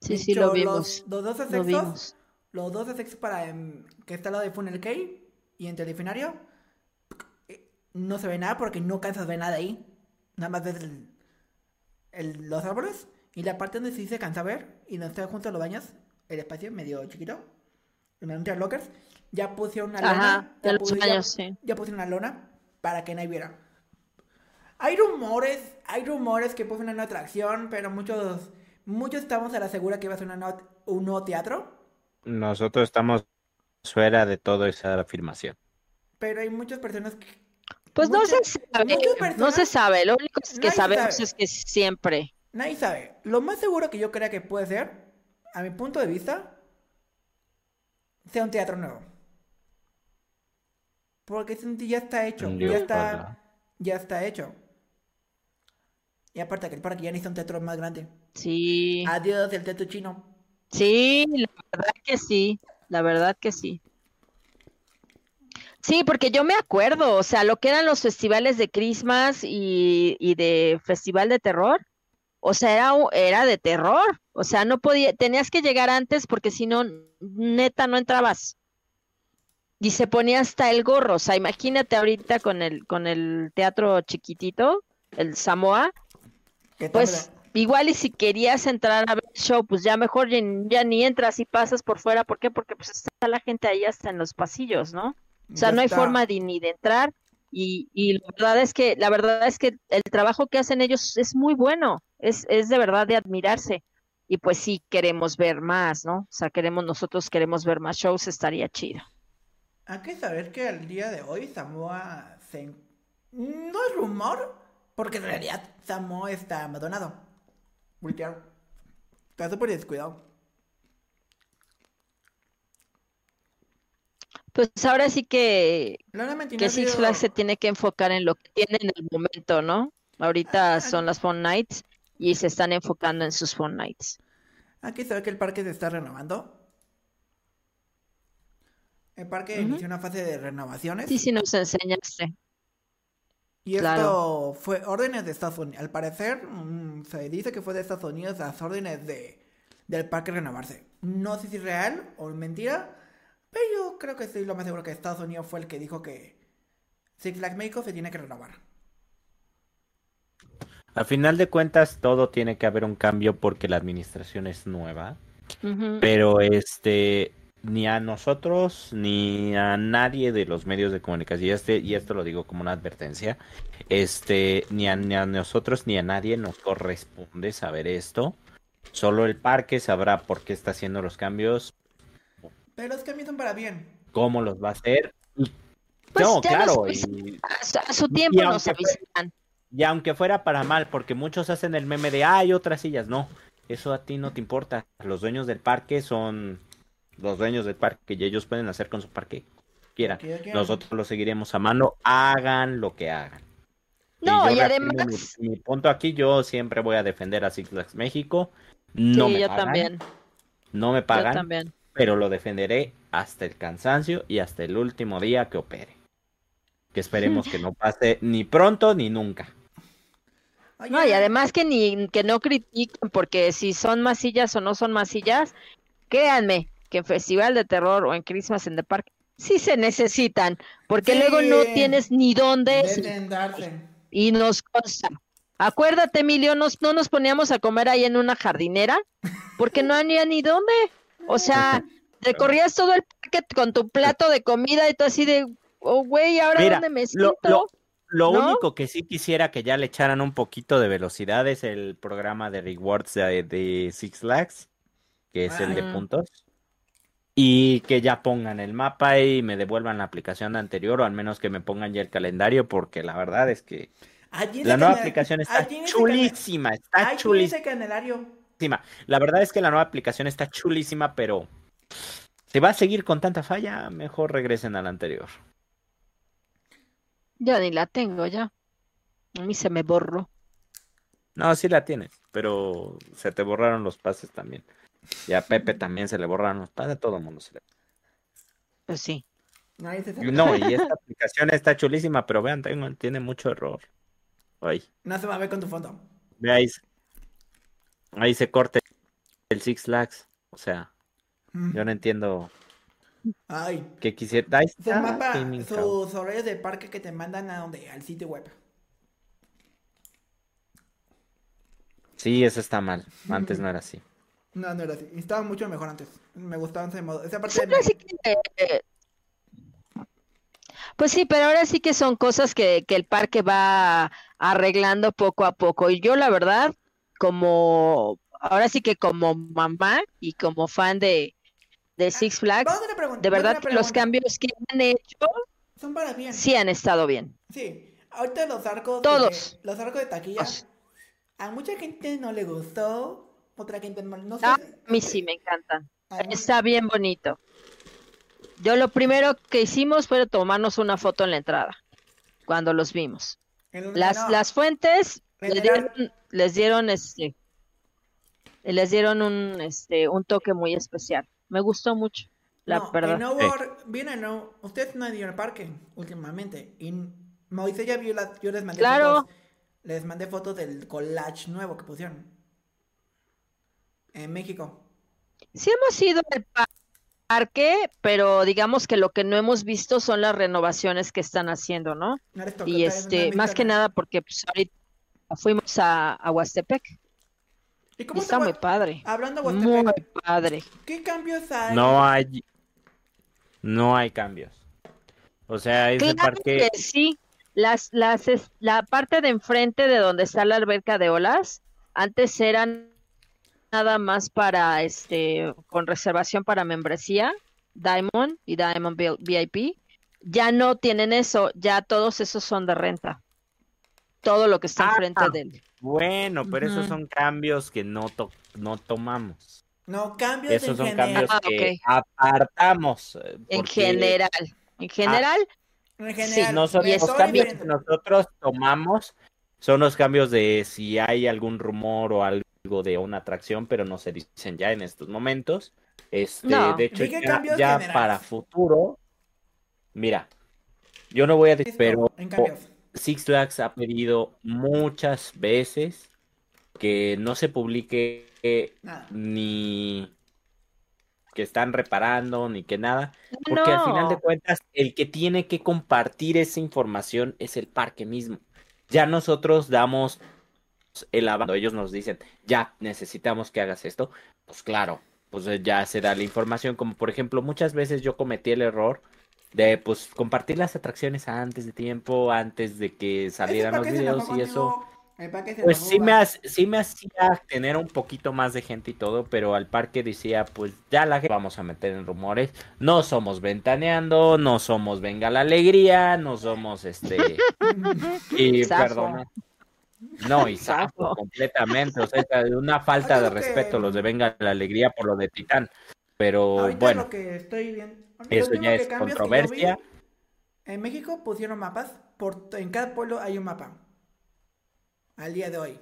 [0.00, 1.04] sí, sí, lo vimos.
[1.06, 2.16] Los, los dos Lo efectos, vimos.
[2.52, 5.24] los dos efectos para em, que está al lado de Funnel Key
[5.58, 6.34] y entre el delfinario,
[7.48, 9.84] eh, no se ve nada porque no cansas de ver nada ahí.
[10.36, 11.08] Nada más ves el-
[12.12, 15.48] el- los árboles y la parte donde sí se cansa ver y donde está junto
[15.48, 15.92] a los baños,
[16.28, 17.38] el espacio medio chiquito,
[18.20, 18.90] en los lockers,
[19.30, 20.58] ya pusieron una Ajá, lona.
[20.62, 21.56] ya los pusi- ya- baños, sí.
[21.62, 23.58] ya pusieron una lona para que nadie viera.
[24.78, 28.50] Hay rumores, hay rumores que puede ser una nueva atracción, pero muchos,
[28.84, 31.76] muchos estamos a la segura que va a ser una nueva- un nuevo teatro.
[32.24, 33.26] Nosotros estamos
[33.84, 35.56] fuera de toda esa afirmación.
[36.18, 37.26] Pero hay muchas personas que...
[37.92, 40.04] Pues no muchas- se sabe, muchas no personas- se sabe.
[40.04, 41.24] Lo único que Nadie sabemos sabe.
[41.24, 42.34] es que siempre.
[42.52, 43.14] Nadie sabe.
[43.24, 44.90] Lo más seguro que yo crea que puede ser,
[45.54, 46.56] a mi punto de vista,
[48.30, 49.00] sea un teatro nuevo.
[51.28, 51.56] Porque
[51.86, 53.38] ya está hecho, ya está,
[53.78, 54.54] ya está hecho.
[56.32, 58.08] Y aparte que el parque ya necesita un teatro más grande.
[58.34, 60.12] Sí, Adiós el teatro chino.
[60.70, 63.82] sí, la verdad que sí, la verdad que sí.
[65.82, 70.16] Sí, porque yo me acuerdo, o sea, lo que eran los festivales de Christmas y,
[70.20, 71.80] y de festival de terror,
[72.40, 76.26] o sea, era, un- era de terror, o sea, no podía, tenías que llegar antes
[76.28, 76.84] porque si no,
[77.20, 78.57] neta, no entrabas.
[79.80, 84.00] Y se ponía hasta el gorro, o sea, imagínate ahorita con el, con el teatro
[84.02, 84.82] chiquitito,
[85.12, 85.92] el Samoa,
[86.92, 90.38] Pues, igual y si querías entrar a ver el show, pues ya mejor ya,
[90.68, 92.24] ya ni entras y pasas por fuera.
[92.24, 92.50] ¿Por qué?
[92.50, 95.16] Porque pues está la gente ahí hasta en los pasillos, ¿no?
[95.52, 95.96] O sea, Ya no hay está.
[95.96, 97.12] forma de, ni de entrar
[97.50, 101.16] y, y la verdad es que la verdad es que el trabajo que hacen ellos
[101.16, 103.82] es muy bueno, es, es de verdad de admirarse
[104.28, 106.18] y pues sí queremos ver más, ¿no?
[106.20, 109.00] O sea, queremos nosotros queremos ver más shows, estaría chido.
[109.88, 112.66] Hay que saber que al día de hoy Samoa se...
[113.32, 114.54] No es rumor,
[114.94, 117.14] porque en realidad Samoa está abandonado.
[118.00, 118.42] Voltear.
[119.30, 120.22] Está súper descuidado.
[124.52, 125.98] Pues ahora sí que,
[126.58, 129.92] que Six Flags se tiene que enfocar en lo que tiene en el momento, ¿no?
[130.18, 130.80] Ahorita Ah.
[130.80, 131.84] son las Fun Nights
[132.18, 134.18] y se están enfocando en sus Fun Nights.
[134.80, 136.57] Hay que saber que el parque se está renovando.
[139.18, 141.08] El parque inició una fase de renovaciones.
[141.08, 142.32] Sí, sí nos enseñaste.
[143.64, 144.56] Y esto Claro.
[144.58, 145.80] fue órdenes de Estados Unidos.
[145.80, 149.44] Al parecer, mm, se dice que fue de Estados Unidos las órdenes de,
[149.88, 150.84] del parque renovarse.
[151.02, 152.96] No sé si es real o mentira,
[153.50, 156.00] pero yo creo que sí, lo más seguro que Estados Unidos fue el que dijo
[156.00, 156.38] que
[157.16, 158.52] Six Flags México se tiene que renovar.
[160.94, 165.16] Al final de cuentas, todo tiene que haber un cambio porque la administración es nueva.
[166.00, 167.32] Pero este,
[167.62, 172.14] ni a nosotros, ni a nadie de los medios de comunicación, y, este, y esto
[172.14, 173.36] lo digo como una advertencia,
[173.88, 178.34] este, ni a, ni a nosotros ni a nadie nos corresponde saber esto.
[178.92, 181.74] Solo el parque sabrá por qué está haciendo los cambios,
[182.74, 183.86] Pero los cambios son para bien.
[184.12, 185.14] cómo los va a hacer.
[185.36, 185.50] Y-
[186.12, 187.38] Pues no, nos claro, y,
[187.86, 189.30] A su- tiempo Y nos avisan.
[189.70, 193.28] y aunque fuera para mal, porque muchos hacen el meme de, hay otras sillas, no,
[193.68, 194.86] eso a ti no te importa.
[195.04, 196.60] Los dueños del parque son
[197.20, 199.44] los dueños del parque y ellos pueden hacer con su parque
[199.98, 200.18] quieran.
[200.54, 203.42] Nosotros lo seguiremos amando, hagan lo que hagan.
[204.20, 207.94] No, y además, Mi, mi punto aquí, yo siempre voy a defender a Six Flags
[207.96, 208.50] México.
[208.94, 209.98] No sí, me yo pagan, también,
[210.72, 211.72] no me yo pagan, también.
[211.92, 215.96] pero lo defenderé hasta el cansancio y hasta el último día que opere.
[216.92, 219.52] Que esperemos que no pase ni pronto ni nunca.
[220.90, 224.92] No, y además que ni que no critiquen porque si son masillas o no son
[224.92, 225.54] masillas,
[226.08, 229.06] créanme que en Festival de Terror o en Christmas en the Park
[229.36, 230.58] sí se necesitan,
[230.88, 231.18] porque Sí.
[231.18, 232.82] luego no tienes ni dónde
[233.28, 233.80] darse.
[234.10, 235.08] y nos consta.
[235.58, 238.98] Acuérdate, Emilio, nos, no nos poníamos a comer ahí en una jardinera
[239.58, 240.72] porque no había ni dónde.
[241.26, 241.84] O sea,
[242.20, 245.46] recorrías todo el parque con tu plato de comida y tú así de,
[245.80, 247.36] oh, güey, ¿ahora Mira, dónde me lo, siento?
[247.42, 247.66] lo-
[248.10, 248.46] lo ¿No?
[248.50, 252.50] único que sí quisiera que ya le echaran un poquito de velocidad es el programa
[252.50, 254.68] de rewards de, de Six Flags,
[255.32, 255.92] que es el de Ah.
[255.92, 256.30] puntos.
[257.40, 261.38] Y que ya pongan el mapa y me devuelvan la aplicación anterior, o al menos
[261.38, 263.90] que me pongan ya el calendario, porque la verdad es que
[264.32, 268.82] Allí la nueva aplicación está allí chulísima, está allí chulísima.
[269.06, 271.46] La verdad es que la nueva aplicación está chulísima, pero
[272.46, 275.28] si va a seguir con tanta falla, mejor regresen a la anterior.
[277.38, 278.52] Ya ni la tengo ya.
[279.38, 280.28] A mí se me borró.
[281.36, 284.64] No, sí la tienes, pero se te borraron los pases también.
[285.26, 287.60] Y a Pepe también se le borraron los pases, a todo el mundo se le
[288.86, 289.24] Pues sí.
[289.78, 293.80] No, y esta aplicación está chulísima, pero vean, tengo- tiene mucho error.
[294.60, 296.00] Ahí, No se va a ver con tu fondo.
[296.40, 296.80] ve ahí, se-
[298.12, 298.80] ahí se corta
[299.50, 300.26] el Six Flags.
[300.50, 300.90] O sea,
[301.52, 301.76] Mm.
[301.76, 302.50] yo no entiendo
[303.46, 303.86] Ay.
[304.00, 304.58] qué quisiera.
[304.58, 305.34] Ahí Su está, mapa,
[305.66, 308.50] sus horarios del parque que te mandan a donde, al sitio web.
[312.16, 313.06] Sí, eso está mal.
[313.28, 314.02] Antes no era así.
[314.58, 315.08] No, no era así.
[315.16, 316.08] Estaba mucho mejor antes.
[316.34, 317.22] Me gustaba ese modo.
[317.22, 317.88] Esa parte Pues
[318.56, 318.82] que,
[320.96, 325.44] pues sí, pero ahora sí que son cosas que, que el parque va arreglando poco
[325.44, 325.90] a poco.
[325.90, 326.74] Y yo, la verdad,
[327.18, 331.36] como, ahora sí que como mamá y como fan de,
[331.96, 335.18] de Six Flags, pregunta, de verdad que los cambios que han hecho
[335.80, 336.34] Son para bien.
[336.34, 337.38] sí han estado bien.
[337.52, 337.94] Sí.
[338.10, 339.02] Ahorita los arcos.
[339.02, 339.58] Todos.
[339.62, 340.44] De, los arcos de taquilla.
[341.38, 343.27] A mucha gente no le gustó.
[343.58, 344.46] Otra gente no, no sé.
[344.46, 344.56] Ah,
[344.86, 345.90] a mí sí me encantan.
[346.10, 347.38] A mí- Está bien bonito.
[348.62, 351.76] Yo lo primero que hicimos fue tomarnos una foto en la entrada,
[352.46, 353.38] cuando los vimos.
[353.72, 355.90] el- Las, no, las fuentes En les dieron,
[356.30, 357.36] les dieron este
[358.64, 361.28] les dieron un este un toque muy especial.
[361.48, 362.24] Me gustó mucho,
[362.64, 363.12] la no, verdad.
[363.12, 364.48] En No Sí.
[364.62, 366.74] Ustedes no han ido al parque últimamente.
[366.78, 366.92] Y
[367.50, 369.22] Moisés ya vio las, yo les mandé Claro.
[369.22, 369.34] fotos.
[369.84, 372.26] Les mandé fotos del collage nuevo que pusieron.
[374.14, 374.80] En México.
[375.54, 376.64] Sí hemos ido al pa-
[377.26, 381.94] parque, pero digamos que lo que no hemos visto son las renovaciones que están haciendo,
[381.94, 382.18] ¿no?
[382.66, 383.88] Y este, más que nada.
[383.88, 384.72] porque pues ahorita
[385.36, 386.82] fuimos a, a Huastepec
[388.00, 389.02] ¿Y cómo Está muy padre.
[389.04, 390.62] Hablando Muy Huastepec, padre.
[390.86, 391.74] ¿qué cambios hay?
[391.74, 392.44] No hay,
[393.60, 394.52] no hay cambios.
[395.48, 397.18] O sea, ese Claro parque, que sí.
[397.54, 401.62] Las, las, es- la parte de enfrente de donde está la alberca de olas,
[401.92, 402.88] antes eran
[403.72, 407.32] nada más para, este, con reservación para membresía,
[407.74, 409.78] Diamond y Diamond Vi- VIP.
[410.20, 413.22] Ya no tienen eso, ya todos esos son de renta.
[414.20, 414.90] Todo lo que está Ah.
[414.90, 415.62] enfrente del.
[415.80, 419.64] bueno, pero esos son cambios que no, to- no tomamos.
[419.86, 421.26] No, cambios Esos en son general.
[421.28, 423.16] cambios Ah, que apartamos.
[423.48, 424.28] En general.
[424.80, 425.48] En general,
[426.00, 429.14] En Sí, nosotros- me los cambios que nosotros tomamos
[429.58, 432.42] son los cambios de si hay algún rumor o algo
[432.82, 435.72] de una atracción, pero no se dicen ya en estos momentos.
[436.10, 436.76] Este, No.
[436.76, 438.98] de hecho, ya, para futuro,
[439.94, 440.28] mira,
[441.10, 442.10] yo no voy a decir, pero.
[442.94, 446.10] Six Flags ha pedido muchas veces
[446.78, 448.26] que no se publique
[448.82, 449.06] Nada.
[449.10, 450.12] ni
[451.34, 453.12] que están reparando ni que nada,
[453.48, 458.04] porque al final de cuentas el que tiene que compartir esa información es el parque
[458.06, 458.40] mismo.
[458.88, 460.20] Ya nosotros damos
[461.12, 464.10] el avance, ellos nos dicen, ya necesitamos que hagas esto,
[464.46, 465.00] pues claro,
[465.30, 468.62] pues eh, ya se da la información, como por ejemplo muchas veces yo cometí el
[468.62, 469.02] error
[469.52, 474.42] de pues compartir las atracciones antes de tiempo, antes de que salieran los videos y
[474.42, 474.70] eso.
[475.16, 478.94] contigo, se Pues sí me, sí me hacía tener un poquito más de gente y
[478.94, 482.50] todo, pero al parque decía, pues ya la gente vamos a meter en rumores.
[482.78, 487.36] No somos ventaneando, no somos venga la alegría, no somos este...
[488.36, 489.12] y Zafo.
[490.28, 490.56] No, y
[491.16, 492.00] completamente.
[492.00, 492.22] O sea,
[492.56, 495.28] una falta Ahorita de lo que- respeto los de venga la alegría por lo de
[495.28, 495.68] Titán.
[496.16, 497.84] Pero Ahorita bueno, lo que estoy lo
[498.30, 499.78] eso ya es que controversia.
[500.64, 501.94] en México pusieron mapas.
[502.16, 503.76] Por, en cada pueblo hay un mapa.
[505.16, 505.80] Al día de hoy.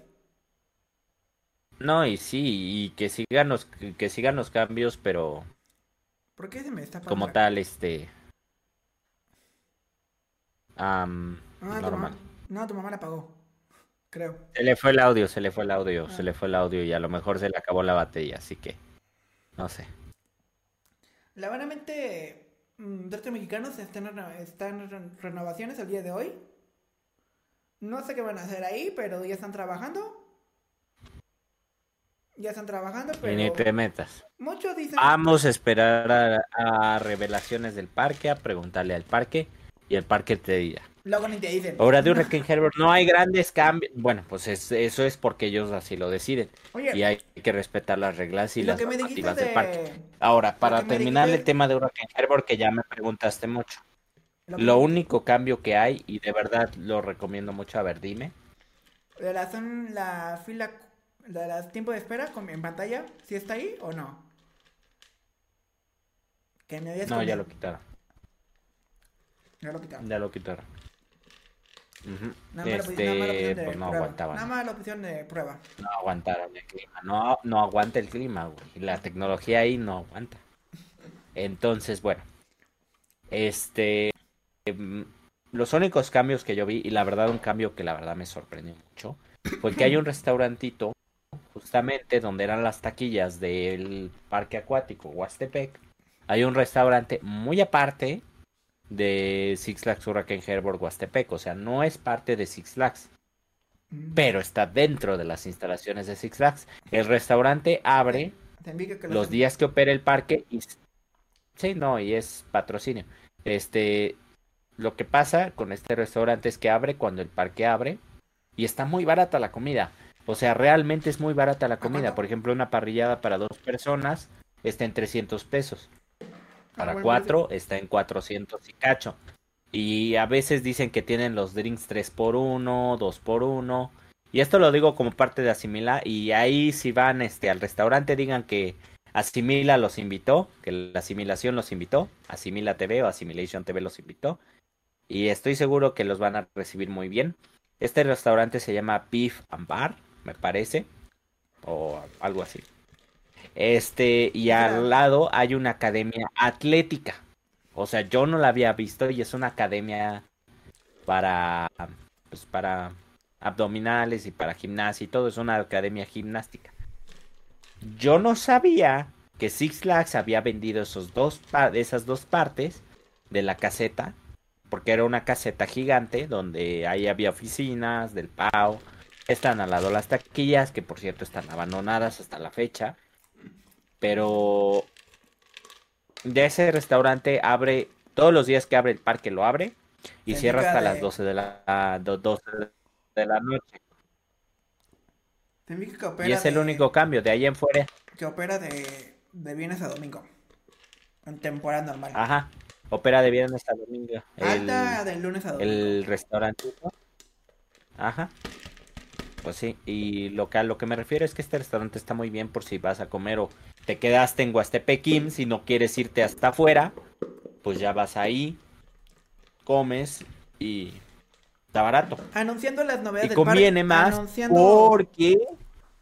[1.78, 2.40] No, y sí,
[2.84, 5.44] y que sigan los, que sigan los cambios, pero
[6.34, 8.08] ¿Por qué se me está como tal, este...
[10.76, 11.06] Ah,
[11.60, 12.16] tu mamá,
[12.48, 13.35] no, tu mamá la apagó.
[14.16, 14.34] Creo.
[14.54, 16.82] Se le fue el audio, se le fue el audio, se le fue el audio
[16.82, 18.74] y a lo mejor se le acabó la batería, así que
[19.58, 19.86] no sé.
[21.34, 22.48] La verdaderamente,
[22.78, 26.32] mm, Dretes Mexicanos están, en están renovaciones el día de hoy.
[27.80, 30.00] No sé qué van a hacer ahí, pero ya están trabajando.
[32.36, 34.24] Ya están trabajando, Y ni pero te metas.
[34.38, 34.96] muchos dicen...
[34.96, 36.10] Vamos a esperar
[36.56, 39.46] a, a revelaciones del parque, a preguntarle al parque
[39.90, 40.82] y el parque te dirá.
[41.06, 41.76] Luego ni te dicen.
[41.78, 43.92] De Herbert no hay grandes cambios.
[43.94, 47.96] Bueno, pues es- eso es porque ellos así lo deciden Oye, y hay que respetar
[47.96, 49.78] las reglas y las normativas del parque.
[49.78, 49.92] de...
[50.18, 53.78] Ahora, para terminar dijiste- el tema de Hurricane Herbert, que ya me preguntaste mucho.
[54.48, 58.32] Lo, único cambio que hay, y de verdad lo recomiendo mucho, a ver, dime.
[59.20, 60.72] de la, son la fila,
[61.26, 64.18] de las tiempo de espera con- en pantalla, si está ahí o no.
[66.66, 67.78] Que me habías No, ya lo quitaron.
[69.60, 70.08] Ya lo quitaron.
[70.08, 70.64] Ya lo quitaron.
[72.06, 73.96] Nada más, nada Este, de pues no prueba.
[73.96, 74.36] aguantaban.
[74.36, 75.58] Nada más la opción de prueba.
[75.78, 77.00] No aguantaron el clima.
[77.02, 78.84] No, no aguanta el clima, güey.
[78.84, 80.38] La tecnología ahí no aguanta.
[81.34, 82.22] Entonces, bueno.
[83.30, 84.10] Este.
[84.66, 85.04] em,
[85.52, 88.26] los únicos cambios que yo vi, y la verdad, un cambio que la verdad me
[88.26, 89.16] sorprendió mucho,
[89.60, 90.92] fue que hay un restaurantito,
[91.54, 95.78] justamente donde eran las taquillas del parque acuático Huastepec.
[96.26, 98.22] Hay un restaurante muy aparte
[98.88, 101.32] de Six Flags Hurricane Herbert Huastepec.
[101.32, 103.10] O sea, no es parte de Six Flags
[103.90, 104.14] Mm.
[104.14, 106.68] pero está dentro de las instalaciones de Six Flags.
[106.90, 108.32] El restaurante abre
[108.64, 110.60] que los días que opera el parque y
[111.54, 113.04] sí, no, y es patrocinio.
[113.44, 114.16] Este,
[114.76, 117.98] lo que pasa con este restaurante es que abre cuando el parque abre
[118.56, 119.92] y está muy barata la comida.
[120.26, 122.16] O sea, realmente es muy barata la comida.
[122.16, 124.28] Por ejemplo, una parrillada para dos personas
[124.64, 125.88] está en 300 pesos.
[126.76, 129.16] Para Ah, bueno, cuatro está en 400 y cacho.
[129.72, 133.90] Y a veces dicen que tienen los drinks 3 por 1 2 por 1
[134.32, 136.00] Y esto lo digo como parte de Asimila.
[136.04, 138.76] Y ahí si van este, al restaurante digan que
[139.12, 142.08] Asimila los invitó, que la asimilación los invitó.
[142.28, 144.38] Asimila TV o Assimilation TV los invitó.
[145.08, 147.34] Y estoy seguro que los van a recibir muy bien.
[147.80, 150.84] Este restaurante se llama Beef and Bar, me parece.
[151.64, 152.60] O algo así.
[153.56, 157.14] Este, y al lado hay una academia atlética.
[157.74, 160.22] O sea, yo no la había visto y es una academia
[161.06, 161.70] para,
[162.28, 162.92] pues para
[163.40, 165.28] abdominales y para gimnasia y todo.
[165.28, 166.70] Es una academia gimnástica.
[167.98, 169.08] Yo no sabía
[169.38, 171.40] que Six Flags había vendido esos dos
[171.72, 172.82] esas dos partes
[173.30, 174.12] de la caseta.
[174.68, 178.80] Porque era una caseta gigante donde ahí había oficinas del PAO
[179.28, 182.96] Están al lado las taquillas, que por cierto están abandonadas hasta la fecha.
[184.08, 184.84] Pero
[186.22, 189.72] de ese restaurante abre todos los días que abre el parque lo abre
[190.24, 192.42] y cierra hasta de- las 12 de la a- do- 12
[193.16, 193.80] de la noche.
[195.66, 197.84] Que opera Y es el único cambio, de ahí en fuera.
[198.16, 200.24] Que opera de, de viernes a domingo.
[201.24, 202.12] En temporada normal.
[202.14, 202.48] Ajá.
[202.90, 204.22] Opera de viernes a domingo.
[204.40, 205.72] Alta El, de lunes a domingo.
[205.72, 206.92] el restaurantito.
[207.98, 208.28] Ajá.
[209.46, 212.14] Pues sí, y lo que a lo que me refiero es que este restaurante está
[212.14, 213.48] muy bien por si vas a comer o
[213.84, 216.92] te quedaste en Huastepequín, si no quieres irte hasta afuera,
[217.62, 218.58] pues ya vas ahí,
[219.62, 220.24] comes
[220.58, 220.94] y
[221.68, 222.18] está barato.
[222.34, 224.56] Anunciando las novedades Y del conviene más Anunciando
[224.88, 225.38] porque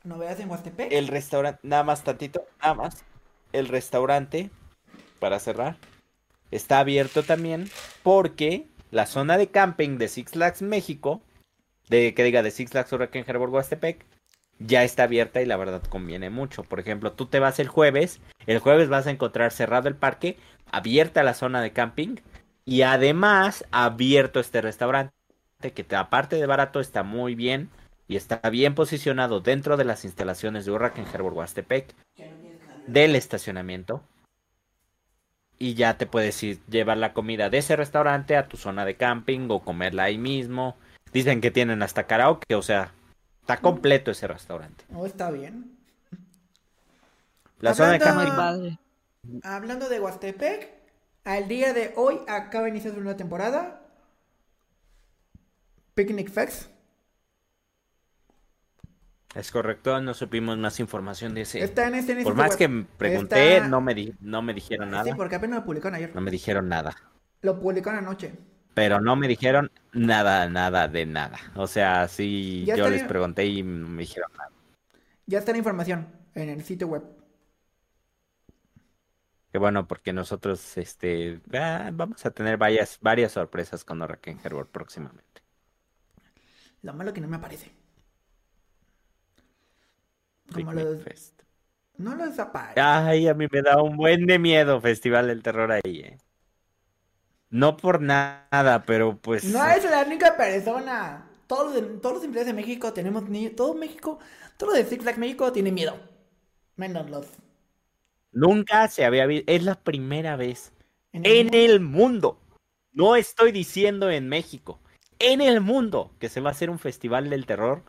[0.05, 0.91] novedades en Huastepec.
[0.91, 3.05] el restaurante, nada más tantito, nada más,
[3.53, 4.49] el restaurante,
[5.19, 5.77] para cerrar,
[6.51, 7.69] está abierto también
[8.03, 11.21] porque la zona de camping de Six Flags México,
[11.89, 14.05] de que diga de Six Flags Hurricane Harbor Huastepec,
[14.59, 16.63] ya está abierta y la verdad conviene mucho.
[16.63, 20.37] Por ejemplo, tú te vas el jueves, el jueves vas a encontrar cerrado el parque,
[20.71, 22.17] abierta la zona de camping
[22.65, 25.13] y además abierto este restaurante
[25.75, 27.71] que te- aparte de barato está muy bien
[28.09, 31.95] y está bien posicionado dentro de las instalaciones de Hurricane Harbor Huastepec
[32.87, 34.03] del estacionamiento
[35.59, 38.97] y ya te puedes ir llevar la comida de ese restaurante a tu zona de
[38.97, 40.77] camping o comerla ahí mismo.
[41.15, 42.93] Dicen que tienen hasta karaoke, o sea,
[43.41, 44.85] está completo ese restaurante.
[44.95, 45.79] Oh, está bien.
[47.61, 48.79] La zona de padre.
[49.45, 50.71] Hablando de Huastepec,
[51.25, 53.81] al día de hoy acaba de iniciar su nueva temporada.
[55.95, 56.71] Picnic Fest.
[59.37, 61.63] es correcto, no supimos más información de ese.
[61.63, 62.59] Está en este en Por este más web.
[62.59, 65.17] que pregunté, Está- no me di- no me dijeron Sí, nada.
[65.17, 66.15] porque apenas lo publicaron ayer.
[66.15, 66.95] No me dijeron nada.
[67.41, 68.35] Lo publicaron anoche.
[68.75, 71.39] Pero no me dijeron nada, nada de nada.
[71.55, 74.51] O sea, sí, Ya yo les pregunté y no me dijeron nada.
[75.27, 77.05] Ya está la información en el sitio web.
[79.53, 84.69] Que bueno, porque nosotros este ah, vamos a tener varias, varias sorpresas con Hurricane Herbert
[84.69, 85.43] próximamente.
[86.83, 87.71] Lo malo que no me aparece.
[90.53, 91.03] Como los...
[91.03, 91.43] Fest.
[91.97, 92.81] No los aparece.
[92.81, 96.19] Ay, a mí me da un buen de miedo Festival del Terror ahí, eh.
[97.55, 101.31] No por nada, pero pues No es la única persona.
[101.47, 104.19] Todos, los- todos los empleados de México tenemos ni todo México,
[104.57, 105.97] todo lo de Six Flags México tiene miedo.
[106.77, 107.27] Menos los.
[108.33, 109.45] nunca se había visto.
[109.53, 110.73] Es la primera vez
[111.13, 112.41] En el mundo.
[112.93, 114.81] No estoy diciendo en México.
[115.21, 117.83] En el mundo que se va a hacer un festival del terror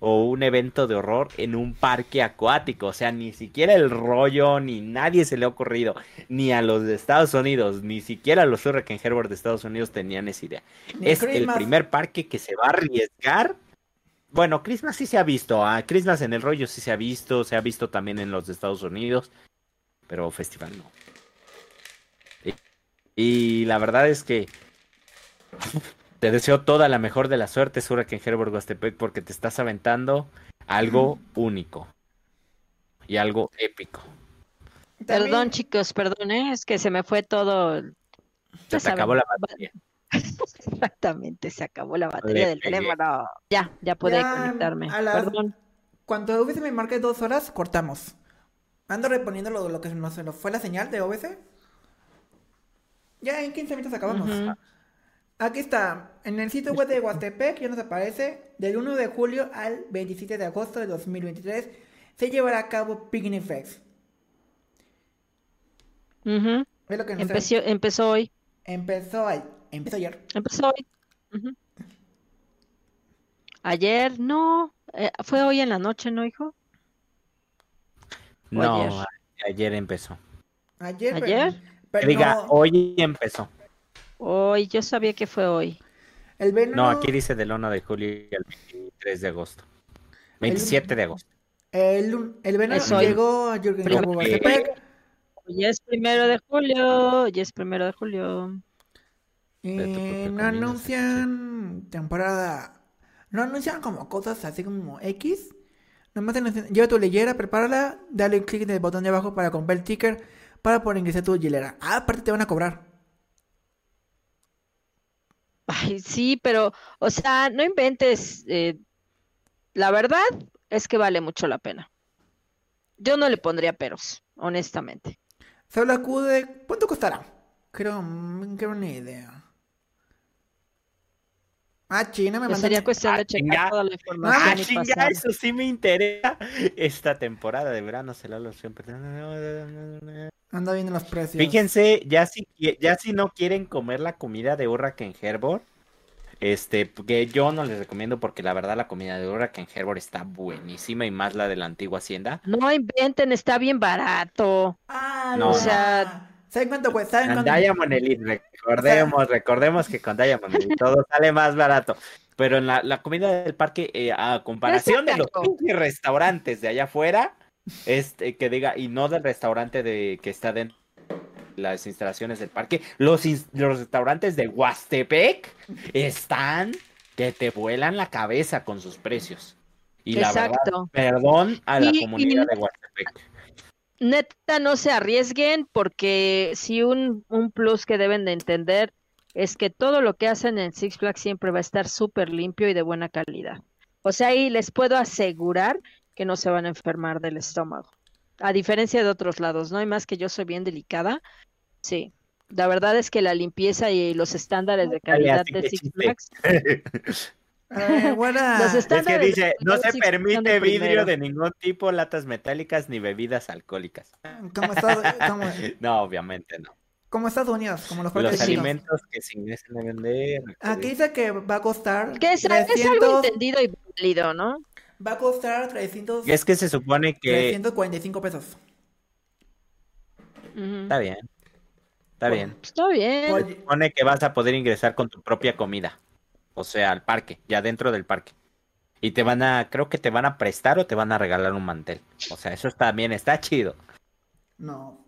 [0.00, 2.88] o un evento de horror en un parque acuático.
[2.88, 5.94] O sea, ni siquiera el rollo, ni nadie se le ha ocurrido,
[6.28, 10.26] ni a los de Estados Unidos, ni siquiera los Hurricane Herbert de Estados Unidos tenían
[10.28, 10.62] esa idea.
[10.98, 13.54] Ni es el primer parque que se va a arriesgar.
[14.32, 15.64] Bueno, Christmas sí se ha visto.
[15.64, 17.44] ah, Christmas en el rollo sí se ha visto.
[17.44, 19.30] Se ha visto también en los de Estados Unidos.
[20.06, 20.84] Pero festival no.
[22.44, 22.54] Y,
[23.16, 24.46] y la verdad es que
[26.20, 30.28] te deseo toda la mejor de la suerte, Hurricane Herbert Huastepec, porque te estás aventando
[30.66, 31.88] algo único.
[33.06, 34.00] Y algo épico.
[35.04, 36.52] También- Perdón, chicos, perdón, ¿eh?
[36.52, 37.82] es que se me fue todo.
[38.68, 39.72] Se te acabó la ba- batería.
[40.12, 43.26] Exactamente, se acabó la batería del teléfono.
[43.50, 44.90] Ya, ya pude Ya, conectarme.
[44.90, 45.56] a las- Perdón.
[46.04, 48.14] Cuando OBS me marque dos horas, cortamos.
[48.88, 51.38] Ando reponiendo lo, lo que se nos, fue la señal de OBS.
[53.20, 54.28] Ya en 15 minutos acabamos.
[55.40, 56.12] Aquí está.
[56.24, 58.52] En el sitio web de Huastepec ya nos aparece.
[58.58, 61.68] Del 1 de julio al 27 de agosto de 2023
[62.16, 63.80] se llevará a cabo Picnic Fest.
[66.24, 68.30] Es lo que nos Empezó, empezó hoy.
[68.64, 70.20] empezó, ay- empezó ayer.
[70.34, 70.86] Empezó hoy.
[73.62, 74.74] Ayer, no.
[74.92, 76.54] eh, fue hoy en la noche, ¿no, hijo?
[78.50, 79.04] No,
[79.46, 79.72] ayer.
[79.72, 80.18] empezó.
[80.78, 81.14] Ayer.
[81.14, 81.62] pero- ¿Ayer?
[81.90, 83.48] Pero, Diga, no, hoy empezó.
[84.22, 85.78] Hoy, yo sabía que fue hoy.
[86.38, 89.64] el veneno, No, aquí dice del 1 de julio y al 23 de agosto.
[90.40, 91.30] 27 de agosto.
[91.72, 93.06] el, el veneno hoy.
[93.06, 94.74] llegó a Jürgen Primero-.
[95.46, 97.22] Hoy es primero de julio.
[97.24, 98.62] Hoy es primero de julio.
[99.62, 102.82] No anuncian temporada.
[103.30, 105.54] No anuncian como cosas así como X.
[106.14, 109.78] Nomás anuncian, lleva tu leyera, prepárala, dale clic en el botón de abajo para comprar
[109.78, 110.22] el ticker
[110.62, 111.78] para poder ingresar tu hilera.
[111.80, 112.89] Ah, aparte te van a cobrar.
[115.72, 118.44] Ay, sí, pero, o sea, no inventes.
[118.48, 118.76] eh,
[119.74, 120.22] la verdad
[120.68, 121.90] es que vale mucho la pena.
[122.96, 125.18] Yo no le pondría peros, honestamente.
[125.68, 126.64] Solo acude.
[126.66, 127.24] ¿Cuánto costará?
[127.70, 129.39] Creo, mm, creo una idea.
[131.92, 132.60] Ah, china, me mandan.
[132.60, 133.70] sería cuestión de Ah, checar chinga.
[133.70, 135.12] toda la Ah, información y chinga, pasar.
[135.12, 136.38] eso sí me interesa.
[136.76, 138.84] Esta temporada de verano se la lo siempre.
[140.52, 141.42] Ando viendo los precios.
[141.42, 142.46] Fíjense, ya si,
[142.80, 145.62] ya si no quieren comer la comida de Hurricane Herbor,
[146.40, 150.22] este, que yo no les recomiendo porque la verdad la comida de Hurricane Herbor está
[150.24, 152.40] buenísima y más la de la antigua hacienda.
[152.44, 154.78] No inventen, está bien barato.
[154.88, 155.50] Ah, No.
[155.50, 157.20] o sea- ¿Saben cuánto cuesta?
[157.20, 157.60] ¿Saben Con cuánto?
[157.60, 161.96] Diamond Elite, recordemos, recordemos que con Diamond todo sale más barato.
[162.36, 165.28] Pero en la, la comida del parque, eh, a comparación de los
[165.68, 167.34] restaurantes de allá afuera,
[167.86, 170.76] este, que diga, y no del restaurante de que está dentro
[171.56, 175.52] de las instalaciones del parque, los, los restaurantes de Huastepec
[175.92, 176.72] están
[177.16, 179.56] que te vuelan la cabeza con sus precios.
[180.02, 180.88] Y la verdad, Exacto.
[180.92, 183.20] perdón a la Y- comunidad y- de Huastepec.
[184.00, 188.94] Neta, no se arriesguen porque si un, un plus que deben de entender
[189.34, 192.68] es que todo lo que hacen en Six Flags siempre va a estar súper limpio
[192.68, 193.62] y de buena calidad.
[194.02, 195.78] O sea, ahí les puedo asegurar
[196.14, 197.90] que no se van a enfermar del estómago.
[198.38, 199.78] A diferencia de otros lados, ¿no?
[199.78, 201.22] hay más que yo soy bien delicada.
[201.82, 202.12] Sí.
[202.48, 205.90] La verdad es que la limpieza y los estándares de calidad de Six.
[205.92, 206.30] Flags
[207.70, 208.58] Eh, buena.
[208.58, 211.04] Los Es que estándares dice, no se permite vidrio primero.
[211.04, 214.10] de ningún tipo, latas metálicas ni bebidas alcohólicas.
[214.54, 215.44] Como Estados, como,
[215.80, 216.74] No, obviamente no.
[217.08, 220.42] como Estados Unidos, como los Los alimentos que se ingresan a vender.
[220.60, 224.58] Aquí dice que va a costar Que es, es algo 300, entendido y válido, ¿no?
[225.06, 228.58] va a costar 300, Es que se supone que 345 pesos.
[230.54, 231.16] Está bien.
[232.12, 232.54] Está bien.
[232.62, 233.46] Está bien.
[233.46, 235.98] Se supone que vas a poder ingresar con tu propia comida.
[236.54, 238.32] O sea, al parque, ya dentro del parque.
[239.00, 241.52] Y te van a, creo que te van a prestar o te van a regalar
[241.54, 242.00] un mantel.
[242.30, 243.74] O sea, eso está bien, está chido.
[244.58, 245.04] no.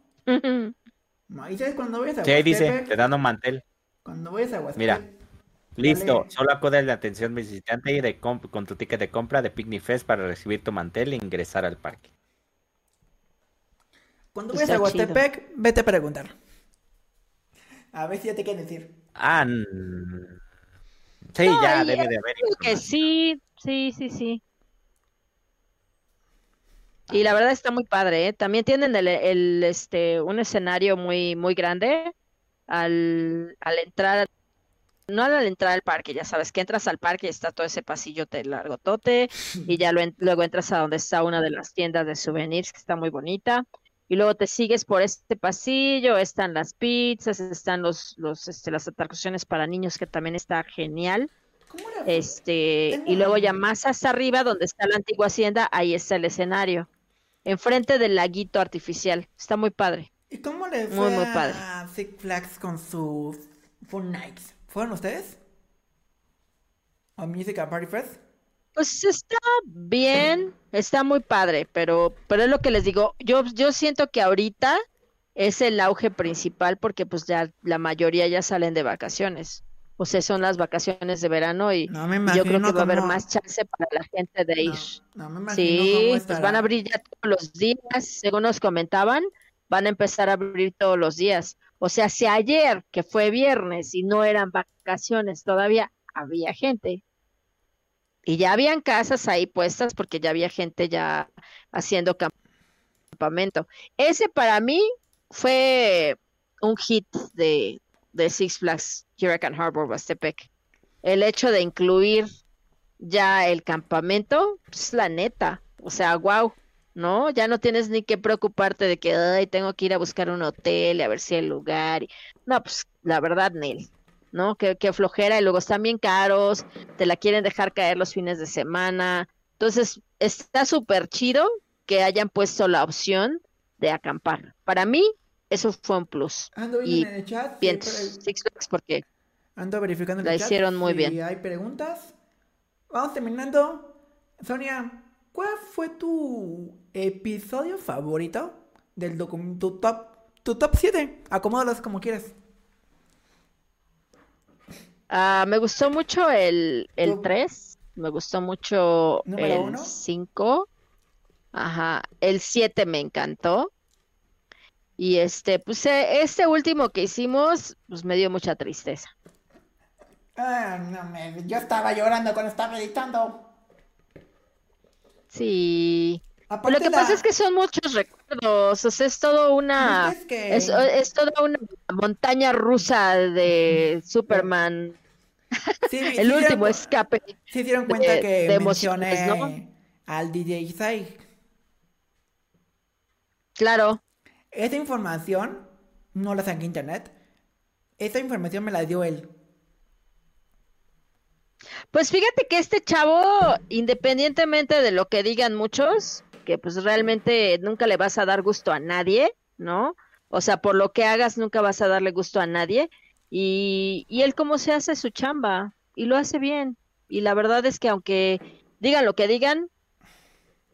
[1.28, 3.64] No, ¿y sabes cuando vayas a Sí, ahí dice, te dan un mantel.
[4.02, 5.00] Cuando vayas a Huastepec, Mira.
[5.76, 6.30] Listo, Dale.
[6.30, 9.80] solo acude la atención visitante y de comp- con tu ticket de compra de Picnic
[9.82, 12.10] Fest para recibir tu mantel e ingresar al parque.
[14.34, 16.34] Cuando vayas a Huastepec, vete a preguntar.
[17.92, 18.94] A ver si ya te quieren decir.
[19.14, 19.46] Ah,
[21.34, 22.36] sí, No, ya debe de haber.
[22.60, 24.42] Que sí, sí, sí, sí.
[27.10, 28.32] Y la verdad está muy padre, ¿eh?
[28.32, 32.12] También tienen el, el, este, un escenario muy, muy grande
[32.66, 34.28] al, al entrar,
[35.08, 37.82] no al entrar al parque, ya sabes que entras al parque y está todo ese
[37.82, 39.28] pasillote largotote
[39.66, 42.78] y ya lo luego entras a donde está una de las tiendas de souvenirs que
[42.78, 43.64] está muy bonita
[44.12, 48.86] y luego te sigues por este pasillo, están las pizzas, están los, los, este, las
[48.86, 51.30] atracciones para niños que también está genial.
[51.66, 52.04] ¿Cómo era?
[52.04, 56.16] Este, Tengo y luego ya más hasta arriba, donde está la antigua hacienda, ahí está
[56.16, 56.90] el escenario.
[57.44, 59.30] Enfrente del laguito artificial.
[59.38, 60.12] Está muy padre.
[60.28, 61.54] ¿Y cómo le Muy, fue muy padre.
[61.56, 63.38] a Six Flags con sus
[63.88, 64.54] Fun Nights?
[64.68, 65.38] ¿Fueron ustedes?
[67.16, 68.20] ¿O Music and Party Fest?
[68.74, 73.14] Pues está bien, está muy padre, pero, pero es lo que les digo.
[73.18, 74.78] Yo, yo siento que ahorita
[75.34, 79.64] es el auge principal porque pues ya la mayoría ya salen de vacaciones.
[79.96, 83.02] O sea, son las vacaciones de verano y No yo creo que va a haber
[83.02, 84.74] más chance para la gente de ir.
[85.14, 89.22] No, no me Sí, pues van a abrir ya todos los días, según nos comentaban,
[89.68, 91.56] van a empezar a abrir todos los días.
[91.78, 97.04] O sea, si ayer, que fue viernes y no eran vacaciones todavía, había gente.
[98.24, 101.28] Y ya habían casas ahí puestas porque ya había gente ya
[101.72, 103.66] haciendo campamento.
[103.96, 104.80] Ese para mí
[105.30, 106.16] fue
[106.60, 107.80] un hit de,
[108.12, 110.50] de Six Flags Hurricane Harbor Huastepec.
[111.02, 112.26] El hecho de incluir
[112.98, 116.52] ya el campamento, pues la neta, o sea, wow,
[116.94, 117.30] ¿no?
[117.30, 120.42] Ya no tienes ni que preocuparte de que, ay, tengo que ir a buscar un
[120.42, 122.06] hotel y a ver si hay lugar.
[122.46, 123.88] No, pues la verdad, Nel,
[124.32, 124.56] ¿no?
[124.56, 128.38] Que, que flojera y luego están bien caros, te la quieren dejar caer los fines
[128.38, 129.28] de semana.
[129.52, 131.48] Entonces, está súper chido
[131.86, 133.40] que hayan puesto la opción
[133.78, 134.54] de acampar.
[134.64, 135.04] Para mí,
[135.50, 136.50] eso fue un plus.
[136.56, 137.60] Ando Y viendo en el chat.
[137.60, 139.02] Bien, Six Flags, porque
[139.54, 140.46] Ando verificando en la el chat.
[140.46, 141.22] hicieron muy si bien.
[141.22, 142.14] hay preguntas.
[142.90, 143.94] Vamos terminando.
[144.46, 145.02] Sonia,
[145.32, 148.54] ¿cuál fue tu episodio favorito
[148.96, 150.08] del docu- tu top
[150.42, 151.22] tu top 7?
[151.30, 152.34] Acomódalos como quieras.
[155.14, 157.22] Ah, me gustó mucho el, el ¿Cómo?
[157.22, 159.78] 3, me gustó mucho ¿Número el uno?
[159.84, 160.68] 5,
[161.52, 163.70] ajá, el 7 me encantó.
[164.96, 169.10] Y este, pues eh, este último que hicimos, pues me dio mucha tristeza.
[170.34, 173.46] Ah, no me, yo estaba llorando cuando estaba editando.
[175.28, 176.22] Sí.
[176.48, 180.10] Aparte Lo que la- pasa es que son muchos recuerdos, o sea, es todo una,
[180.10, 181.58] ¿Viste que- es, es toda una
[181.92, 184.94] montaña rusa de Superman
[185.90, 187.20] Sí, El último escape.
[187.26, 189.68] Sí se dieron cuenta de- que de mencioné emociones,
[190.06, 191.16] al DJ Isai.
[193.54, 194.02] Claro.
[194.50, 195.68] Esta información
[196.14, 197.12] no la saqué internet.
[197.98, 199.28] Esta información me la dio él.
[201.90, 203.22] Pues fíjate que este chavo,
[203.68, 208.72] independientemente de lo que digan muchos, que pues realmente nunca le vas a dar gusto
[208.72, 209.94] a nadie, ¿no?
[210.28, 212.90] O sea, por lo que hagas nunca vas a darle gusto a nadie.
[213.34, 216.76] Y, y él como se hace su chamba y lo hace bien.
[217.08, 218.42] Y la verdad es que aunque
[218.78, 219.70] digan lo que digan,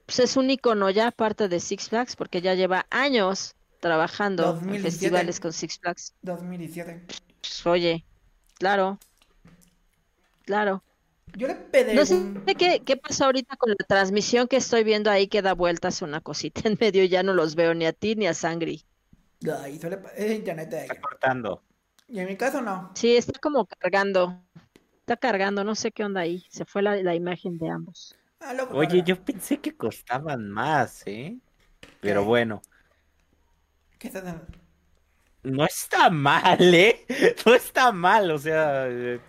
[0.06, 4.54] pues es un icono ya parte de Six Flags porque ya lleva años trabajando en
[4.54, 4.90] 2017.
[4.90, 6.14] festivales con Six Flags.
[6.22, 7.04] 2017.
[7.40, 8.04] Pues, oye,
[8.54, 8.98] claro,
[10.44, 10.82] claro.
[11.36, 12.16] Yo le pedí No sé
[12.58, 16.20] qué, qué pasó ahorita con la transmisión que estoy viendo ahí que da vueltas una
[16.20, 18.84] cosita en medio, ya no los veo ni a ti ni a Sangri.
[19.62, 19.78] Ay,
[20.16, 21.62] es internet de Está cortando.
[22.08, 22.90] Y en mi caso no.
[22.94, 24.44] Sí, está como cargando,
[25.00, 28.16] está cargando, no sé qué onda ahí, se fue la, la imagen de ambos.
[28.40, 31.38] Ah, Oye, yo pensé que costaban más, ¿eh?
[32.00, 32.24] Pero ¿Qué?
[32.24, 32.62] bueno,
[33.98, 34.46] ¿Qué haciendo?
[35.42, 37.06] no está mal, ¿eh?
[37.46, 39.20] No está mal, o sea, eh,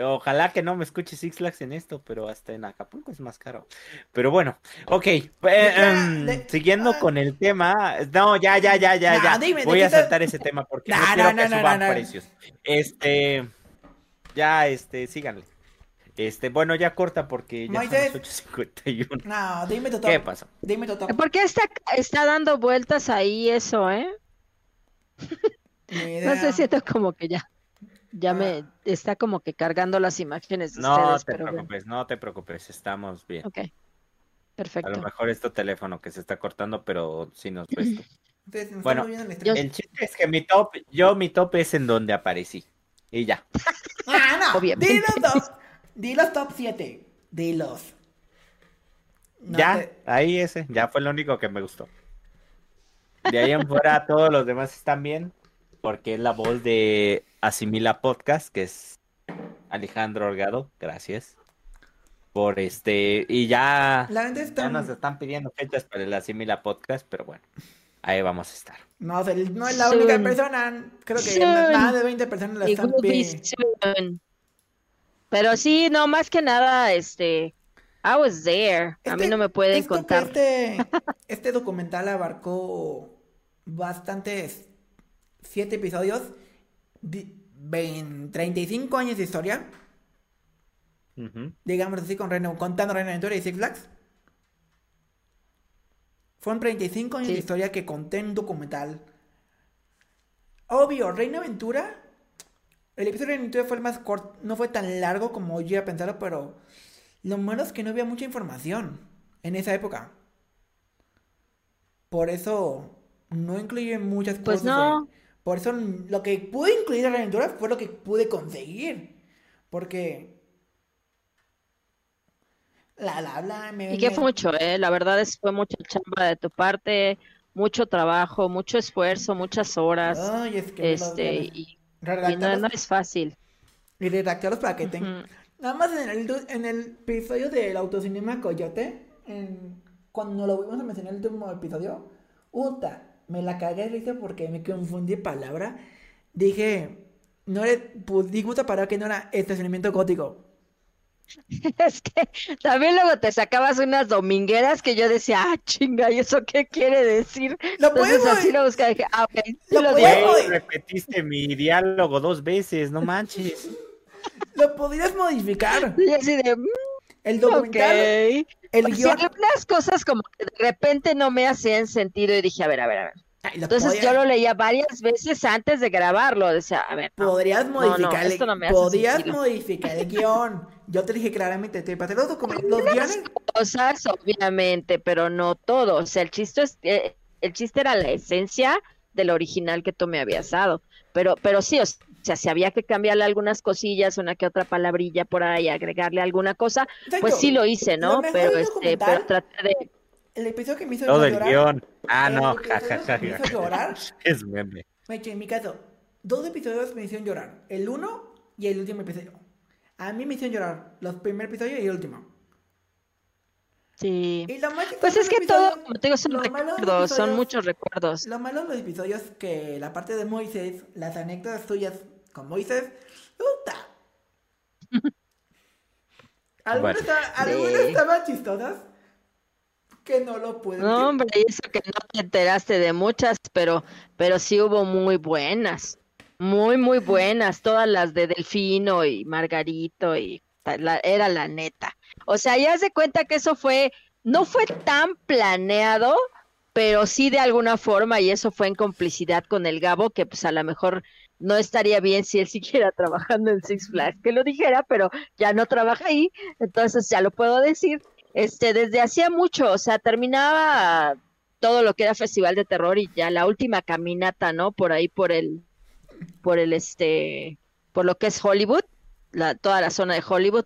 [0.00, 3.38] ojalá que no me escuche Six Flags en esto, pero hasta en Acapulco es más
[3.38, 3.66] caro.
[4.12, 6.98] Pero bueno, ok, eh, em, de- siguiendo ah.
[6.98, 10.38] con el tema, no, ya, ya, ya, ya, ya, dime, ¿de voy a saltar ese
[10.38, 12.24] tema porque No, quiero no, que no, suban precios.
[12.64, 13.48] Este,
[14.34, 15.44] ya, este, síganle.
[16.16, 18.12] Este, bueno, ya corta porque ya Moisés.
[18.12, 19.24] son las 8.51.
[19.24, 20.10] No, dime tu top.
[20.10, 20.46] ¿Qué pasó?
[20.60, 21.16] Dime tu top.
[21.16, 21.62] ¿Por qué está,
[21.96, 24.06] está dando vueltas ahí eso, eh?
[25.88, 27.50] No sé, siento como que ya,
[28.12, 28.74] ya me Ah.
[28.84, 32.16] está como que cargando las imágenes de No ustedes, te pero bueno, preocupes, no te
[32.16, 33.44] preocupes, estamos bien.
[33.46, 33.70] ok, A lo
[34.56, 35.00] perfecto.
[35.02, 38.02] mejor es tu teléfono que se está cortando, pero sí nos ves tú.
[38.82, 39.56] Bueno, el yo- stream.
[39.56, 42.64] El chiste es que mi top, yo mi top es en donde aparecí.
[43.10, 43.44] Y ya.
[44.08, 44.58] Ah, no.
[44.58, 44.92] Obviamente.
[44.94, 45.42] Di los top.
[45.94, 47.06] Di los top 7.
[47.30, 47.94] Dilos.
[49.40, 51.88] No ya, te- ahí ese, ya fue lo único que me gustó.
[53.30, 55.32] De ahí en fuera todos los demás están bien,
[55.80, 59.00] porque es la voz de Asimila Podcast, que es
[59.68, 61.36] Alejandro Orgado, gracias.
[62.32, 67.24] Por este, y ya, La ya nos están pidiendo fechas para el Asimila Podcast, pero
[67.24, 67.42] bueno,
[68.00, 68.76] ahí vamos a estar.
[69.00, 69.98] No, o sea, no es la Soon.
[70.02, 70.90] única persona.
[71.04, 71.72] Creo que Soon.
[71.72, 73.42] más de 20 personas la están pidiendo.
[75.28, 77.54] Pero sí, no, más que nada, este,
[78.04, 78.96] I was there.
[79.04, 80.22] A mí Este- no me pueden contar.
[80.28, 80.76] Este,
[81.28, 83.18] este documental abarcó
[83.64, 84.68] bastantes.
[85.42, 86.22] Siete episodios.
[87.02, 89.66] Di- vein- 35 años de historia.
[91.64, 93.88] Digamos así, con Reino, contando Reino Aventura y Six Flags.
[96.40, 97.34] Fueron 35 años Sí.
[97.34, 99.00] de historia que conté en un documental.
[100.68, 101.98] Obvio, Reino Aventura.
[102.96, 105.74] El episodio de Reino Aventura fue el más corto, no fue tan largo como yo
[105.76, 106.56] iba a pensarlo, pero
[107.22, 109.00] lo malo es que no había mucha información
[109.42, 110.10] en esa época.
[112.08, 112.98] Por eso
[113.30, 114.64] no incluye muchas Pues cosas.
[114.64, 115.04] no.
[115.06, 119.16] de- Por eso lo que pude incluir en Reino Aventura fue lo que pude conseguir.
[119.70, 120.40] Porque
[122.96, 125.76] la la bla me Y que me- fue mucho, eh, la verdad es fue mucha
[125.88, 127.18] chamba de tu parte,
[127.54, 131.78] mucho trabajo, mucho esfuerzo, muchas horas, Ay, es que este, los- y,
[132.32, 133.36] y no, no es fácil.
[133.98, 135.20] y redactarlos para que tengan.
[135.20, 135.28] Ujú.
[135.60, 139.80] Nada más en el, en el episodio del autocinema Coyote, en-
[140.12, 142.10] cuando lo vimos a mencionar el último episodio,
[142.50, 145.78] Uta, me la cagué risa porque me confundí palabra.
[146.34, 146.98] Dije,
[147.46, 150.38] no era, pues di puta para que no era estacionamiento gótico.
[151.78, 152.28] Es que
[152.62, 157.04] también luego te sacabas unas domingueras que yo decía, ah, chinga, ¿y eso qué quiere
[157.04, 157.56] decir?
[157.78, 161.22] Lo Entonces podemos- así lo buscaba y dije, ah, ok, sí Lo lo podemos- repetiste
[161.22, 163.68] mi diálogo dos veces, no manches.
[164.54, 165.94] Lo podrías modificar.
[165.98, 166.66] Y así de, mm,
[167.24, 167.50] El ok.
[167.50, 169.20] documental, el Pues sí, guion.
[169.20, 172.86] algunas cosas como que de repente no me hacían sentido y dije, a ver, a
[172.86, 173.12] ver, a ver.
[173.54, 176.48] Entonces podías- yo lo leía varias veces antes de grabarlo.
[176.52, 179.36] Decía, a ver, no, Podrías no, modificar, esto no me hace podrías sentido.
[179.36, 180.68] modificar el guion.
[180.86, 183.22] Yo te dije claramente, te pasé los documentos, los guiones.
[183.52, 185.96] cosas, obviamente, pero no todo.
[185.96, 188.78] O sea, el chiste es, eh, el chiste era la esencia
[189.12, 190.80] del original que tú me habías dado.
[191.12, 195.24] Pero, pero sí, o sea, si había que cambiarle algunas cosillas, una que otra palabrilla
[195.24, 196.86] por ahí, agregarle alguna cosa,
[197.20, 198.20] pues sí lo hice, Lo ¿no?
[198.22, 199.90] mejor Pero este, pero traté de
[200.34, 201.48] El episodio que me hizo Todo el llorar.
[201.48, 201.84] guion.
[202.08, 203.18] Ah, el no, episodio jajaja.
[203.20, 203.94] que me hizo llorar.
[204.24, 204.86] Es meme.
[205.08, 205.76] Meche, en mi caso,
[206.22, 207.64] dos episodios me hicieron llorar.
[207.68, 209.32] El uno y el último episodio.
[209.98, 212.26] A mí me hicieron llorar los primeros episodios y el último.
[213.96, 214.46] sí.
[214.48, 217.36] Y lo más Pues es que todo, episodio- como te digo, son recuerdos, son episodios-
[217.36, 218.26] muchos recuerdos.
[218.26, 221.92] Lo malo de los episodios que la parte de Moisés, las anécdotas suyas
[222.32, 222.84] con Moisés,
[223.36, 223.76] puta,
[226.64, 227.08] Algunas, Bueno.
[227.08, 227.86] esta- algunas Sí.
[227.88, 228.82] estaban chistosas
[230.04, 233.84] que no lo pueden No, hombre, y eso que no te enteraste de muchas, pero,
[234.16, 235.98] pero sí hubo muy buenas,
[236.38, 240.42] muy, muy buenas, todas las de Delfino y Margarito y
[240.78, 241.96] la- era la neta.
[242.26, 243.92] O sea, ya se cuenta que eso fue,
[244.24, 246.16] no fue tan planeado,
[246.72, 250.44] pero sí de alguna forma, y eso fue en complicidad con el Gabo, que pues
[250.44, 251.02] a lo mejor
[251.38, 255.52] no estaría bien si él siguiera trabajando en Six Flags, que lo dijera, pero ya
[255.52, 258.02] no trabaja ahí, entonces ya lo puedo decir.
[258.34, 261.16] Este, desde hacía mucho, o sea, terminaba
[261.60, 264.72] todo lo que era Festival de Terror y ya la última caminata, ¿no?
[264.72, 265.62] Por ahí, por el,
[266.42, 267.58] por el, este,
[267.92, 268.84] por lo que es Hollywood,
[269.32, 270.64] la, toda la zona de Hollywood,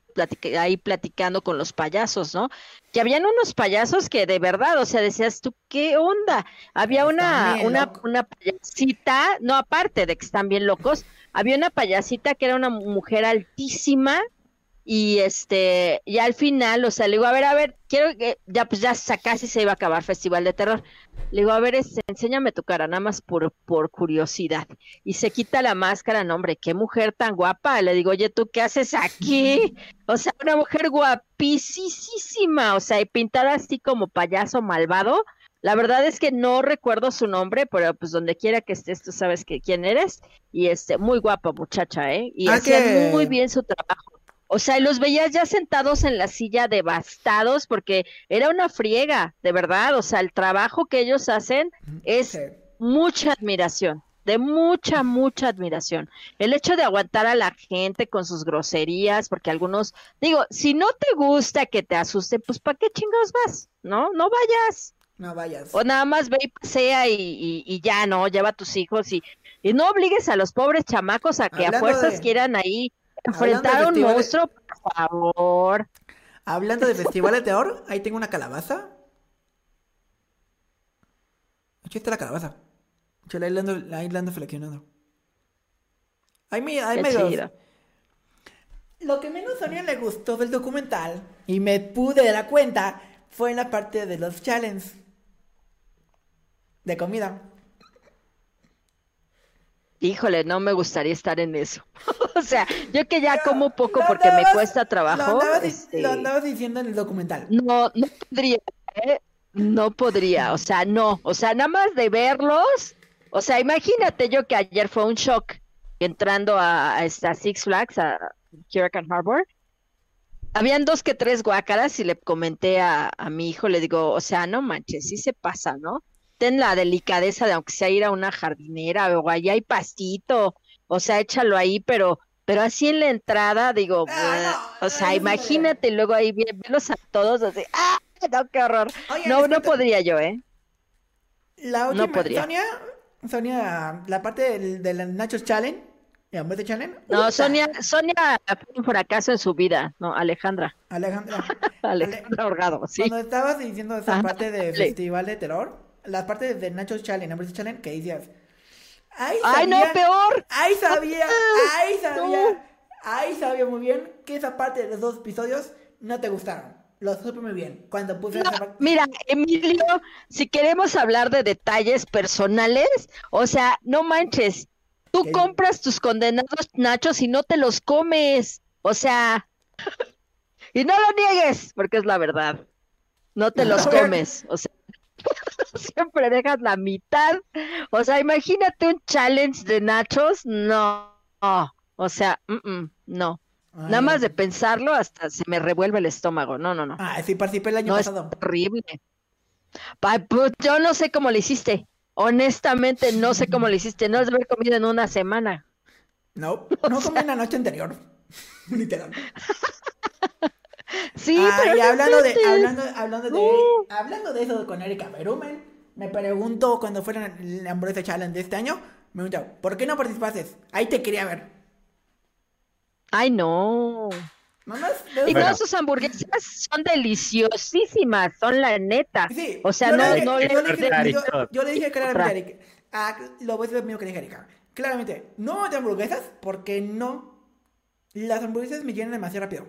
[0.58, 2.48] ahí platicando con los payasos, ¿no?
[2.92, 6.46] Que habían unos payasos que de verdad, o sea, decías tú, ¿qué onda?
[6.74, 12.34] Había una, una, una payasita, no aparte de que están bien locos, había una payasita
[12.34, 14.20] que era una mujer altísima
[14.88, 18.38] y este, y al final, o sea, le digo, a ver, a ver, quiero que,
[18.46, 20.82] ya pues ya casi se iba a acabar Festival de Terror.
[21.32, 24.68] Le digo, a ver, este, enséñame tu cara, nada más por, por curiosidad.
[25.02, 27.82] Y se quita la máscara, no, hombre, qué mujer tan guapa.
[27.82, 29.74] Le digo, oye, ¿tú qué haces aquí?
[30.06, 35.24] O sea, una mujer guapísima, o sea, y pintada así como payaso malvado.
[35.62, 39.10] La verdad es que no recuerdo su nombre, pero pues donde quiera que estés, tú
[39.10, 40.20] sabes que quién eres.
[40.52, 42.30] Y este, muy guapa muchacha, ¿eh?
[42.36, 44.12] Y Ah, hacían que- muy bien su trabajo.
[44.48, 49.34] O sea, y los veías ya sentados en la silla devastados porque era una friega,
[49.42, 49.96] de verdad.
[49.96, 51.70] O sea, el trabajo que ellos hacen
[52.04, 52.38] es Sí.
[52.78, 56.08] mucha admiración, de mucha, mucha admiración.
[56.38, 60.86] El hecho de aguantar a la gente con sus groserías, porque algunos, digo, si no
[60.98, 63.68] te gusta que te asusten, pues ¿para qué chingados vas?
[63.82, 64.10] ¿No?
[64.12, 64.94] No vayas.
[65.18, 65.74] No vayas.
[65.74, 68.28] O nada más ve y pasea y, y- y ya, ¿no?
[68.28, 69.22] Lleva a tus hijos y,
[69.62, 72.92] y no obligues a los pobres chamacos a que a fuerzas de- quieran ahí
[73.26, 75.88] enfrentar a un monstruo, por favor.
[76.44, 78.88] Hablando de festivales de oro, ahí tengo una calabaza.
[81.84, 82.56] Aquí está la calabaza.
[83.28, 84.84] Yo la ando, ahí la ando flexionando.
[86.50, 87.50] Ahí me, ahí me.
[89.00, 93.50] Lo que menos a Sonia le gustó del documental, y me pude dar cuenta, fue
[93.50, 94.94] en la parte de los challenges.
[96.84, 97.42] De comida.
[100.00, 101.82] Híjole, no me gustaría estar en eso.
[102.36, 105.40] o sea, yo que ya como poco Lo porque me cuesta Lo trabajo.
[105.40, 107.46] andabas, este, lo andabas diciendo en el documental.
[107.50, 108.58] No, no podría,
[108.94, 109.20] ¿eh?
[109.52, 112.94] No podría, o sea, no, o sea, nada más de verlos,
[113.30, 115.54] o sea, imagínate yo que ayer fue un shock
[115.98, 118.18] entrando a, a esta Six Flags, a
[118.74, 119.46] Hurricane Harbor.
[120.52, 124.20] Habían dos que tres guácaras y le comenté a, a mi hijo, le digo, o
[124.20, 126.02] sea, no manches, sí se pasa, ¿no?
[126.38, 130.54] Ten la delicadeza de aunque sea ir a una jardinera o allá hay pastito,
[130.86, 135.14] o sea, échalo ahí, pero, pero así en la entrada, digo, Ah, no, o sea,
[135.14, 137.96] imagínate luego ahí ve- verlos a todos así, ¡ah!
[138.30, 138.88] No, qué horror.
[139.10, 140.42] Oye, No, no podría yo, ¿eh?
[141.56, 142.42] La última, podría.
[142.42, 142.62] Sonia,
[143.28, 145.82] Sonia, la parte del, del Nachos Challenge,
[146.44, 146.98] muerte challenge.
[147.08, 151.44] No, Sonia, Sonia fue un fracaso en su vida, no, Alejandra, Alejandra.
[151.82, 153.02] Alejandra Orgado, sí.
[153.02, 157.34] Cuando estabas diciendo esa Ajá, parte de festival de terror, la parte de Nachos Challenge,
[157.34, 158.24] muerte challenge, que decías.
[159.10, 160.46] Ay, ¡Ay, no, sabía- peor!
[160.50, 162.62] Ay, sabía, Ah, ay, sabía, no.
[163.02, 166.76] ay, sabía muy bien que esa parte de los dos episodios no te gustaron.
[166.98, 167.86] Lo supe muy bien.
[167.90, 168.76] Cuando puse No, esa parte.
[168.78, 169.84] mira, Emilio,
[170.30, 172.88] si queremos hablar de detalles personales,
[173.30, 174.68] o sea, no manches,
[175.10, 175.32] tú ¿Qué?
[175.32, 179.46] compras tus condenados nachos y no te los comes, o sea,
[180.72, 182.66] y no lo niegues, porque es la verdad,
[183.34, 184.72] no te los comes, o sea,
[185.74, 187.36] siempre dejas la mitad,
[187.90, 191.12] o sea, imagínate un challenge de nachos, no,
[191.96, 193.40] o sea, mm, mm, no,
[193.72, 196.96] nada más de pensarlo hasta se me revuelve el estómago, no, no, no.
[196.98, 198.30] Ah, sí, participé el año No, es pasado.
[198.30, 199.00] terrible.
[200.00, 201.86] Pa- pues, yo no sé cómo le hiciste.
[202.14, 204.08] Honestamente, no sé cómo le hiciste.
[204.08, 205.66] No has de haber comido en una semana.
[206.34, 207.94] No, no comí en la noche anterior.
[208.70, 209.12] Literal.
[211.14, 213.86] Sí, Ah, pero y hablando de, hablando, hablando de, Uh.
[213.90, 215.64] hablando de eso con Erika Berumen,
[215.96, 218.80] me preguntó cuando fueron el Hamburguesa Challenge de este año,
[219.12, 220.46] me preguntó, ¿por qué no participaste?
[220.72, 221.44] Ahí te quería ver.
[223.10, 224.10] Ay, no.
[224.64, 225.40] Mamás, Y Bueno.
[225.40, 229.28] todas sus hamburguesas son deliciosísimas, son la neta.
[229.32, 232.22] Sí, O sea, yo no, le no yo le dije- yo- yo le dije claramente
[232.28, 232.30] a.
[232.32, 235.76] Erika, ah, lo voy a decir mismo que le dije a Erika, claramente, no de
[235.76, 237.38] hamburguesas porque no,
[238.12, 239.66] las hamburguesas me llenan demasiado rápido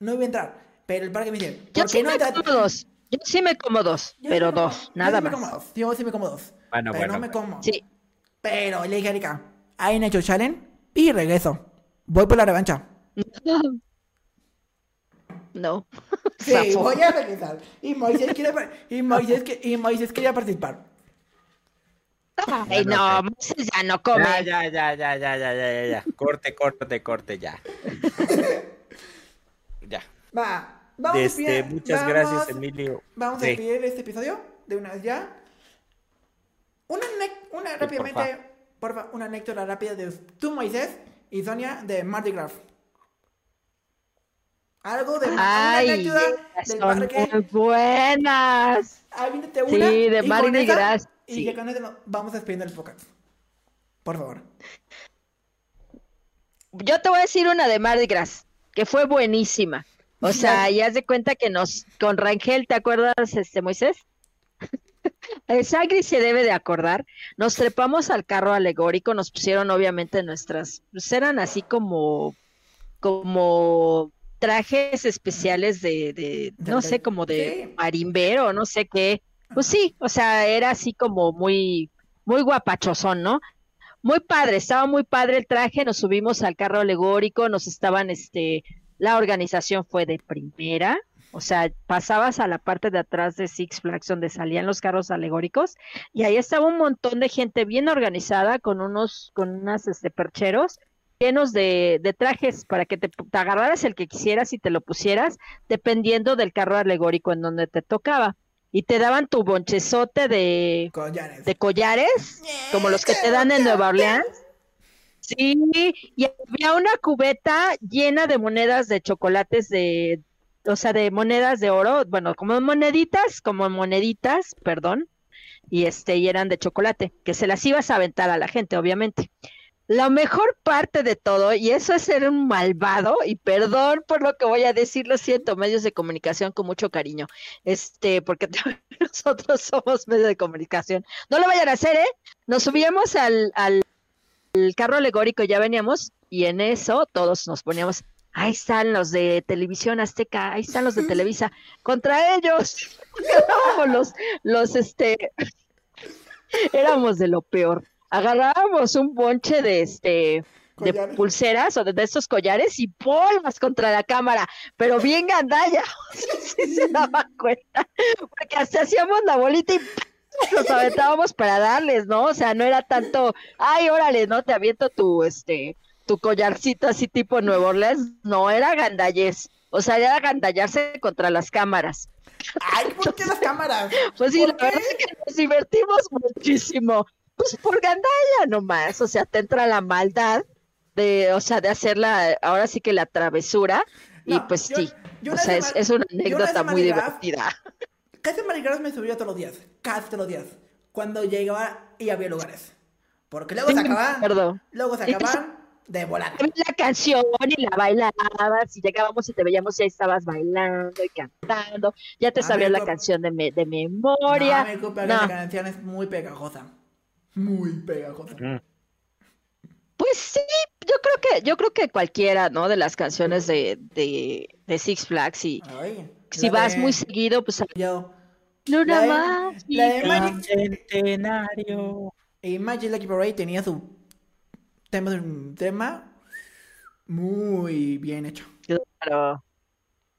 [0.00, 0.60] no iba a entrar.
[0.86, 2.86] Pero el parque me dice, yo sí me como dos.
[3.10, 5.32] Yo sí me como dos, pero dos, nada más.
[5.32, 5.72] Me como dos.
[5.74, 6.52] Yo sí me como dos.
[6.70, 7.12] Bueno, pero bueno.
[7.14, 7.62] no me como.
[7.62, 7.84] Sí.
[8.40, 9.42] Pero le dije a Erika,
[9.76, 10.58] hay Nacho Challenge
[10.94, 11.66] y regreso.
[12.06, 12.86] Voy por la revancha.
[15.52, 15.86] No.
[16.38, 17.58] Sí, voy a regresar.
[17.82, 18.50] Y Moisés, quiere,
[18.88, 20.86] y, Moisés, y Moisés quería participar.
[22.70, 24.24] Ay, no, Moisés ya no come.
[24.24, 26.04] Ya, ya, ya, ya, ya, ya, ya, ya.
[26.16, 27.60] Corte, corte, corte, ya.
[29.90, 30.02] ya.
[30.36, 33.02] Va, vamos a Este, despedir- muchas vamos- gracias, Emilio.
[33.16, 35.36] Vamos a despedir este episodio de una vez ya.
[36.88, 37.06] Una,
[37.52, 38.40] una rápidamente,
[38.80, 40.96] porfa, una anécdota rápida de tú, Moisés
[41.30, 42.52] y Sonia de Mardi Gras.
[44.82, 47.28] Algo de una Ay, anécdota del son parque.
[47.32, 49.02] muy buenas.
[49.68, 49.90] Una.
[49.90, 51.44] Sí, de Mardi Gras, Y sí.
[51.44, 53.00] que con eso vamos despidiendo el podcast.
[54.02, 54.42] Por favor.
[56.72, 59.86] Yo te voy a decir una de Mardi Gras, que fue buenísima.
[60.20, 63.96] O sea, ya haz de cuenta que nos, con Rangel, ¿te acuerdas, este Moisés?
[65.62, 67.06] Sagri se debe de acordar.
[67.36, 72.34] Nos trepamos al carro alegórico, nos pusieron obviamente nuestras, pues eran así como,
[73.00, 79.22] como trajes especiales de, de, no sé, como de marimbero, no sé qué.
[79.52, 81.90] Pues sí, o sea, era así como muy,
[82.24, 83.40] muy guapachosón, ¿no?
[84.02, 88.64] Muy padre, estaba muy padre el traje, nos subimos al carro alegórico, nos estaban, este,
[88.98, 90.98] la organización fue de primera,
[91.32, 95.10] o sea, pasabas a la parte de atrás de Six Flags donde salían los carros
[95.10, 95.76] alegóricos
[96.12, 100.78] y ahí estaba un montón de gente bien organizada con unos, con unas, este, percheros
[101.20, 104.80] llenos de, de trajes para que te, te agarraras el que quisieras y te lo
[104.80, 105.36] pusieras
[105.68, 108.36] dependiendo del carro alegórico en donde te tocaba.
[108.72, 111.44] Y te daban tu bonchezote de, Collares.
[111.44, 114.26] de collares, como los que te dan en Nueva Orleans.
[115.20, 115.56] Sí,
[116.16, 120.20] y había una cubeta llena de monedas de chocolates de,
[120.64, 125.08] o sea, de monedas de oro, bueno, como moneditas, como moneditas, perdón,
[125.68, 128.76] y este, y eran de chocolate, que se las ibas a aventar a la gente,
[128.76, 129.30] obviamente.
[129.90, 134.36] La mejor parte de todo, y eso es ser un malvado, y perdón por lo
[134.36, 137.26] que voy a decir, lo siento, medios de comunicación con mucho cariño,
[137.64, 138.48] este, porque
[139.00, 141.04] nosotros somos medios de comunicación.
[141.28, 142.06] No lo vayan a hacer, ¿eh?
[142.46, 143.82] Nos subíamos al, al,
[144.54, 149.42] al carro alegórico, ya veníamos, y en eso todos nos poníamos, ahí están los de
[149.44, 151.50] televisión azteca, ahí están los de Televisa,
[151.82, 152.96] contra ellos,
[153.82, 154.12] éramos los,
[154.44, 155.32] los, este,
[156.72, 157.82] éramos de lo peor.
[158.10, 160.44] Agarrábamos un bonche de este
[160.80, 165.84] de pulseras o de, de estos collares y polvas contra la cámara, pero bien gandalla,
[166.12, 167.86] si se daban cuenta,
[168.18, 169.80] porque hasta hacíamos la bolita y
[170.56, 172.24] nos aventábamos para darles, ¿no?
[172.24, 175.76] O sea, no era tanto, ay, órale, no, te aviento tu, este,
[176.06, 181.50] tu collarcito así tipo Nueva Orleans, no, era gandallez, o sea, era gandallarse contra las
[181.50, 182.08] cámaras.
[182.72, 183.92] Ay, ¿por qué las cámaras?
[184.16, 184.64] Pues sí, ¿Por la qué?
[184.64, 187.06] verdad es que nos divertimos muchísimo.
[187.40, 190.44] Pues por gandalla nomás, o sea, te entra la maldad
[190.94, 193.84] de, o sea, de hacer la, ahora sí que la travesura,
[194.26, 194.90] y No, pues yo- sí,
[195.22, 197.44] yo o sea, es, es una anécdota muy divertida.
[198.22, 199.54] Casi Mardi Gras me subía todos los días.
[199.80, 200.44] Casi todos los días.
[200.92, 202.74] Cuando llegaba y había lugares.
[203.30, 204.16] Porque luego Sí, se acababan.
[204.16, 204.60] acuerdo.
[204.72, 205.58] Luego se se- acababan
[205.88, 206.34] de volada.
[206.38, 211.08] La canción y la bailabas, y llegábamos y te veíamos y ahí estabas bailando y
[211.08, 214.64] cantando, ya te A sabías la canción de, me- de memoria.
[214.64, 215.14] No, me culpa No.
[215.14, 216.66] esa canción es muy pegajosa.
[217.34, 218.34] Muy pegajosa.
[218.38, 218.60] Mm.
[219.96, 220.40] Pues sí,
[220.86, 222.68] yo creo que, yo creo que cualquiera, ¿no?
[222.68, 227.44] De las canciones de, de, de Six Flags y Ay, si vas de- muy seguido,
[227.44, 228.12] pues Yo.
[228.66, 229.64] Luna La de- más.
[229.68, 232.14] la de Magic- Centenario.
[232.42, 233.82] Y Magic Lucky Parade tenía su
[234.88, 236.12] tema, un tema
[237.06, 238.46] muy bien hecho.
[239.00, 239.42] Claro.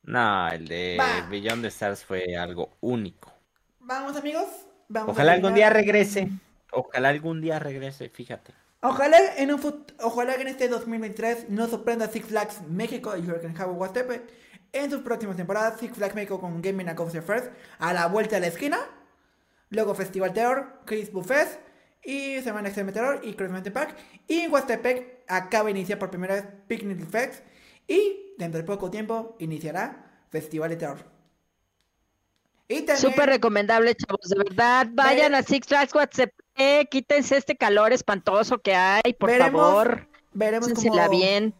[0.03, 0.99] No, el de.
[1.29, 3.31] Beyond the Stars fue algo único.
[3.79, 4.45] Vamos, amigos.
[4.89, 6.29] Vamos a Ojalá algún día regrese.
[6.71, 8.53] Ojalá algún día regrese, fíjate.
[8.81, 13.55] Ojalá en un ojalá que en este 2023 nos sorprenda Six Flags México y Hurricane
[13.55, 14.23] Harbor Huastepe
[14.71, 15.79] en sus próximas temporadas.
[15.79, 18.79] Six Flags México con Gaming and First a la vuelta de la esquina.
[19.69, 21.59] Luego Festival Terror, Chris Buffet
[22.03, 23.95] y Semana Extreme Terror y Christmas Mountain Park.
[24.27, 27.43] Y en Huastepec acaba de iniciar por primera vez Picnic Effects
[27.87, 31.05] y dentro de poco tiempo iniciará Festival de Terror.
[32.67, 32.97] También...
[32.97, 34.87] Súper recomendable, chavos, de verdad.
[34.91, 35.93] Vayan a Six Flags
[36.57, 40.07] Huatepec, quítense este calor espantoso que hay, por Veremos- favor.
[40.33, 41.53] veremos cómo- bien.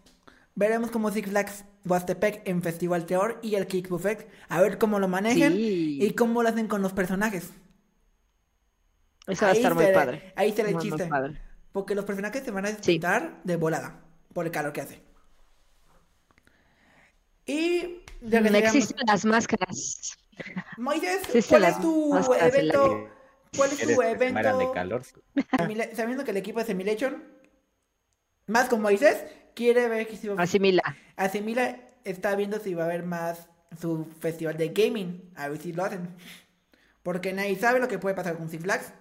[0.56, 4.30] Veremos cómo Six Flags Huastepec en Festival Terror y el Kick Buffet.
[4.50, 5.98] A ver cómo lo manejan Sí.
[6.02, 7.50] y cómo lo hacen con los personajes.
[9.28, 10.34] Eso va a estar muy padre.
[10.36, 11.10] ahí se le Muy, chiste.
[11.72, 12.76] Porque los personajes se van a Sí.
[12.76, 14.02] disfrutar de volada
[14.34, 15.02] por el calor que hace.
[17.46, 20.18] Y No existen las máscaras.
[20.78, 23.08] Moisés, ¿cuál es tu evento?
[23.56, 24.72] ¿Cuál es ¿Quieres tu mueran de evento?
[24.74, 25.02] calor?
[25.96, 27.24] Sabiendo que el equipo de Simulation,
[28.48, 29.26] más con Moisés,
[29.56, 30.84] quiere ver que si va- Asimila.
[31.18, 33.50] Asimila está viendo si va a haber más
[33.80, 35.32] su festival de gaming.
[35.36, 36.10] A ver si lo hacen.
[37.04, 38.94] Porque nadie sabe lo que puede pasar con Six Flags.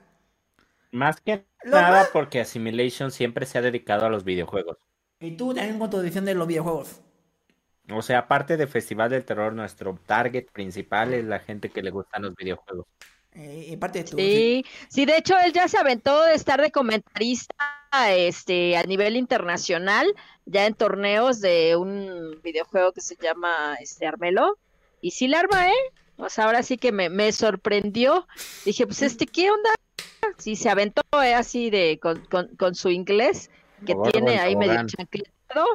[0.93, 4.79] Más que Lo nada más- porque Assimilation siempre se ha dedicado a los videojuegos.
[5.21, 7.01] Y tú también con tu edición de los videojuegos.
[7.93, 11.91] O sea, aparte de Festival del Terror, nuestro target principal es la gente que le
[11.91, 12.87] gustan los videojuegos.
[13.33, 14.09] Eh, y parte de.
[14.09, 17.55] Sí, sí, de hecho él ya se aventó de estar de comentarista
[18.09, 20.13] este a nivel internacional,
[20.47, 24.59] ya en torneos de un videojuego que se llama este Armelo,
[25.01, 25.75] y sí la arma, ¿eh?
[26.17, 28.27] O sea, ahora sí que me, me sorprendió.
[28.65, 29.71] Dije, pues este, ¿qué onda?
[30.37, 33.51] Sí, se aventó eh, así de con, con, con su inglés,
[33.87, 34.87] que Como tiene en ahí medio tobogán.
[34.89, 35.67] chancletado,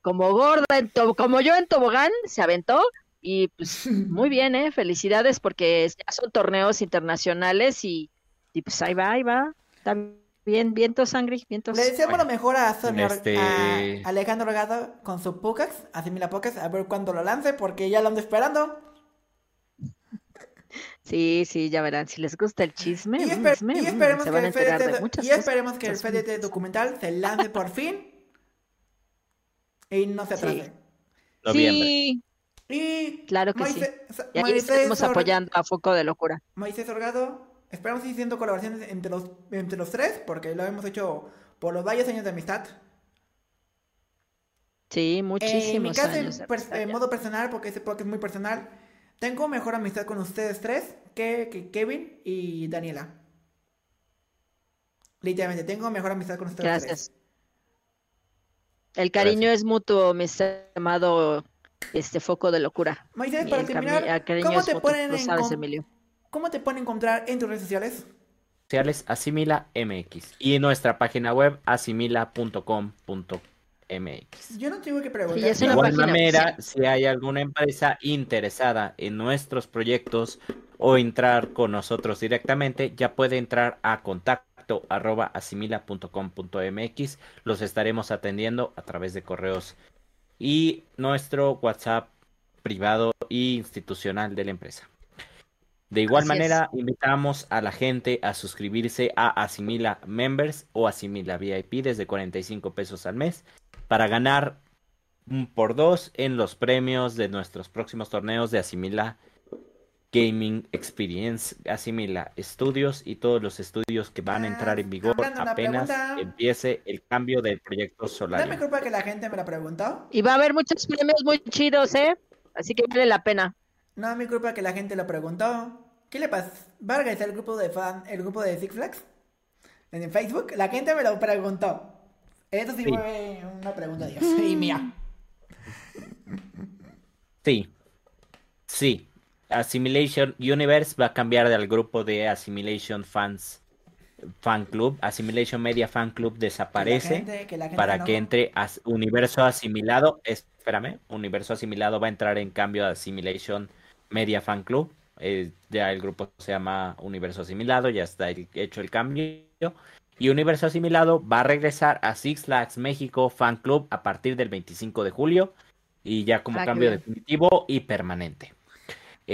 [0.00, 2.82] como gorda, en to- como yo en tobogán, se aventó.
[3.24, 4.72] Y pues muy bien, ¿eh?
[4.72, 8.10] Felicidades porque ya son torneos internacionales y,
[8.52, 9.54] y pues ahí va, ahí va.
[9.76, 9.96] Está
[10.44, 11.76] bien, vientos, sangre, vientos.
[11.76, 16.56] Le deseamos lo mejor a, Sonia- Este- a Alejandro Regado con su Pocax, Asimila Pocax,
[16.56, 18.76] a ver cuándo lo lance, porque ya lo ando esperando.
[21.02, 22.08] Sí, sí, ya verán.
[22.08, 24.44] Si les gusta el chisme, Y, mm, esper- chisme, y mm, esperemos se que van
[24.44, 25.38] a el enterar de FDT, muchas y cosas.
[25.40, 28.10] esperemos que el FDT documental se lance por fin
[29.90, 30.72] y no se atrase.
[31.44, 31.82] Noviembre.
[31.86, 32.22] Sí,
[32.74, 33.82] Y Claro que sí.
[34.34, 36.42] Y ahí Or- apoyando a Foco de Locura.
[36.54, 41.28] Moisés Orgado, esperamos ir haciendo colaboraciones entre los, entre los tres, porque lo hemos hecho
[41.58, 42.64] por los varios años de amistad.
[44.90, 46.34] Sí, en mi muchísimos caso, años.
[46.36, 48.68] en, de per- amistad en modo personal, porque ese podcast es muy personal,
[49.18, 53.14] tengo mejor amistad con ustedes tres que, que Kevin y Daniela.
[55.20, 57.10] Literalmente, tengo mejor amistad con ustedes Gracias.
[57.10, 57.18] tres.
[58.94, 61.44] El cariño es mutuo, mi estimado
[61.92, 63.06] este Foco de Locura.
[63.16, 65.84] Y para terminar, ¿cómo te, en sabes, con- Emilio.
[66.30, 68.06] ¿cómo te pueden encontrar en tus redes sociales?
[68.64, 74.58] sociales Asimila MX y nuestra página web asimila.com.mx.
[74.58, 75.42] Yo no tengo que preguntar.
[75.42, 80.38] Sí, es De igual página manera, si hay alguna empresa interesada en nuestros proyectos
[80.78, 87.18] o entrar con nosotros directamente, ya puede entrar a contacto arroba asimila.com.mx.
[87.44, 89.76] Los estaremos atendiendo a través de correos
[90.42, 92.08] y nuestro WhatsApp
[92.64, 94.88] privado e institucional de la empresa.
[95.88, 101.38] De igual Así manera, invitamos a la gente a suscribirse a Asimila Members o Asimila
[101.38, 103.44] VIP desde 45 pesos al mes
[103.86, 104.58] para ganar
[105.30, 109.18] un por dos en los premios de nuestros próximos torneos de Asimila
[110.12, 115.54] Gaming Experience, Asimila Estudios y todos los estudios que van a entrar en vigor apenas
[115.54, 116.16] pregunta.
[116.20, 118.46] empiece el cambio del proyecto solar.
[118.48, 120.06] mi culpa que la gente me la preguntó.
[120.10, 122.14] Y va a haber muchos premios muy chidos, ¿eh?
[122.54, 123.56] Así que vale la pena.
[123.96, 125.78] No mi culpa que la gente lo preguntó.
[126.10, 126.52] ¿Qué le pasa?
[126.80, 129.02] Vargas, el grupo de fan, el grupo de Six Flags.
[129.92, 131.88] En Facebook, la gente me lo preguntó.
[132.50, 132.90] Eso sí, Sí.
[132.90, 134.24] fue una pregunta de Dios.
[134.40, 134.92] Y mía.
[137.42, 137.72] Sí,
[138.66, 139.08] sí.
[139.52, 143.62] Assimilation Universe va a cambiar del grupo de Assimilation Fans
[144.40, 144.98] Fan Club.
[145.00, 149.44] Assimilation Media Fan Club desaparece gente- que la gente para no- que entre as- Universo
[149.44, 150.20] Asimilado.
[150.24, 153.68] Espérame, Universo Asimilado va a entrar en cambio a Assimilation
[154.10, 154.92] Media Fan Club.
[155.18, 159.42] Eh, ya el grupo se llama Universo Asimilado, ya está el- hecho el cambio.
[160.18, 164.48] Y Universo Asimilado va a regresar a Six Flags México Fan Club a partir del
[164.48, 165.52] 25 de julio
[166.04, 168.52] y ya como Ah, cambio definitivo y permanente.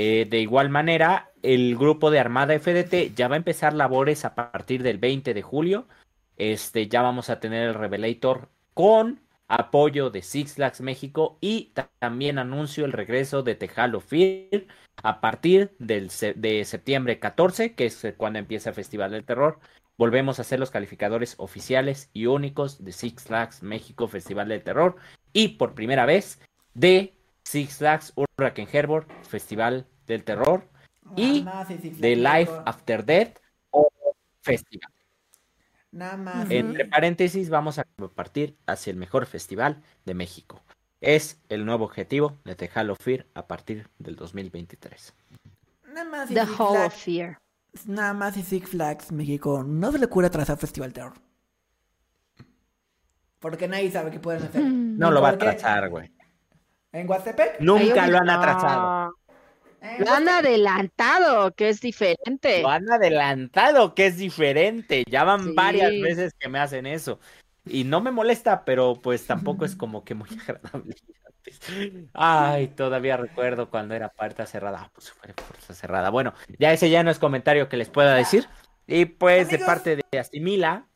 [0.00, 4.36] Eh, de igual manera, el grupo de Armada FDT ya va a empezar labores a
[4.36, 5.88] partir del 20 de julio.
[6.36, 9.18] Este, ya vamos a tener el Revelator con
[9.48, 14.66] apoyo de Six Flags México y ta- también anuncio el regreso de Tejalo Fear
[15.02, 19.58] a partir del de septiembre 14, que es cuando empieza el Festival del Terror.
[19.96, 24.94] Volvemos a ser los calificadores oficiales y únicos de Six Flags México Festival del Terror
[25.32, 26.40] y por primera vez
[26.74, 27.17] de
[27.48, 30.68] Six Flags Hurricane Harbor Festival del Terror
[31.16, 32.52] y Nada Flags Life.
[32.66, 33.38] After Death
[33.70, 33.88] o
[34.42, 34.92] Festival.
[35.90, 36.50] Nada más.
[36.50, 40.62] Entre paréntesis, vamos a partir hacia el mejor festival de México.
[41.00, 45.14] Es el nuevo objetivo de Tejalo Fear a partir del 2023.
[45.94, 46.94] Nada más y The Six Hall of Flags.
[46.96, 47.38] Fear.
[47.86, 49.64] Nada más y Six Flags México.
[49.64, 51.14] No se le ocurre atrasar Festival Terror.
[53.38, 54.62] Porque nadie sabe qué pueden hacer.
[54.62, 56.17] No lo va a atrasar, güey.
[56.92, 57.60] En Huastepec.
[57.60, 59.14] Nunca lo han atrasado.
[59.98, 62.62] Lo han adelantado, que es diferente.
[62.62, 65.04] Lo han adelantado, que es diferente.
[65.08, 65.52] Ya van Sí.
[65.54, 67.20] varias veces que me hacen eso.
[67.64, 70.96] Y no me molesta, pero pues tampoco es como que muy agradable.
[72.12, 74.82] Ay, todavía recuerdo cuando era puerta cerrada.
[74.84, 76.10] Ah, pues fue puerta cerrada.
[76.10, 78.46] Bueno, ya ese ya no es comentario que les pueda decir.
[78.86, 80.86] Y pues de parte de Asimila,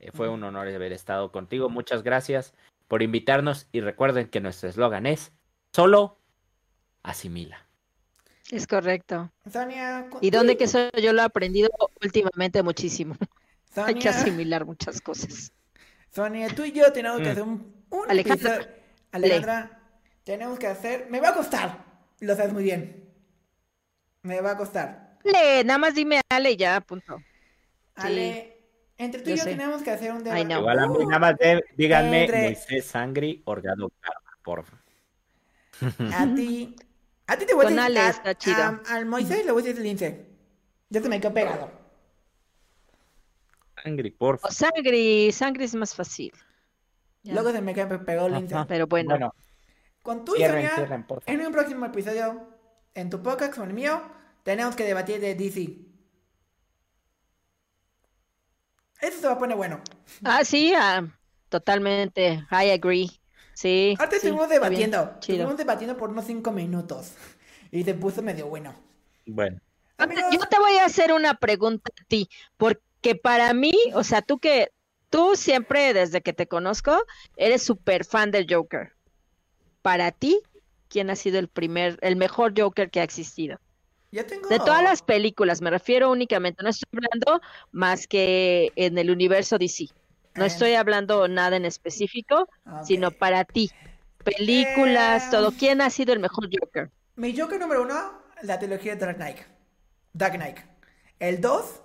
[0.00, 1.68] eh, fue un honor haber estado contigo.
[1.68, 2.52] Muchas gracias
[2.90, 5.30] por invitarnos y recuerden que nuestro eslogan es
[5.72, 6.18] solo
[7.04, 7.68] asimila.
[8.50, 9.30] Es correcto.
[9.48, 10.08] Sonia.
[10.20, 11.70] ¿Y dónde que eso yo lo he aprendido
[12.02, 13.14] últimamente muchísimo?
[13.76, 15.52] Hay que asimilar muchas cosas.
[16.12, 17.30] Sonia, tú y yo tenemos que Mm.
[17.30, 18.76] hacer un, un Alejandra, episodio.
[19.12, 19.80] Alejandra,
[20.24, 21.06] tenemos que hacer.
[21.10, 21.84] Me va a costar.
[22.18, 23.08] Lo sabes muy bien.
[24.22, 25.16] Me va a costar.
[25.24, 27.22] Ale, nada más dime Ale y ya, punto.
[28.02, 28.50] Sí.
[29.02, 30.42] Entre tú y yo tenemos que hacer un debate.
[30.52, 34.80] Igual a mí nada más de- díganme Entre- Moisés Sangri, Orgado Karma, por favor.
[36.14, 36.76] A ti.
[37.26, 37.86] A ti te voy a Con decir.
[37.86, 38.62] Ale a- está chido.
[38.62, 40.26] a- al Moisés le voy a decir Lince.
[40.90, 41.70] Ya se me quedó pegado.
[43.82, 44.52] Sangri, por O favor.
[44.54, 46.32] sangre, sangre es más fácil.
[47.22, 47.32] Ya.
[47.34, 48.54] Luego se me quedó pegado Lince.
[48.54, 48.66] Ajá.
[48.66, 49.34] Pero bueno, Bueno,
[50.02, 50.68] Con y Cierren,
[51.26, 52.48] en un próximo episodio,
[52.94, 54.02] en tu podcast con el mío,
[54.42, 55.89] tenemos que debatir de DC.
[59.00, 59.80] Eso se va a poner bueno.
[60.24, 61.06] ah, sí, ah,
[61.48, 63.10] totalmente, I agree.
[63.54, 63.94] Sí.
[63.98, 65.12] Ahorita sí, estuvimos bien, debatiendo.
[65.20, 67.12] Estuvimos debatiendo por unos 5 minutos.
[67.70, 68.74] Y se puso medio bueno.
[69.26, 69.60] bueno.
[69.98, 74.22] Amigos, Yo te voy a hacer una pregunta a ti, porque para mí, o sea,
[74.22, 74.72] tú que
[75.10, 76.96] tú siempre desde que te conozco
[77.36, 78.94] eres súper fan del Joker.
[79.82, 80.40] Para ti,
[80.88, 83.58] ¿quién ha sido el primer, el mejor Joker que ha existido?
[84.12, 84.48] Ya tengo.
[84.48, 87.40] De todas las películas, me refiero únicamente, no estoy hablando
[87.72, 89.88] más que en el universo DC.
[90.34, 90.46] No Eh.
[90.48, 92.48] estoy hablando nada en específico,
[92.84, 93.70] sino para ti.
[94.24, 95.28] Películas, Eh.
[95.30, 95.52] todo.
[95.52, 96.90] ¿Quién ha sido el mejor Joker?
[97.16, 98.12] Mi Joker número uno,
[98.42, 99.38] la trilogía de Dark Knight.
[100.12, 100.58] Dark Knight.
[101.18, 101.80] El 2,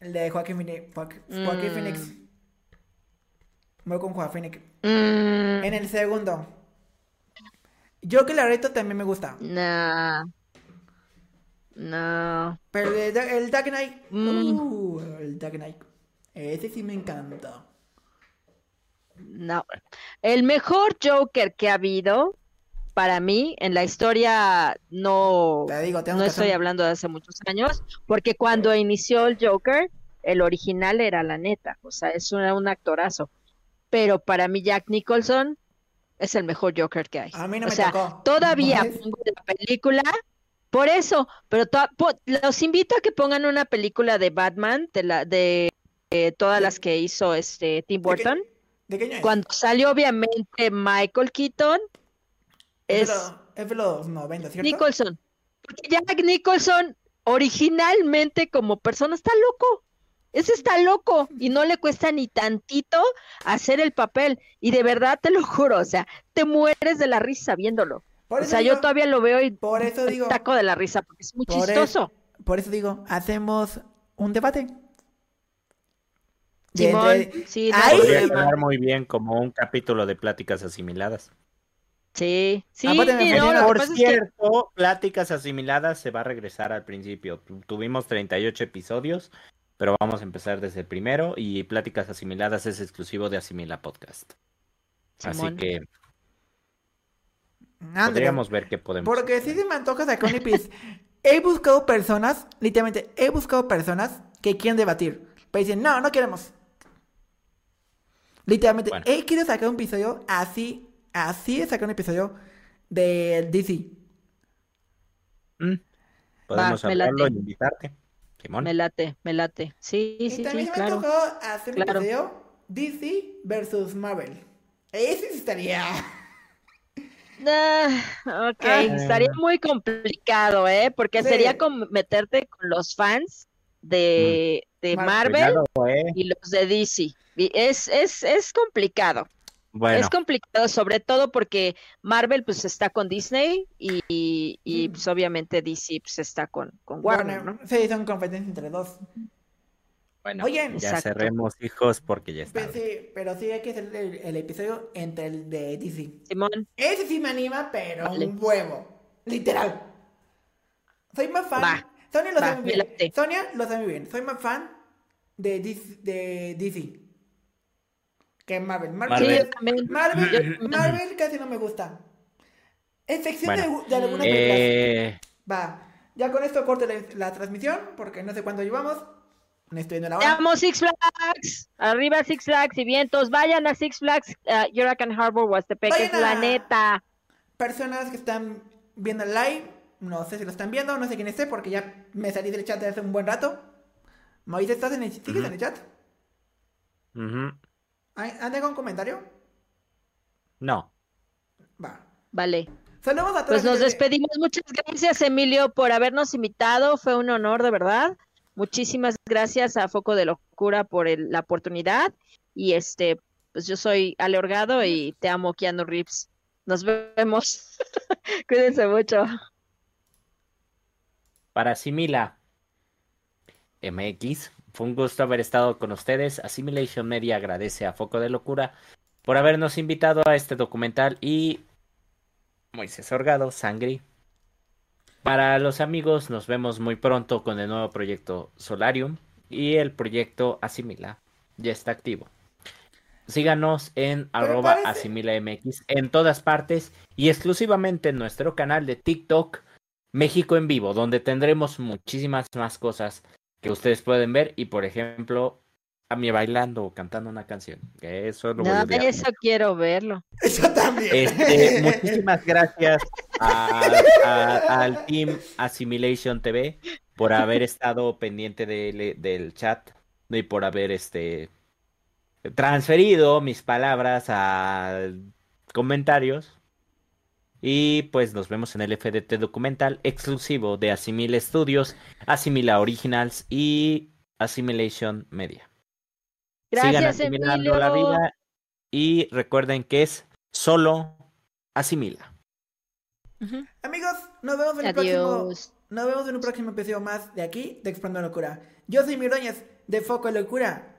[0.00, 0.94] el de Joaquín Phoenix.
[0.94, 1.72] Joaquín Mm.
[1.74, 2.12] Phoenix.
[3.84, 4.58] Voy con Joaquín Phoenix.
[4.82, 6.46] Mm, En el segundo.
[8.10, 9.36] Joker Lareto también me gusta.
[9.40, 10.24] nah.
[11.74, 12.58] No.
[12.70, 13.94] Pero el, el Dark Knight.
[14.10, 14.60] Mm.
[14.60, 15.76] Uh, el Dark Knight.
[16.34, 17.64] Ese sí me encanta.
[19.16, 19.64] No.
[20.22, 22.36] El mejor Joker que ha habido,
[22.94, 27.08] para mí, en la historia, no, Te digo, tengo no estoy hacer- hablando de hace
[27.08, 29.90] muchos años, porque cuando inició el Joker,
[30.22, 33.30] el original era la neta, o sea, es un, un actorazo.
[33.90, 35.58] Pero para mí, Jack Nicholson
[36.18, 37.30] es el mejor Joker que hay.
[37.34, 38.22] A mí no o me sea, tocó.
[38.24, 38.98] todavía ¿Ves?
[39.02, 40.02] pongo la película,
[40.72, 45.02] por eso, pero to- po- los invito a que pongan una película de Batman, de
[45.02, 45.68] la de
[46.10, 48.38] eh, todas las que hizo este Tim ¿De qué- Burton.
[48.88, 49.22] ¿De qué año?
[49.22, 51.78] Cuando salió obviamente Michael Keaton,
[52.88, 53.08] Es,
[53.54, 54.62] de los 90, ¿cierto?
[54.70, 55.18] Nicholson.
[55.60, 59.84] Porque Jack Nicholson originalmente como persona está loco.
[60.32, 63.02] Ese está loco y no le cuesta ni tantito
[63.44, 64.38] hacer el papel.
[64.60, 68.02] Y de verdad te lo juro, o sea, te mueres de la risa viéndolo.
[68.32, 70.26] Por O sea, digo- yo todavía lo veo y Por eso me digo.
[70.28, 72.10] taco de la risa porque es muy Por e- chistoso.
[72.44, 73.80] Por eso digo, hacemos
[74.16, 74.68] un debate.
[76.72, 80.16] De Simón, entre- sí, no Ahí- hay Podría quedar muy bien como un capítulo de
[80.16, 81.30] pláticas asimiladas.
[82.14, 86.10] Sí, sí, me no, imagino- lo que Por pasa es que cierto, pláticas asimiladas se
[86.10, 87.38] va a regresar al principio.
[87.40, 89.30] Tu- Tuvimos 38 episodios,
[89.76, 94.32] pero vamos a empezar desde el primero y pláticas asimiladas es exclusivo de Asimila Podcast.
[95.22, 95.80] Así que
[98.04, 99.06] Podríamos ver qué podemos.
[99.06, 100.70] Porque si se me antoja sacar un EPIs.
[101.24, 105.24] He buscado personas, literalmente, he buscado personas que quieren debatir.
[105.52, 106.52] Pero dicen, no, no queremos.
[108.46, 109.04] Literalmente, Bueno.
[109.06, 112.34] he querido sacar un episodio así, así de sacar un episodio
[112.90, 113.90] de DC.
[115.58, 115.74] Mm,
[116.46, 117.34] Podemos Va, hablarlo late.
[117.34, 117.92] y invitarte.
[118.38, 118.64] Simón.
[118.64, 119.74] me late, me late.
[119.80, 121.00] Sí, y sí, también sí, se me claro.
[121.42, 122.00] hacer un Claro.
[122.00, 124.44] episodio DC versus Marvel.
[124.92, 125.82] Ese estaría.
[127.46, 128.82] Ah, ok, Ah.
[128.82, 130.90] estaría muy complicado, ¿eh?
[130.94, 131.28] Porque Sí.
[131.28, 133.48] sería como meterte con los fans
[133.80, 136.12] de, de Mar- Marvel Cuidado, eh.
[136.14, 137.02] y los de DC.
[137.36, 139.26] Y es, es, es complicado.
[139.74, 144.92] Bueno, Es complicado, sobre todo porque Marvel pues está con Disney y, y, y, Mm.
[144.92, 147.66] pues obviamente DC pues está con, con Warner, Warner, ¿no?
[147.66, 148.98] Sí, son competencias entre dos.
[150.22, 151.00] Bueno, Oye, ya Exacto.
[151.02, 152.60] cerremos, hijos, porque ya está.
[152.60, 156.12] Pues sí, pero sí hay que hacer el, el episodio entre el de DC.
[156.28, 158.26] Simón, Ese sí me anima, pero Vale.
[158.26, 158.86] un huevo.
[159.24, 159.82] Literal.
[161.14, 161.62] Soy más fan.
[161.62, 163.12] Va, Sonia lo va, sabe muy bien.
[163.14, 164.10] Sonia lo sabe muy bien.
[164.10, 164.70] Soy más fan
[165.36, 165.96] de DC.
[166.02, 167.00] De DC
[168.44, 168.92] que Marvel.
[168.92, 169.38] Marvel, sí, Marvel.
[169.44, 169.86] yo también.
[169.90, 172.00] Marvel, Yo- Marvel casi no me gusta.
[173.06, 174.56] Excepción Bueno, de, de algunas películas.
[174.58, 175.20] Eh,
[175.50, 175.88] Va.
[176.14, 178.98] Ya con esto corto la, la transmisión porque no sé cuánto llevamos.
[179.72, 180.34] No estoy viendo la hora.
[180.36, 181.70] ¡Vamos Six Flags!
[181.78, 186.34] Arriba Six Flags y vientos, vayan a Six Flags, uh, Hurricane Harbor, Huastepec, es la
[186.36, 187.02] neta.
[187.56, 188.62] personas que están
[188.96, 189.70] viendo el live,
[190.00, 192.64] no sé si lo están viendo, no sé quién esté, porque ya me salí del
[192.64, 193.60] chat desde hace un buen rato.
[194.44, 195.78] Moisés, ¿estás en el, ¿sigues en el chat?
[197.14, 197.52] ujú.
[198.14, 199.20] ¿Hay- ¿Han dejado un comentario?
[200.60, 200.92] No.
[201.82, 202.00] Va.
[202.30, 202.68] Vale.
[203.00, 203.46] Saludos a todos.
[203.48, 204.28] Pues nos despedimos.
[204.38, 206.96] Muchas gracias, Emilio, por habernos invitado.
[206.98, 208.16] Fue un honor, de verdad.
[208.54, 212.12] Muchísimas gracias a Foco de Locura por la oportunidad.
[212.54, 213.18] Y este,
[213.52, 216.28] pues yo soy Ale Orgado y te amo, Keanu Reeves.
[216.66, 217.78] Nos vemos.
[218.48, 219.24] Cuídense mucho.
[221.52, 222.38] Para Asimila
[223.82, 226.38] MX, fue un gusto haber estado con ustedes.
[226.38, 228.74] Assimilation Media agradece a Foco de Locura
[229.22, 231.60] por habernos invitado a este documental y
[232.72, 234.00] Moisés Orgado, Sangri.
[235.22, 239.16] Para los amigos, nos vemos muy pronto con el nuevo proyecto Solarium
[239.48, 241.18] y el proyecto Asimila
[241.56, 242.28] ya está activo.
[243.28, 249.60] Síganos en arroba parece- AsimilaMX en todas partes y exclusivamente en nuestro canal de TikTok
[250.12, 253.22] México en vivo, donde tendremos muchísimas más cosas
[253.60, 255.61] que ustedes pueden ver y por ejemplo
[256.12, 257.80] a mí bailando o cantando una canción.
[258.00, 259.04] Que eso lo voy a odiar.
[259.04, 260.24] eso quiero verlo.
[260.40, 261.10] Eso también.
[261.12, 263.02] Este, muchísimas gracias
[263.40, 263.90] a-
[264.24, 266.78] a- al Team Assimilation TV
[267.16, 269.90] por haber estado pendiente de- del chat
[270.30, 271.48] y por haber este
[272.54, 275.08] transferido mis palabras a
[275.72, 276.58] comentarios.
[277.64, 281.94] Y pues nos vemos en el FDT documental exclusivo de Assimila Studios,
[282.26, 285.70] Assimila Originals y Assimilation Media.
[286.72, 287.78] Sigan Gracias, asimilando Emilio.
[287.78, 288.34] la vida
[288.90, 291.16] y recuerden que es solo
[291.74, 292.34] asimila.
[293.82, 295.18] Amigos, nos vemos en el próximo.
[295.18, 295.72] Adiós.
[295.90, 298.62] Nos vemos en un próximo episodio más de aquí, de Explorando Locura.
[298.86, 300.96] Yo soy Mirdóñez, de Foco Locura.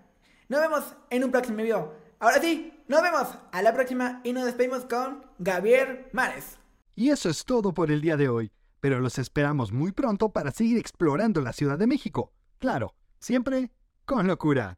[0.50, 1.96] Nos vemos en un próximo video.
[2.20, 6.60] Ahora sí, nos vemos a la próxima y nos despedimos con Gabriel Mares.
[6.96, 10.52] Y eso es todo por el día de hoy, pero los esperamos muy pronto para
[10.52, 12.32] seguir explorando la Ciudad de México.
[12.60, 13.72] Claro, siempre
[14.06, 14.78] con locura.